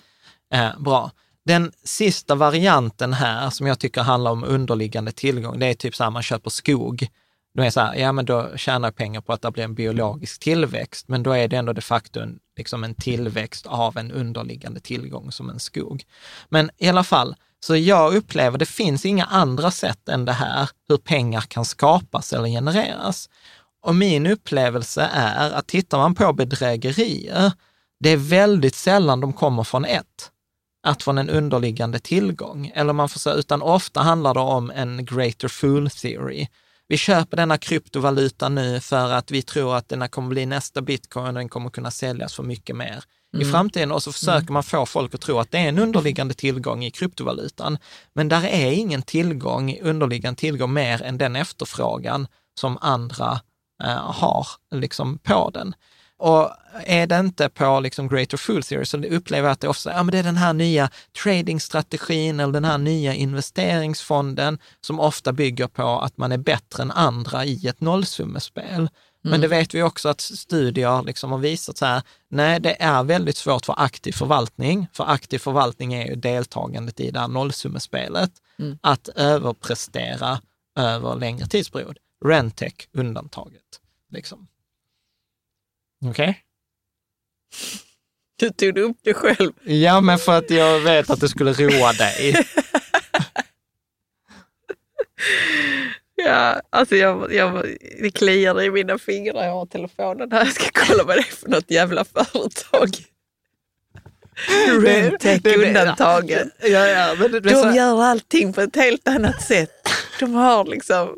Eh, 0.53 0.79
bra. 0.79 1.11
Den 1.45 1.71
sista 1.83 2.35
varianten 2.35 3.13
här 3.13 3.49
som 3.49 3.67
jag 3.67 3.79
tycker 3.79 4.01
handlar 4.01 4.31
om 4.31 4.43
underliggande 4.43 5.11
tillgång, 5.11 5.59
det 5.59 5.65
är 5.65 5.73
typ 5.73 5.95
så 5.95 6.03
här 6.03 6.11
man 6.11 6.23
köper 6.23 6.49
skog. 6.49 7.07
Då 7.55 7.61
är 7.61 7.65
det 7.65 7.71
så 7.71 7.79
här, 7.79 7.95
ja 7.95 8.11
men 8.11 8.25
då 8.25 8.57
tjänar 8.57 8.87
jag 8.87 8.95
pengar 8.95 9.21
på 9.21 9.33
att 9.33 9.41
det 9.41 9.51
blir 9.51 9.63
en 9.63 9.75
biologisk 9.75 10.39
tillväxt, 10.39 11.07
men 11.07 11.23
då 11.23 11.31
är 11.31 11.47
det 11.47 11.57
ändå 11.57 11.73
de 11.73 11.81
facto 11.81 12.19
en, 12.19 12.39
liksom 12.57 12.83
en 12.83 12.95
tillväxt 12.95 13.65
av 13.65 13.97
en 13.97 14.11
underliggande 14.11 14.79
tillgång 14.79 15.31
som 15.31 15.49
en 15.49 15.59
skog. 15.59 16.03
Men 16.49 16.69
i 16.77 16.89
alla 16.89 17.03
fall, 17.03 17.35
så 17.59 17.75
jag 17.75 18.15
upplever 18.15 18.57
det 18.57 18.65
finns 18.65 19.05
inga 19.05 19.25
andra 19.25 19.71
sätt 19.71 20.09
än 20.09 20.25
det 20.25 20.31
här 20.31 20.69
hur 20.89 20.97
pengar 20.97 21.41
kan 21.41 21.65
skapas 21.65 22.33
eller 22.33 22.47
genereras. 22.47 23.29
Och 23.85 23.95
min 23.95 24.27
upplevelse 24.27 25.09
är 25.13 25.51
att 25.51 25.67
tittar 25.67 25.97
man 25.97 26.15
på 26.15 26.33
bedrägerier, 26.33 27.51
det 27.99 28.09
är 28.09 28.17
väldigt 28.17 28.75
sällan 28.75 29.19
de 29.19 29.33
kommer 29.33 29.63
från 29.63 29.85
ett 29.85 30.31
att 30.83 31.03
från 31.03 31.17
en 31.17 31.29
underliggande 31.29 31.99
tillgång, 31.99 32.71
eller 32.75 32.93
man 32.93 33.09
får 33.09 33.19
säga, 33.19 33.35
utan 33.35 33.61
ofta 33.61 34.01
handlar 34.01 34.33
det 34.33 34.39
om 34.39 34.71
en 34.71 35.05
greater 35.05 35.47
fool 35.47 35.89
theory. 35.89 36.47
Vi 36.87 36.97
köper 36.97 37.37
denna 37.37 37.57
kryptovaluta 37.57 38.49
nu 38.49 38.79
för 38.79 39.11
att 39.11 39.31
vi 39.31 39.41
tror 39.41 39.75
att 39.75 39.89
den 39.89 40.09
kommer 40.09 40.29
bli 40.29 40.45
nästa 40.45 40.81
bitcoin 40.81 41.27
och 41.27 41.33
den 41.33 41.49
kommer 41.49 41.69
kunna 41.69 41.91
säljas 41.91 42.33
för 42.33 42.43
mycket 42.43 42.75
mer 42.75 43.03
i 43.37 43.45
framtiden. 43.45 43.91
Och 43.91 44.03
så 44.03 44.11
försöker 44.11 44.53
man 44.53 44.63
få 44.63 44.85
folk 44.85 45.15
att 45.15 45.21
tro 45.21 45.39
att 45.39 45.51
det 45.51 45.57
är 45.57 45.69
en 45.69 45.79
underliggande 45.79 46.33
tillgång 46.33 46.83
i 46.83 46.91
kryptovalutan. 46.91 47.77
Men 48.13 48.29
där 48.29 48.45
är 48.45 48.71
ingen 48.71 49.01
tillgång, 49.01 49.77
underliggande 49.81 50.39
tillgång 50.39 50.73
mer 50.73 51.03
än 51.03 51.17
den 51.17 51.35
efterfrågan 51.35 52.27
som 52.59 52.77
andra 52.81 53.39
eh, 53.83 54.11
har 54.11 54.47
liksom 54.71 55.17
på 55.17 55.49
den. 55.49 55.75
Och 56.23 56.51
är 56.83 57.07
det 57.07 57.19
inte 57.19 57.49
på 57.49 57.79
liksom 57.79 58.07
greater 58.07 58.37
fool 58.37 58.63
theory 58.63 58.85
så 58.85 58.97
upplever 58.97 59.47
jag 59.47 59.53
att 59.53 59.59
det 59.59 59.67
ofta 59.67 59.91
ja, 59.91 60.03
men 60.03 60.11
det 60.11 60.19
är 60.19 60.23
den 60.23 60.37
här 60.37 60.53
nya 60.53 60.89
tradingstrategin 61.23 62.39
eller 62.39 62.53
den 62.53 62.65
här 62.65 62.77
nya 62.77 63.13
investeringsfonden 63.13 64.59
som 64.81 64.99
ofta 64.99 65.33
bygger 65.33 65.67
på 65.67 65.99
att 65.99 66.17
man 66.17 66.31
är 66.31 66.37
bättre 66.37 66.83
än 66.83 66.91
andra 66.91 67.45
i 67.45 67.67
ett 67.67 67.81
nollsummespel. 67.81 68.89
Men 69.21 69.41
det 69.41 69.47
vet 69.47 69.73
vi 69.73 69.83
också 69.83 70.09
att 70.09 70.21
studier 70.21 71.03
liksom 71.03 71.31
har 71.31 71.39
visat 71.39 71.77
så 71.77 71.85
här, 71.85 72.01
nej 72.29 72.59
det 72.59 72.81
är 72.81 73.03
väldigt 73.03 73.37
svårt 73.37 73.65
för 73.65 73.75
aktiv 73.77 74.11
förvaltning, 74.11 74.87
för 74.93 75.03
aktiv 75.03 75.39
förvaltning 75.39 75.93
är 75.93 76.07
ju 76.07 76.15
deltagandet 76.15 76.99
i 76.99 77.11
det 77.11 77.19
här 77.19 77.27
nollsummespelet, 77.27 78.31
att 78.81 79.07
överprestera 79.07 80.41
över 80.77 81.15
längre 81.15 81.47
tidsperiod. 81.47 81.97
Rentec 82.25 82.73
undantaget. 82.93 83.79
Liksom. 84.11 84.47
Okej? 86.09 86.39
Du 88.39 88.49
tog 88.49 88.77
upp 88.77 88.97
det 89.03 89.13
själv. 89.13 89.51
Ja, 89.63 90.01
men 90.01 90.17
för 90.17 90.37
att 90.37 90.49
jag 90.49 90.79
vet 90.79 91.09
att 91.09 91.19
det 91.19 91.29
skulle 91.29 91.53
roa 91.53 91.93
dig. 91.93 92.45
Ja, 96.15 96.61
alltså 96.69 96.95
jag, 96.95 97.33
jag, 97.33 97.65
det 98.01 98.11
kliar 98.11 98.61
i 98.61 98.71
mina 98.71 98.97
fingrar. 98.97 99.43
Jag 99.43 99.51
har 99.53 99.65
telefonen 99.65 100.31
här. 100.31 100.45
Jag 100.45 100.53
ska 100.53 100.85
kolla 100.87 101.03
vad 101.03 101.17
det 101.17 101.21
är 101.21 101.35
för 101.35 101.49
något 101.49 101.71
jävla 101.71 102.05
företag. 102.05 102.89
Rentec 104.85 105.41
det- 105.43 105.57
det- 105.57 105.67
undantagen. 105.67 106.51
Ja, 106.61 106.87
ja, 106.87 107.15
men 107.19 107.31
det, 107.31 107.39
det, 107.39 107.49
De 107.63 107.75
gör 107.75 108.03
allting 108.03 108.53
på 108.53 108.61
ett 108.61 108.75
helt 108.75 109.07
annat 109.07 109.41
sätt. 109.41 109.89
De 110.19 110.33
har 110.33 110.65
liksom 110.65 111.15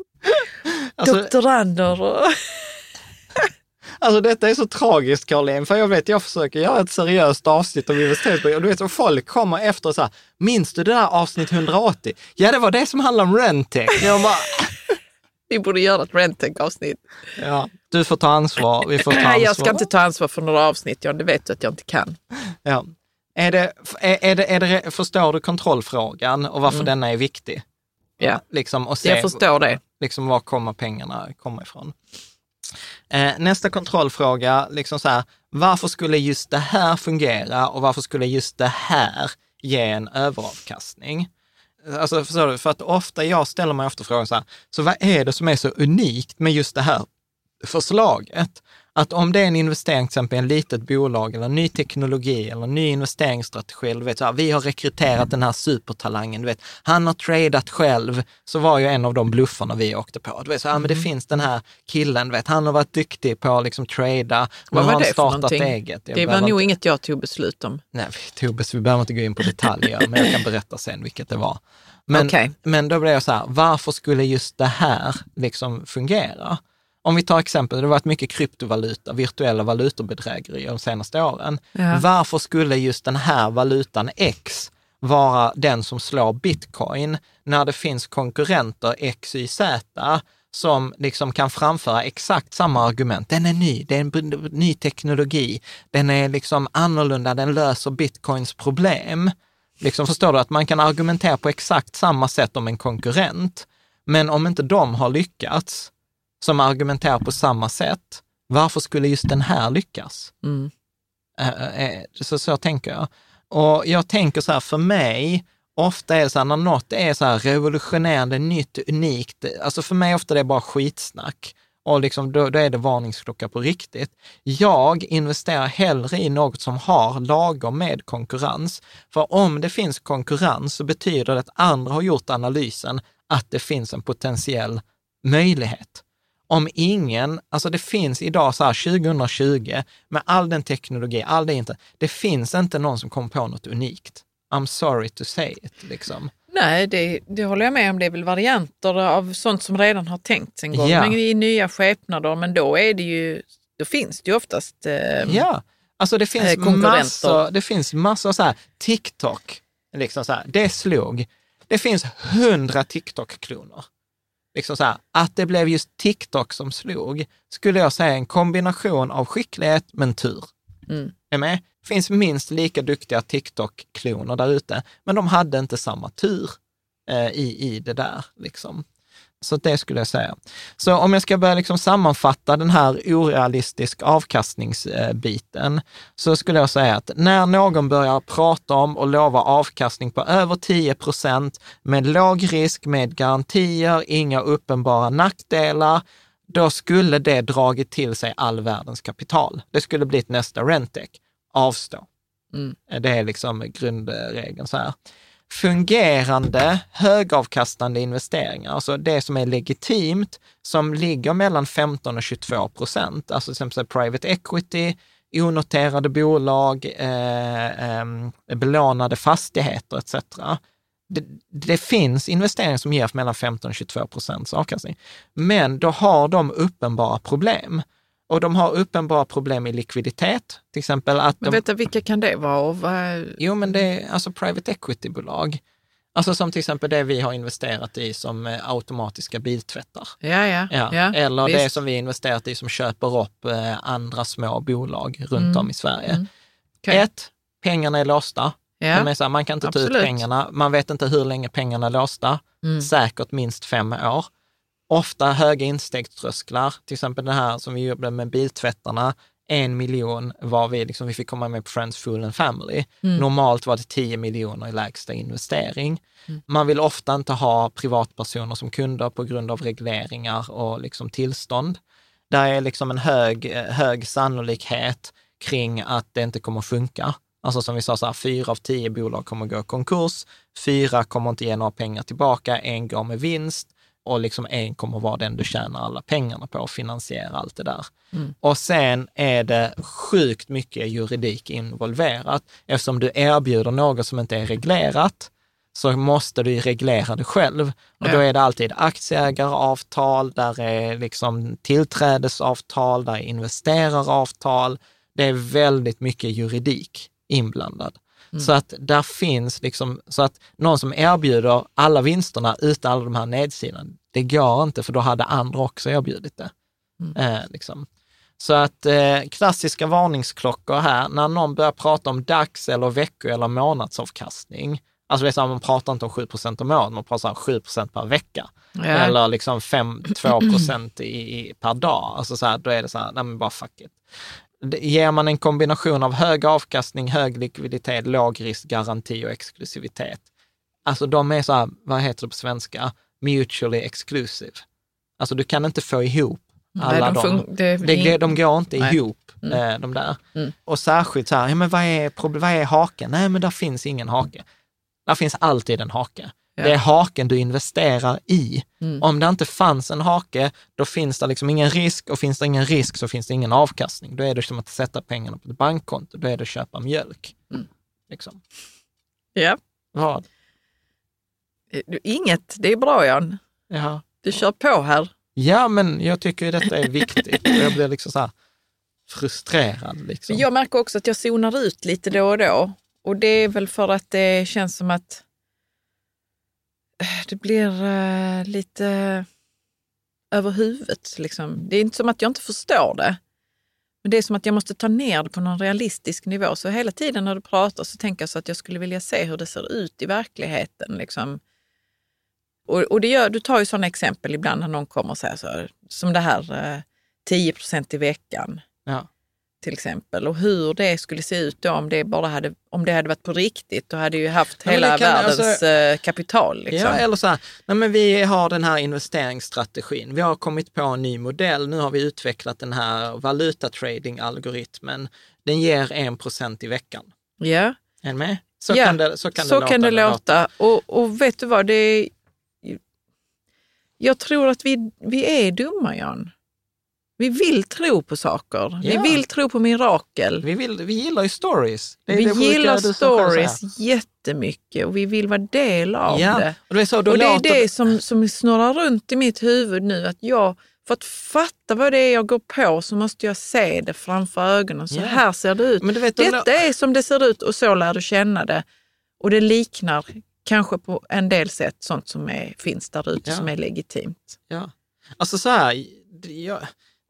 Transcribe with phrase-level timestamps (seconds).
[0.94, 2.20] alltså, doktorander och...
[3.98, 7.90] Alltså detta är så tragiskt Caroline, för jag vet, jag försöker göra ett seriöst avsnitt
[7.90, 10.92] om investeringsbolag och du vet, och folk kommer efter och så här, minns du det
[10.92, 12.12] där avsnitt 180?
[12.34, 14.02] Ja, det var det som handlade om Rentec.
[14.02, 14.34] Jag bara,
[15.48, 16.96] Vi borde göra ett Rentec-avsnitt.
[17.40, 19.32] ja, du får ta ansvar, vi får ta ansvar.
[19.36, 21.18] Nej, jag ska inte ta ansvar för några avsnitt, John.
[21.18, 22.16] Det vet du att jag inte kan.
[22.62, 22.84] Ja.
[23.34, 27.62] Är det, är, är det, är det, förstår du kontrollfrågan och varför denna är viktig?
[28.18, 29.80] Ja, Liksom, och se, jag förstår det.
[30.00, 31.92] liksom var kommer pengarna komma ifrån.
[33.10, 38.26] Eh, nästa kontrollfråga, liksom så här, varför skulle just det här fungera och varför skulle
[38.26, 39.30] just det här
[39.62, 41.28] ge en överavkastning?
[42.00, 42.58] Alltså, förstår du?
[42.58, 45.48] För att ofta, jag ställer mig ofta frågan så här, så vad är det som
[45.48, 47.04] är så unikt med just det här
[47.64, 48.62] förslaget?
[48.98, 52.50] Att om det är en investering, till exempel i en litet bolag eller ny teknologi
[52.50, 56.58] eller ny investeringsstrategi, eller vet, så här, vi har rekryterat den här supertalangen, du vet,
[56.82, 60.42] han har tradat själv, så var ju en av de bluffarna vi åkte på.
[60.42, 63.40] Du vet, så, ja, men det finns den här killen, vet, han har varit duktig
[63.40, 66.02] på att liksom trada, har var han för startat eget.
[66.08, 67.80] Jag Det var nog inte- inget jag tog beslut om.
[67.90, 71.28] Nej, Tobes, vi behöver inte gå in på detaljer, men jag kan berätta sen vilket
[71.28, 71.58] det var.
[72.06, 72.50] Men, Okej.
[72.62, 76.58] men då blev jag så här, varför skulle just det här liksom fungera?
[77.06, 81.58] Om vi tar exempel, det har varit mycket kryptovaluta, virtuella valutobedrägerier de senaste åren.
[81.72, 81.98] Ja.
[82.02, 88.06] Varför skulle just den här valutan X vara den som slår bitcoin när det finns
[88.06, 90.20] konkurrenter X, Y, Z
[90.50, 93.28] som liksom kan framföra exakt samma argument.
[93.28, 95.60] Den är ny, det är en ny teknologi,
[95.90, 99.30] den är liksom annorlunda, den löser bitcoins problem.
[99.78, 103.66] Liksom förstår du att man kan argumentera på exakt samma sätt om en konkurrent,
[104.04, 105.92] men om inte de har lyckats,
[106.44, 110.32] som argumenterar på samma sätt, varför skulle just den här lyckas?
[110.44, 110.70] Mm.
[111.40, 113.08] Eh, eh, Så, så tänker jag.
[113.48, 115.44] Och jag tänker så här, för mig,
[115.76, 119.94] ofta är det så här, när något är så här revolutionerande, nytt, unikt, alltså för
[119.94, 121.54] mig ofta det är bara skitsnack.
[121.84, 124.10] Och liksom, då, då är det varningsklocka på riktigt.
[124.42, 128.82] Jag investerar hellre i något som har lagom med konkurrens.
[129.12, 133.58] För om det finns konkurrens så betyder det att andra har gjort analysen att det
[133.58, 134.80] finns en potentiell
[135.26, 136.02] möjlighet.
[136.48, 141.54] Om ingen, alltså det finns idag så här 2020 med all den teknologi, all det
[141.54, 144.22] inte, det finns inte någon som kommer på något unikt.
[144.54, 146.30] I'm sorry to say it, liksom.
[146.52, 147.98] Nej, det, det håller jag med om.
[147.98, 151.00] Det är väl varianter av sånt som redan har tänkts en gång, Ja.
[151.00, 152.36] men i nya skepnader.
[152.36, 153.42] Men då är det ju,
[153.78, 154.86] då finns det ju oftast...
[154.86, 154.92] Eh,
[155.36, 155.62] Ja,
[155.98, 156.98] alltså det Eh, finns konkurrenter.
[156.98, 159.60] massor, det finns massor så här, TikTok,
[159.96, 161.26] liksom så här, det slog.
[161.66, 162.04] Det finns
[162.34, 163.84] hundra TikTok-kloner.
[164.56, 169.10] Liksom så här, att det blev just TikTok som slog, skulle jag säga en kombination
[169.10, 170.44] av skicklighet men tur.
[170.88, 171.10] Mm.
[171.30, 171.58] Är med?
[171.80, 176.50] Det finns minst lika duktiga TikTok-kloner där ute, men de hade inte samma tur
[177.10, 178.24] eh, i, i det där.
[178.36, 178.84] Liksom.
[179.46, 180.36] Så det skulle jag säga.
[180.76, 185.80] Så om jag ska börja liksom sammanfatta den här orealistisk avkastningsbiten,
[186.16, 190.56] så skulle jag säga att när någon börjar prata om och lova avkastning på över
[190.56, 196.02] 10 procent med låg risk, med garantier, inga uppenbara nackdelar,
[196.48, 199.62] då skulle det dragit till sig all världens kapital.
[199.70, 201.10] Det skulle bli ett nästa Rentec.
[201.52, 202.04] Avstå.
[202.54, 202.76] Mm.
[203.02, 204.92] Det är liksom grundregeln så här
[205.52, 213.30] fungerande högavkastande investeringar, alltså det som är legitimt, som ligger mellan 15 och 22 procent,
[213.30, 214.96] alltså till exempel private equity,
[215.34, 218.04] onoterade bolag, eh, eh,
[218.56, 220.14] belånade fastigheter etc.
[221.08, 224.98] Det, det finns investeringar som ger mellan 15 och 22 procents avkastning,
[225.34, 227.82] men då har de uppenbara problem.
[228.28, 231.56] Och de har uppenbara problem i likviditet, till exempel att Men de...
[231.56, 232.58] vänta, vilka kan det vara?
[232.58, 235.58] Och vad, Jo, men det är alltså private equity-bolag.
[236.14, 240.08] Alltså som till exempel det vi har investerat i som eh, automatiska biltvättar.
[240.20, 240.88] ja, ja, Ja.
[240.92, 241.74] ja, Eller det visst.
[241.74, 246.08] som vi investerat i som köper upp eh, andra små bolag runt om i Sverige.
[246.12, 246.26] Mm.
[246.78, 246.96] Okej.
[246.98, 247.30] Ett,
[247.62, 248.52] pengarna är låsta.
[248.78, 248.98] Ja.
[248.98, 249.96] De är här, man kan inte ta Absolut.
[249.96, 250.48] ut pengarna.
[250.52, 252.40] Man vet inte hur länge pengarna är låsta.
[252.64, 252.82] Mm.
[252.82, 254.26] Säkert minst fem år.
[254.88, 256.74] Ofta höga instegströsklar.
[256.84, 259.14] Till exempel det här som vi gjorde med biltvättarna.
[259.48, 262.84] En miljon var vi, liksom, vi fick komma med på Friends Food and Family.
[263.02, 263.16] Mm.
[263.16, 266.00] Normalt var det 10 miljoner i lägsta investering.
[266.46, 271.78] Man vill ofta inte ha privatpersoner som kunder på grund av regleringar och liksom tillstånd.
[272.30, 275.12] Där är liksom en hög, eh, hög sannolikhet
[275.44, 277.14] kring att det inte kommer funka.
[277.42, 280.26] Alltså som vi sa, så här, fyra av tio bolag kommer gå i konkurs,
[280.64, 283.68] fyra kommer inte ge några pengar tillbaka, en går med vinst
[284.06, 287.62] och liksom en kommer vara den du tjänar alla pengarna på och finansiera allt det
[287.62, 287.86] där.
[288.40, 292.42] Och sen är det sjukt mycket juridik involverat.
[292.66, 295.30] Eftersom du erbjuder något som inte är reglerat,
[295.72, 297.72] så måste du reglera det själv.
[298.00, 298.22] Och då Ja.
[298.22, 304.78] är det alltid aktieägaravtal, där är liksom tillträdesavtal, där är investeraravtal.
[305.14, 307.92] Det är väldigt mycket juridik inblandad.
[308.40, 313.14] Så att där finns liksom, så att någon som erbjuder alla vinsterna utan alla de
[313.14, 316.50] här nedsidorna, det går inte för då hade andra också erbjudit det.
[317.16, 317.86] Eh, liksom.
[318.38, 323.48] Så att eh, klassiska varningsklockor här, när någon börjar prata om dags eller vecko eller
[323.48, 327.04] månadsavkastning, alltså det är så här, man pratar inte om 7 procent om året, man
[327.04, 328.50] pratar här 7 procent per vecka.
[328.72, 328.84] Ja.
[328.84, 332.14] Eller liksom 5-2 procent i, i, per dag.
[332.18, 333.90] Alltså så här, då är det så här, nej men bara fuck it.
[334.74, 340.20] Ger man en kombination av hög avkastning, hög likviditet, låg risk, garanti och exklusivitet.
[340.84, 344.52] Alltså de är så här, vad heter det på svenska, mutually exclusive.
[345.18, 346.40] Alltså du kan inte få ihop
[346.80, 348.94] alla Nej, de, Det, det, de går inte Nej.
[348.94, 350.16] ihop, eh, de där.
[350.34, 350.52] Mm.
[350.64, 353.10] Och särskilt så här, ja, men vad, är, vad är haken?
[353.10, 354.44] Nej, men där finns ingen hake.
[355.06, 356.30] Där finns alltid en hake.
[356.58, 356.64] Ja.
[356.64, 358.62] Det är haken du investerar i.
[358.80, 359.02] Mm.
[359.02, 362.46] Om det inte fanns en hake, då finns det liksom ingen risk och finns det
[362.46, 364.16] ingen risk så finns det ingen avkastning.
[364.16, 366.80] Då är det som att sätta pengarna på ett bankkonto, då är det att köpa
[366.80, 367.36] mjölk.
[367.54, 367.66] Mm.
[368.10, 368.40] Liksom.
[369.32, 369.58] Ja.
[369.92, 370.26] Vad?
[371.86, 373.38] Du, Inget, det är bra Jan.
[373.68, 374.02] Jaha.
[374.20, 375.08] Du kör på här.
[375.34, 377.48] Ja, men jag tycker ju detta är viktigt.
[377.48, 378.30] Jag blir liksom så här
[379.10, 380.06] frustrerad.
[380.06, 380.36] Liksom.
[380.36, 382.72] Jag märker också att jag zonar ut lite då och då.
[383.04, 385.25] Och det är väl för att det känns som att eh,
[387.28, 389.24] det blir eh, lite
[390.30, 391.18] över huvudet.
[391.18, 391.68] Liksom.
[391.68, 393.16] Det är inte som att jag inte förstår det.
[394.04, 396.56] Men det är som att jag måste ta ner det på någon realistisk nivå.
[396.56, 399.24] Så hela tiden när du pratar så tänker jag så att jag skulle vilja se
[399.24, 400.94] hur det ser ut i verkligheten.
[400.94, 401.40] Liksom.
[402.68, 405.36] Och, och det gör, du tar ju sådana exempel ibland när någon kommer och säger
[405.36, 406.82] så, som det här eh,
[407.24, 408.60] 10 procent i veckan.
[408.84, 409.08] Ja
[409.66, 412.92] till exempel och hur det skulle se ut då om det bara hade, om det
[412.92, 413.88] hade varit på riktigt.
[413.88, 416.64] Då hade ju haft Ja, hela kan- världens alltså- eh, kapital.
[416.64, 416.90] Liksom.
[416.90, 420.14] Ja, eller så här, nej men vi har den här investeringsstrategin.
[420.14, 421.68] Vi har kommit på en ny modell.
[421.68, 425.08] Nu har vi utvecklat den här valutatrading-algoritmen.
[425.44, 427.04] Den ger 1% i veckan.
[427.38, 427.74] ja.
[428.02, 428.36] Är med?
[428.58, 429.90] Så Ja, kan det, så kan så det kan låta.
[429.90, 430.48] det låta.
[430.56, 432.08] Och, och vet du vad, det är,
[433.98, 436.30] jag tror att vi, vi är dumma, Jan.
[437.18, 438.80] Vi vill tro på saker.
[438.82, 439.02] Ja.
[439.02, 440.42] Vi vill tro på mirakel.
[440.44, 441.98] Vi, vill, vi gillar ju stories.
[442.06, 446.54] Det Vi det gillar stories jättemycket och vi vill vara del av Ja, det.
[446.68, 449.82] och det är så, Och det är det som, som snurrar runt i mitt huvud
[449.82, 450.06] nu.
[450.06, 450.56] Att jag,
[450.86, 454.40] för att fatta vad det är jag går på så måste jag se det framför
[454.48, 454.88] ögonen.
[454.88, 455.02] Så Ja.
[455.06, 455.82] här ser det ut.
[455.82, 458.62] Men du vet, Detta är som det ser ut och så lär du känna det.
[459.20, 460.04] Och det liknar
[460.44, 463.36] kanske på en del sätt sånt som är, finns där ute Ja.
[463.36, 464.36] som är legitimt.
[464.48, 464.70] Ja.
[465.16, 465.84] Alltså så här,
[466.28, 466.58] jag,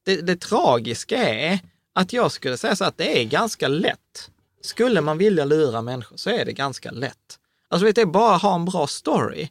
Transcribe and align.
det, 0.07 0.21
det 0.21 0.37
tragiska 0.41 1.29
är 1.29 1.59
att 1.95 2.13
jag 2.13 2.33
skulle 2.33 2.57
säga 2.57 2.77
så 2.77 2.85
att 2.85 2.99
det 2.99 3.21
är 3.21 3.25
ganska 3.25 3.69
lätt. 3.69 4.31
Skulle 4.61 5.01
man 5.01 5.19
vilja 5.19 5.45
lura 5.45 5.83
människor 5.83 6.17
så 6.17 6.31
är 6.31 6.45
det 6.45 6.53
ganska 6.53 6.91
lätt. 6.91 7.39
Alltså 7.69 7.87
vet, 7.87 7.97
du, 7.97 8.07
bara 8.07 8.37
ha 8.37 8.55
en 8.55 8.65
bra 8.65 8.87
story. 8.87 9.49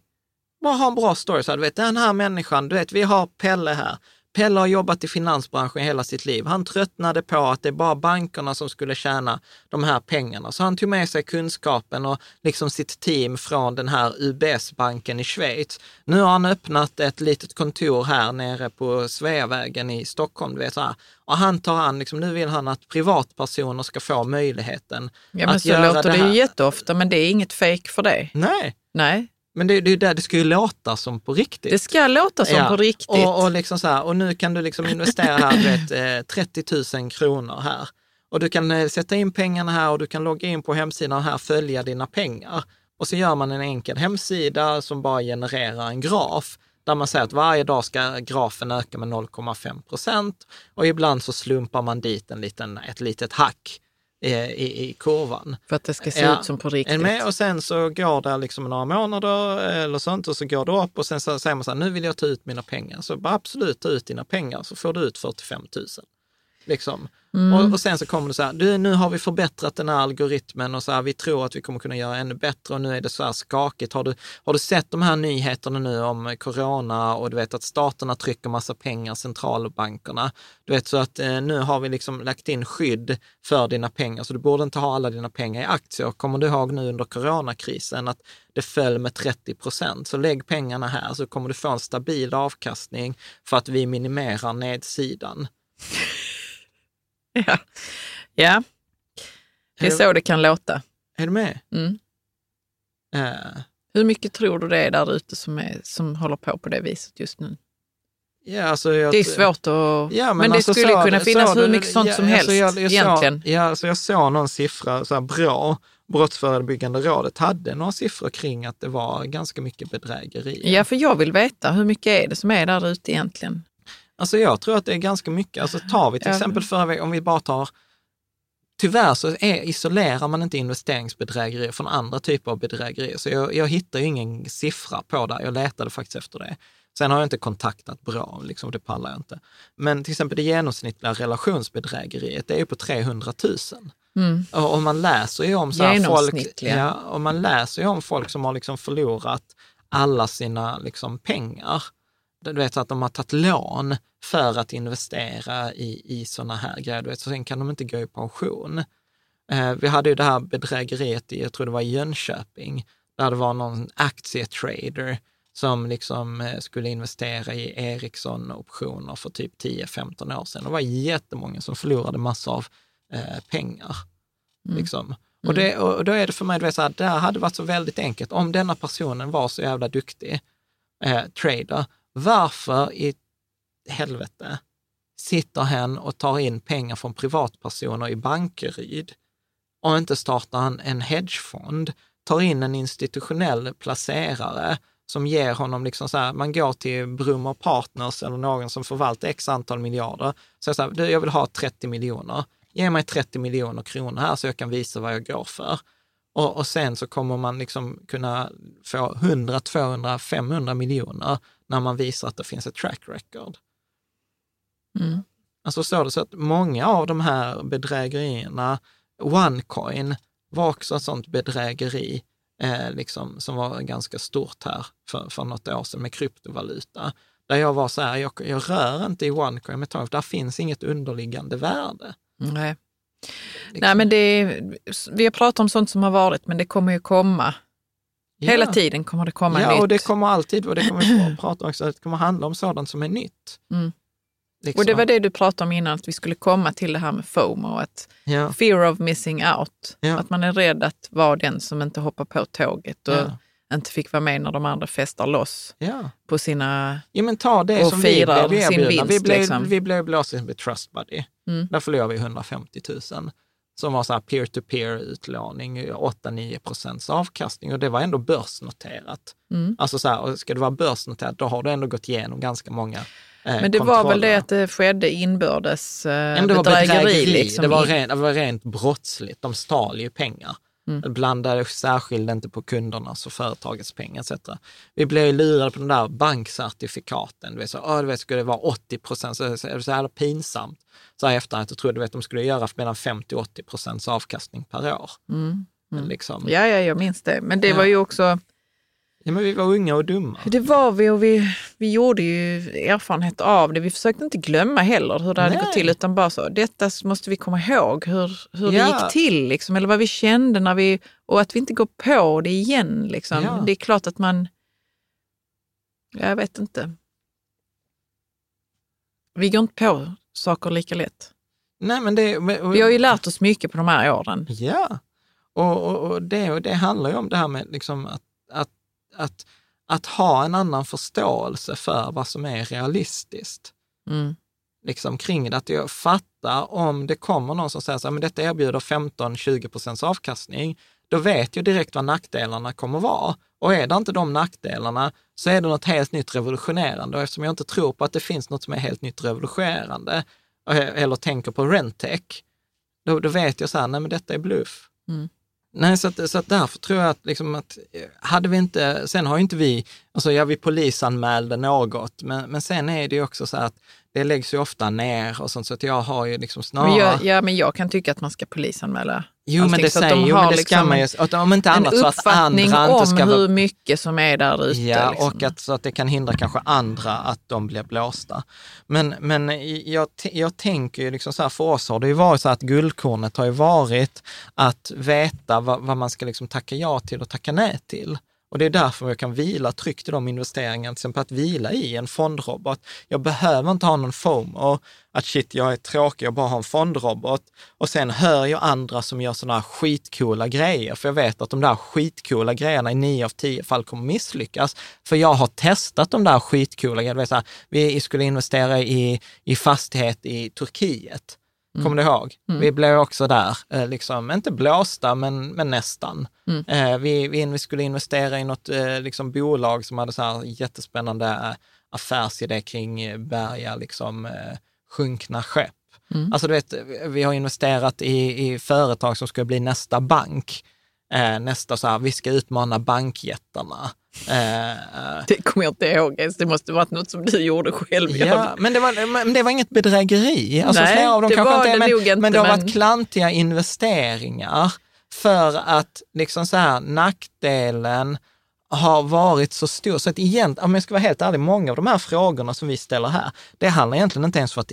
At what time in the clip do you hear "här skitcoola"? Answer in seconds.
399.54-400.48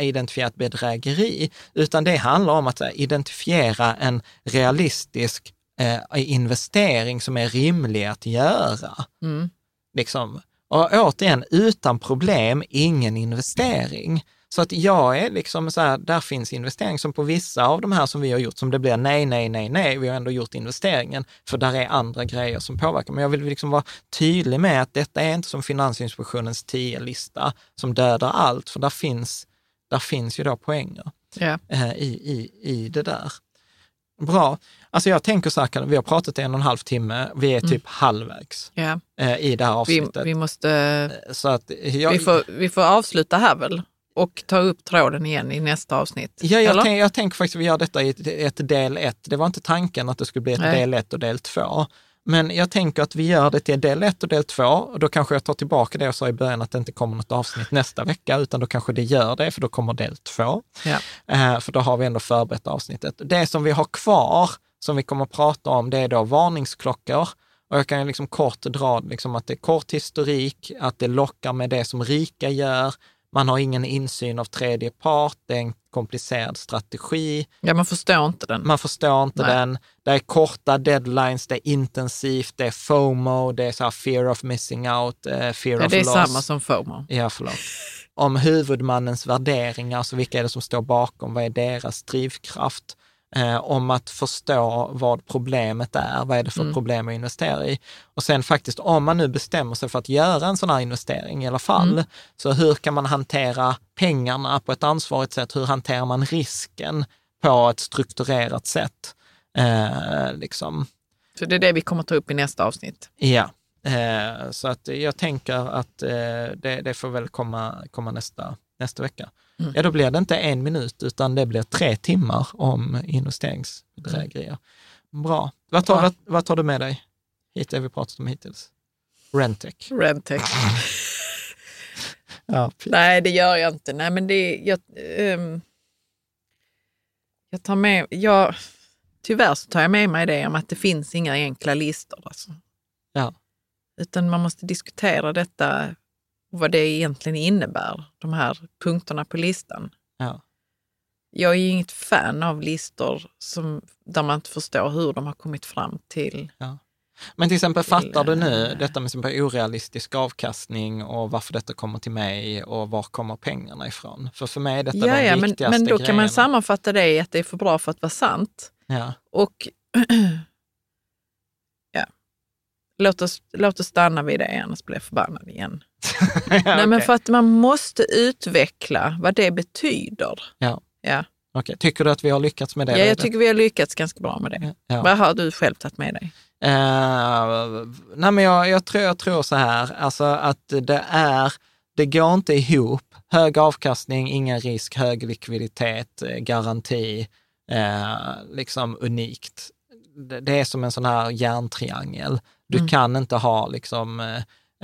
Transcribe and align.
identifiera 0.00 0.46
ett 0.46 0.56
bedrägeri, 0.56 1.50
utan 1.74 2.04
det 2.04 2.16
handlar 2.16 2.52
om 2.52 2.66
att 2.66 2.82
identifiera 2.94 3.94
en 3.94 4.22
realistisk 4.44 5.53
eh, 5.80 6.32
investering 6.32 7.20
som 7.20 7.36
är 7.36 7.48
rimlig 7.48 8.04
att 8.04 8.26
göra. 8.26 9.04
Mm. 9.22 9.50
Liksom. 9.96 10.40
Och 10.68 10.92
återigen, 10.92 11.44
utan 11.50 11.98
problem, 11.98 12.62
ingen 12.68 13.16
investering. 13.16 14.24
Så 14.54 14.62
att 14.62 14.72
jag 14.72 15.18
är 15.18 15.30
liksom 15.30 15.70
så 15.70 15.80
här, 15.80 15.98
där 15.98 16.20
finns 16.20 16.52
investering 16.52 16.98
som 16.98 17.12
på 17.12 17.22
vissa 17.22 17.66
av 17.66 17.80
de 17.80 17.92
här 17.92 18.06
som 18.06 18.20
vi 18.20 18.32
har 18.32 18.38
gjort, 18.38 18.58
som 18.58 18.70
det 18.70 18.78
blir 18.78 18.96
nej, 18.96 19.26
nej, 19.26 19.48
nej, 19.48 19.68
nej, 19.68 19.98
vi 19.98 20.08
har 20.08 20.16
ändå 20.16 20.30
gjort 20.30 20.54
investeringen, 20.54 21.24
för 21.48 21.58
där 21.58 21.74
är 21.74 21.86
andra 21.86 22.24
grejer 22.24 22.58
som 22.58 22.78
påverkar. 22.78 23.12
Men 23.12 23.22
jag 23.22 23.28
vill 23.28 23.44
liksom 23.44 23.70
vara 23.70 23.84
tydlig 24.18 24.60
med 24.60 24.82
att 24.82 24.94
detta 24.94 25.20
är 25.20 25.34
inte 25.34 25.48
som 25.48 25.62
Finansinspektionens 25.62 26.64
tio 26.64 27.00
lista 27.00 27.52
som 27.80 27.94
dödar 27.94 28.30
allt, 28.30 28.70
för 28.70 28.80
där 28.80 28.90
finns, 28.90 29.46
där 29.90 29.98
finns 29.98 30.40
ju 30.40 30.44
då 30.44 30.56
poänger 30.56 31.10
yeah. 31.40 31.94
i, 31.96 32.06
i, 32.06 32.50
i 32.62 32.88
det 32.88 33.02
där. 33.02 33.32
Bra. 34.20 34.58
Alltså 34.94 35.10
jag 35.10 35.22
tänker 35.22 35.50
så 35.50 35.60
här, 35.60 35.86
vi 35.86 35.96
har 35.96 36.02
pratat 36.02 36.38
en 36.38 36.54
och 36.54 36.60
en 36.60 36.62
halv 36.62 36.76
timme, 36.76 37.28
vi 37.36 37.54
är 37.54 37.60
typ 37.60 37.70
mm. 37.70 37.82
halvvägs 37.84 38.72
yeah. 38.74 38.98
i 39.40 39.56
det 39.56 39.64
här 39.64 39.72
avsnittet. 39.72 40.16
Vi, 40.16 40.24
vi 40.24 40.34
måste... 40.34 40.70
Eh, 40.70 41.32
så 41.32 41.48
att 41.48 41.70
jag, 41.82 42.10
vi, 42.10 42.18
får, 42.18 42.42
vi 42.48 42.68
får 42.68 42.82
avsluta 42.82 43.38
här 43.38 43.56
väl? 43.56 43.82
och 44.16 44.44
ta 44.46 44.58
upp 44.58 44.84
tråden 44.84 45.26
igen 45.26 45.52
i 45.52 45.60
nästa 45.60 45.96
avsnitt? 45.96 46.40
Ja, 46.42 46.60
jag, 46.60 46.84
tänk, 46.84 47.00
jag 47.00 47.12
tänker 47.12 47.36
faktiskt 47.36 47.56
att 47.56 47.60
vi 47.60 47.64
gör 47.64 47.78
detta 47.78 48.02
i 48.02 48.08
ett, 48.08 48.26
ett 48.26 48.68
del 48.68 48.96
ett. 48.96 49.18
Det 49.24 49.36
var 49.36 49.46
inte 49.46 49.60
tanken 49.60 50.08
att 50.08 50.18
det 50.18 50.24
skulle 50.24 50.42
bli 50.42 50.52
ett 50.52 50.60
Nej. 50.60 50.80
del 50.80 50.94
ett 50.94 51.12
och 51.12 51.18
del 51.18 51.38
två. 51.38 51.86
Men 52.26 52.50
jag 52.50 52.70
tänker 52.70 53.02
att 53.02 53.16
vi 53.16 53.26
gör 53.26 53.50
det 53.50 53.60
till 53.60 53.80
del 53.80 54.02
ett 54.02 54.22
och 54.22 54.28
del 54.28 54.44
två 54.44 54.64
och 54.64 54.98
då 54.98 55.08
kanske 55.08 55.34
jag 55.34 55.44
tar 55.44 55.54
tillbaka 55.54 55.98
det 55.98 56.04
jag 56.04 56.14
sa 56.14 56.28
i 56.28 56.32
början 56.32 56.62
att 56.62 56.70
det 56.70 56.78
inte 56.78 56.92
kommer 56.92 57.16
något 57.16 57.32
avsnitt 57.32 57.70
nästa 57.70 58.04
vecka, 58.04 58.38
utan 58.38 58.60
då 58.60 58.66
kanske 58.66 58.92
det 58.92 59.02
gör 59.02 59.36
det, 59.36 59.50
för 59.50 59.60
då 59.60 59.68
kommer 59.68 59.94
del 59.94 60.16
två. 60.16 60.62
Ja. 60.84 60.96
Uh, 61.32 61.60
för 61.60 61.72
då 61.72 61.80
har 61.80 61.96
vi 61.96 62.06
ändå 62.06 62.20
förberett 62.20 62.66
avsnittet. 62.66 63.14
Det 63.18 63.46
som 63.46 63.64
vi 63.64 63.70
har 63.70 63.84
kvar, 63.84 64.50
som 64.84 64.96
vi 64.96 65.02
kommer 65.02 65.24
att 65.24 65.32
prata 65.32 65.70
om, 65.70 65.90
det 65.90 65.98
är 65.98 66.08
då 66.08 66.24
varningsklockor. 66.24 67.28
Och 67.70 67.78
jag 67.78 67.86
kan 67.86 68.06
liksom 68.06 68.26
kort 68.26 68.60
dra 68.60 68.98
liksom 69.00 69.34
att 69.34 69.46
det 69.46 69.54
är 69.54 69.56
kort 69.58 69.92
historik, 69.92 70.72
att 70.80 70.98
det 70.98 71.08
lockar 71.08 71.52
med 71.52 71.70
det 71.70 71.84
som 71.84 72.04
rika 72.04 72.48
gör, 72.48 72.94
man 73.32 73.48
har 73.48 73.58
ingen 73.58 73.84
insyn 73.84 74.38
av 74.38 74.44
tredje 74.44 74.90
part, 74.90 75.36
det 75.46 75.54
är 75.54 75.58
en 75.58 75.74
komplicerad 75.90 76.56
strategi. 76.56 77.46
Ja, 77.60 77.74
man 77.74 77.86
förstår 77.86 78.26
inte 78.26 78.46
den. 78.46 78.66
Man 78.66 78.78
förstår 78.78 79.22
inte 79.22 79.42
Nej. 79.42 79.56
den. 79.56 79.78
Det 80.04 80.10
är 80.10 80.18
korta 80.18 80.78
deadlines, 80.78 81.46
det 81.46 81.54
är 81.54 81.72
intensivt, 81.72 82.52
det 82.56 82.66
är 82.66 82.70
FOMO, 82.70 83.52
det 83.52 83.64
är 83.64 83.72
så 83.72 83.84
här 83.84 83.90
fear 83.90 84.28
of 84.28 84.42
missing 84.42 84.90
out, 84.90 85.26
eh, 85.26 85.52
fear 85.52 85.80
Ja, 85.80 85.86
of 85.86 85.90
det 85.90 86.00
är 86.00 86.04
loss. 86.04 86.12
samma 86.14 86.42
som 86.42 86.60
FOMO. 86.60 87.04
Ja, 87.08 87.30
förlåt. 87.30 87.54
Om 88.14 88.36
huvudmannens 88.36 89.26
värderingar, 89.26 89.98
alltså 89.98 90.16
vilka 90.16 90.38
är 90.38 90.42
det 90.42 90.48
som 90.48 90.62
står 90.62 90.82
bakom, 90.82 91.34
vad 91.34 91.44
är 91.44 91.50
deras 91.50 92.02
drivkraft? 92.02 92.96
Eh, 93.36 93.56
om 93.64 93.90
att 93.90 94.10
förstå 94.10 94.90
vad 94.92 95.26
problemet 95.26 95.96
är, 95.96 96.24
vad 96.24 96.38
är 96.38 96.42
det 96.42 96.50
för 96.50 96.60
Mm. 96.60 96.74
problem 96.74 97.08
att 97.08 97.14
investera 97.14 97.66
i? 97.66 97.78
Och 98.14 98.22
sen 98.22 98.42
faktiskt, 98.42 98.78
om 98.78 99.04
man 99.04 99.16
nu 99.16 99.28
bestämmer 99.28 99.74
sig 99.74 99.88
för 99.88 99.98
att 99.98 100.08
göra 100.08 100.46
en 100.46 100.56
sån 100.56 100.70
här 100.70 100.80
investering 100.80 101.44
i 101.44 101.48
alla 101.48 101.58
fall, 101.58 101.92
Mm. 101.92 102.04
så 102.36 102.52
hur 102.52 102.74
kan 102.74 102.94
man 102.94 103.06
hantera 103.06 103.76
pengarna 103.98 104.60
på 104.60 104.72
ett 104.72 104.82
ansvarigt 104.82 105.32
sätt? 105.32 105.56
Hur 105.56 105.66
hanterar 105.66 106.04
man 106.04 106.24
risken 106.26 107.04
på 107.42 107.68
ett 107.70 107.80
strukturerat 107.80 108.66
sätt? 108.66 109.14
Eh, 109.58 110.32
liksom. 110.34 110.86
Så 111.38 111.44
det 111.44 111.54
är 111.54 111.58
det 111.58 111.72
vi 111.72 111.80
kommer 111.80 112.02
ta 112.02 112.14
upp 112.14 112.30
i 112.30 112.34
nästa 112.34 112.64
avsnitt. 112.64 113.10
Ja, 113.16 113.50
eh, 113.86 114.50
så 114.50 114.68
att 114.68 114.88
jag 114.88 115.16
tänker 115.16 115.54
att 115.54 116.02
eh, 116.02 116.10
det, 116.56 116.80
det 116.84 116.94
får 116.94 117.08
väl 117.08 117.28
komma, 117.28 117.84
komma 117.90 118.10
nästa, 118.10 118.56
nästa 118.78 119.02
vecka. 119.02 119.30
Mm. 119.60 119.72
Ja, 119.76 119.82
då 119.82 119.90
blir 119.90 120.10
det 120.10 120.18
inte 120.18 120.36
en 120.36 120.62
minut, 120.62 121.02
utan 121.02 121.34
det 121.34 121.46
blir 121.46 121.62
tre 121.62 121.96
timmar 121.96 122.48
om 122.52 122.98
investeringsbedrägerier. 123.04 124.58
Bra. 125.10 125.50
Vad 125.70 125.86
tar, 125.86 125.94
Bra. 125.94 126.02
vad, 126.02 126.14
vad 126.26 126.44
tar 126.46 126.56
du 126.56 126.62
med 126.62 126.80
dig? 126.80 127.02
Hit 127.54 127.68
det 127.68 127.80
vi 127.80 127.88
pratat 127.88 128.18
om 128.18 128.26
hittills. 128.26 128.70
Rentec. 129.32 129.74
Redtech. 129.90 130.42
Ja, 132.46 132.72
Nej, 132.86 133.20
det 133.20 133.30
gör 133.30 133.56
jag 133.56 133.72
inte. 133.72 133.92
Nej, 133.92 134.10
men 134.10 134.26
det, 134.26 134.56
jag, 134.56 134.80
ehm, 134.96 135.60
jag 137.50 137.62
tar 137.62 137.76
med, 137.76 138.06
jag, 138.10 138.54
tyvärr 139.22 139.54
så 139.54 139.68
tar 139.68 139.82
jag 139.82 139.90
med 139.90 140.10
mig 140.10 140.26
det 140.26 140.46
om 140.46 140.54
att 140.54 140.68
det 140.68 140.76
finns 140.76 141.14
inga 141.14 141.32
enkla 141.32 141.74
listor. 141.74 142.20
Alltså. 142.24 142.50
Ja. 143.12 143.34
Utan 144.00 144.30
man 144.30 144.40
måste 144.40 144.66
diskutera 144.66 145.32
detta, 145.32 145.94
vad 146.58 146.70
det 146.70 146.78
egentligen 146.78 147.36
innebär, 147.36 148.04
de 148.18 148.32
här 148.32 148.58
punkterna 148.84 149.24
på 149.24 149.36
listan. 149.36 149.90
ja. 150.18 150.40
Jag 151.36 151.50
är 151.50 151.58
ju 151.58 151.68
inget 151.68 151.92
fan 151.92 152.42
av 152.42 152.60
listor 152.60 153.22
som, 153.38 153.82
där 154.04 154.22
man 154.22 154.34
inte 154.34 154.50
förstår 154.50 154.90
hur 154.90 155.12
de 155.12 155.26
har 155.26 155.32
kommit 155.32 155.66
fram 155.66 155.98
till... 156.08 156.52
Men 157.36 157.48
till 157.48 157.54
exempel, 157.54 157.82
fattar 157.82 158.24
du 158.24 158.34
nu 158.34 158.66
eh, 158.66 158.78
detta 158.78 159.00
med 159.00 159.10
till 159.10 159.18
exempel 159.18 159.42
orealistisk 159.42 160.14
avkastning 160.14 161.04
och 161.04 161.30
varför 161.30 161.52
detta 161.52 161.74
kommer 161.74 161.98
till 161.98 162.12
mig 162.12 162.64
och 162.64 162.90
var 162.90 163.02
kommer 163.02 163.36
pengarna 163.36 163.88
ifrån? 163.88 164.30
För 164.34 164.46
för 164.46 164.60
mig 164.60 164.78
är 164.78 164.82
detta 164.82 164.98
Ja, 164.98 165.16
de 165.16 165.24
ja 165.24 165.36
men, 165.36 165.50
viktigaste 165.50 165.78
men 165.78 165.88
då 165.88 165.98
kan 165.98 166.16
man 166.16 166.28
sammanfatta 166.28 166.92
det 166.92 167.08
i 167.08 167.20
att 167.20 167.30
det 167.30 167.38
är 167.38 167.42
för 167.42 167.56
bra 167.56 167.78
för 167.78 167.90
att 167.90 168.02
vara 168.02 168.10
sant. 168.10 168.72
Ja. 168.86 169.12
Och 169.32 169.68
ja, 171.92 172.06
låt 172.98 173.22
oss, 173.22 173.42
låt 173.52 173.80
oss 173.80 173.86
stanna 173.86 174.22
vid 174.22 174.38
det, 174.40 174.62
annars 174.64 174.84
blir 174.84 174.96
jag 174.96 175.02
förbannad 175.02 175.48
igen. 175.48 175.84
Nej, 176.46 176.62
men 176.64 176.92
okej. 176.92 177.00
för 177.06 177.12
att 177.12 177.28
man 177.28 177.50
måste 177.50 178.02
utveckla 178.02 179.16
vad 179.20 179.34
det 179.34 179.50
betyder. 179.50 180.34
Ja. 180.58 180.80
Ja, 181.00 181.24
Okej. 181.58 181.76
Tycker 181.78 182.04
du 182.04 182.10
att 182.10 182.24
vi 182.24 182.30
har 182.30 182.40
lyckats 182.40 182.76
med 182.76 182.86
det? 182.86 182.92
ja 182.92 182.98
jag 182.98 183.04
redan? 183.06 183.16
tycker 183.22 183.38
vi 183.38 183.46
har 183.46 183.54
lyckats 183.54 183.94
ganska 183.94 184.20
bra 184.20 184.38
med 184.38 184.50
det. 184.50 184.74
Ja. 184.86 185.02
Vad 185.02 185.18
har 185.18 185.34
du 185.34 185.50
själv 185.50 185.74
tagit 185.74 185.98
med 185.98 186.14
dig? 186.14 186.32
Eh, 186.64 187.86
nej 188.16 188.30
men 188.32 188.44
jag, 188.44 188.68
jag, 188.68 188.84
tror, 188.84 189.02
jag 189.04 189.18
tror 189.18 189.42
så 189.42 189.56
här, 189.56 189.92
alltså 189.98 190.24
att 190.24 190.68
det 190.68 191.04
är, 191.08 191.52
det 191.96 192.06
går 192.06 192.34
inte 192.34 192.54
ihop. 192.54 193.02
Hög 193.32 193.58
avkastning, 193.58 194.30
ingen 194.30 194.60
risk, 194.60 194.96
hög 194.96 195.22
likviditet, 195.22 196.22
eh, 196.22 196.36
garanti, 196.36 197.28
eh, 197.70 198.14
liksom 198.50 198.98
unikt. 199.00 199.70
Det, 200.28 200.40
det 200.40 200.52
är 200.60 200.64
som 200.64 200.84
en 200.84 200.92
sån 200.92 201.04
här 201.04 201.30
järntriangel. 201.30 202.40
Du 202.68 202.78
Mm. 202.78 202.88
kan 202.88 203.16
inte 203.16 203.36
ha 203.36 203.66
liksom 203.68 204.20
eh, 204.20 204.42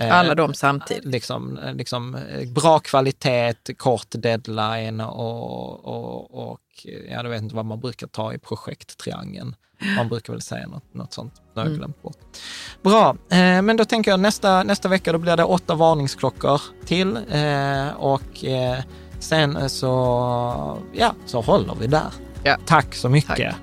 Alla 0.09 0.35
de 0.35 0.55
samtidigt. 0.55 1.05
Liksom, 1.05 1.59
eh, 1.59 1.75
liksom 1.75 2.15
eh, 2.15 2.49
bra 2.49 2.79
kvalitet, 2.79 3.55
kort 3.77 4.07
deadline 4.11 5.01
och, 5.01 5.85
och, 5.85 6.51
och 6.51 6.61
ja, 6.85 7.15
jag 7.23 7.25
vet 7.31 7.43
inte 7.43 7.55
vad 7.57 7.65
man 7.65 7.81
brukar 7.81 8.07
ta 8.07 8.33
i 8.35 8.39
projekttriangeln. 8.39 9.55
Man 9.97 10.09
brukar 10.09 10.33
väl 10.33 10.43
säga 10.43 10.67
något, 10.67 10.95
något 10.95 11.13
sånt, 11.13 11.35
det 11.55 11.61
har 11.61 11.67
jag 11.67 11.67
Mm. 11.67 11.79
glömt 11.79 12.03
bort. 12.03 12.17
Bra, 12.83 13.17
eh, 13.31 13.63
men 13.63 13.77
då 13.77 13.85
tänker 13.85 14.11
jag 14.11 14.21
nästa, 14.21 14.63
nästa 14.63 14.89
vecka 14.89 15.13
då 15.13 15.19
blir 15.19 15.37
det 15.37 15.45
åtta 15.45 15.75
varningsklockor 15.75 16.61
till 16.87 17.17
eh, 17.17 17.89
och 17.97 18.45
eh, 18.45 18.79
sen 19.19 19.71
så, 19.71 20.79
ja, 20.93 21.15
så 21.27 21.41
håller 21.41 21.75
vi 21.75 21.87
där. 21.87 22.11
Ja. 22.43 22.57
Tack 22.67 22.95
så 22.95 23.09
mycket. 23.09 23.37
Tack. 23.37 23.57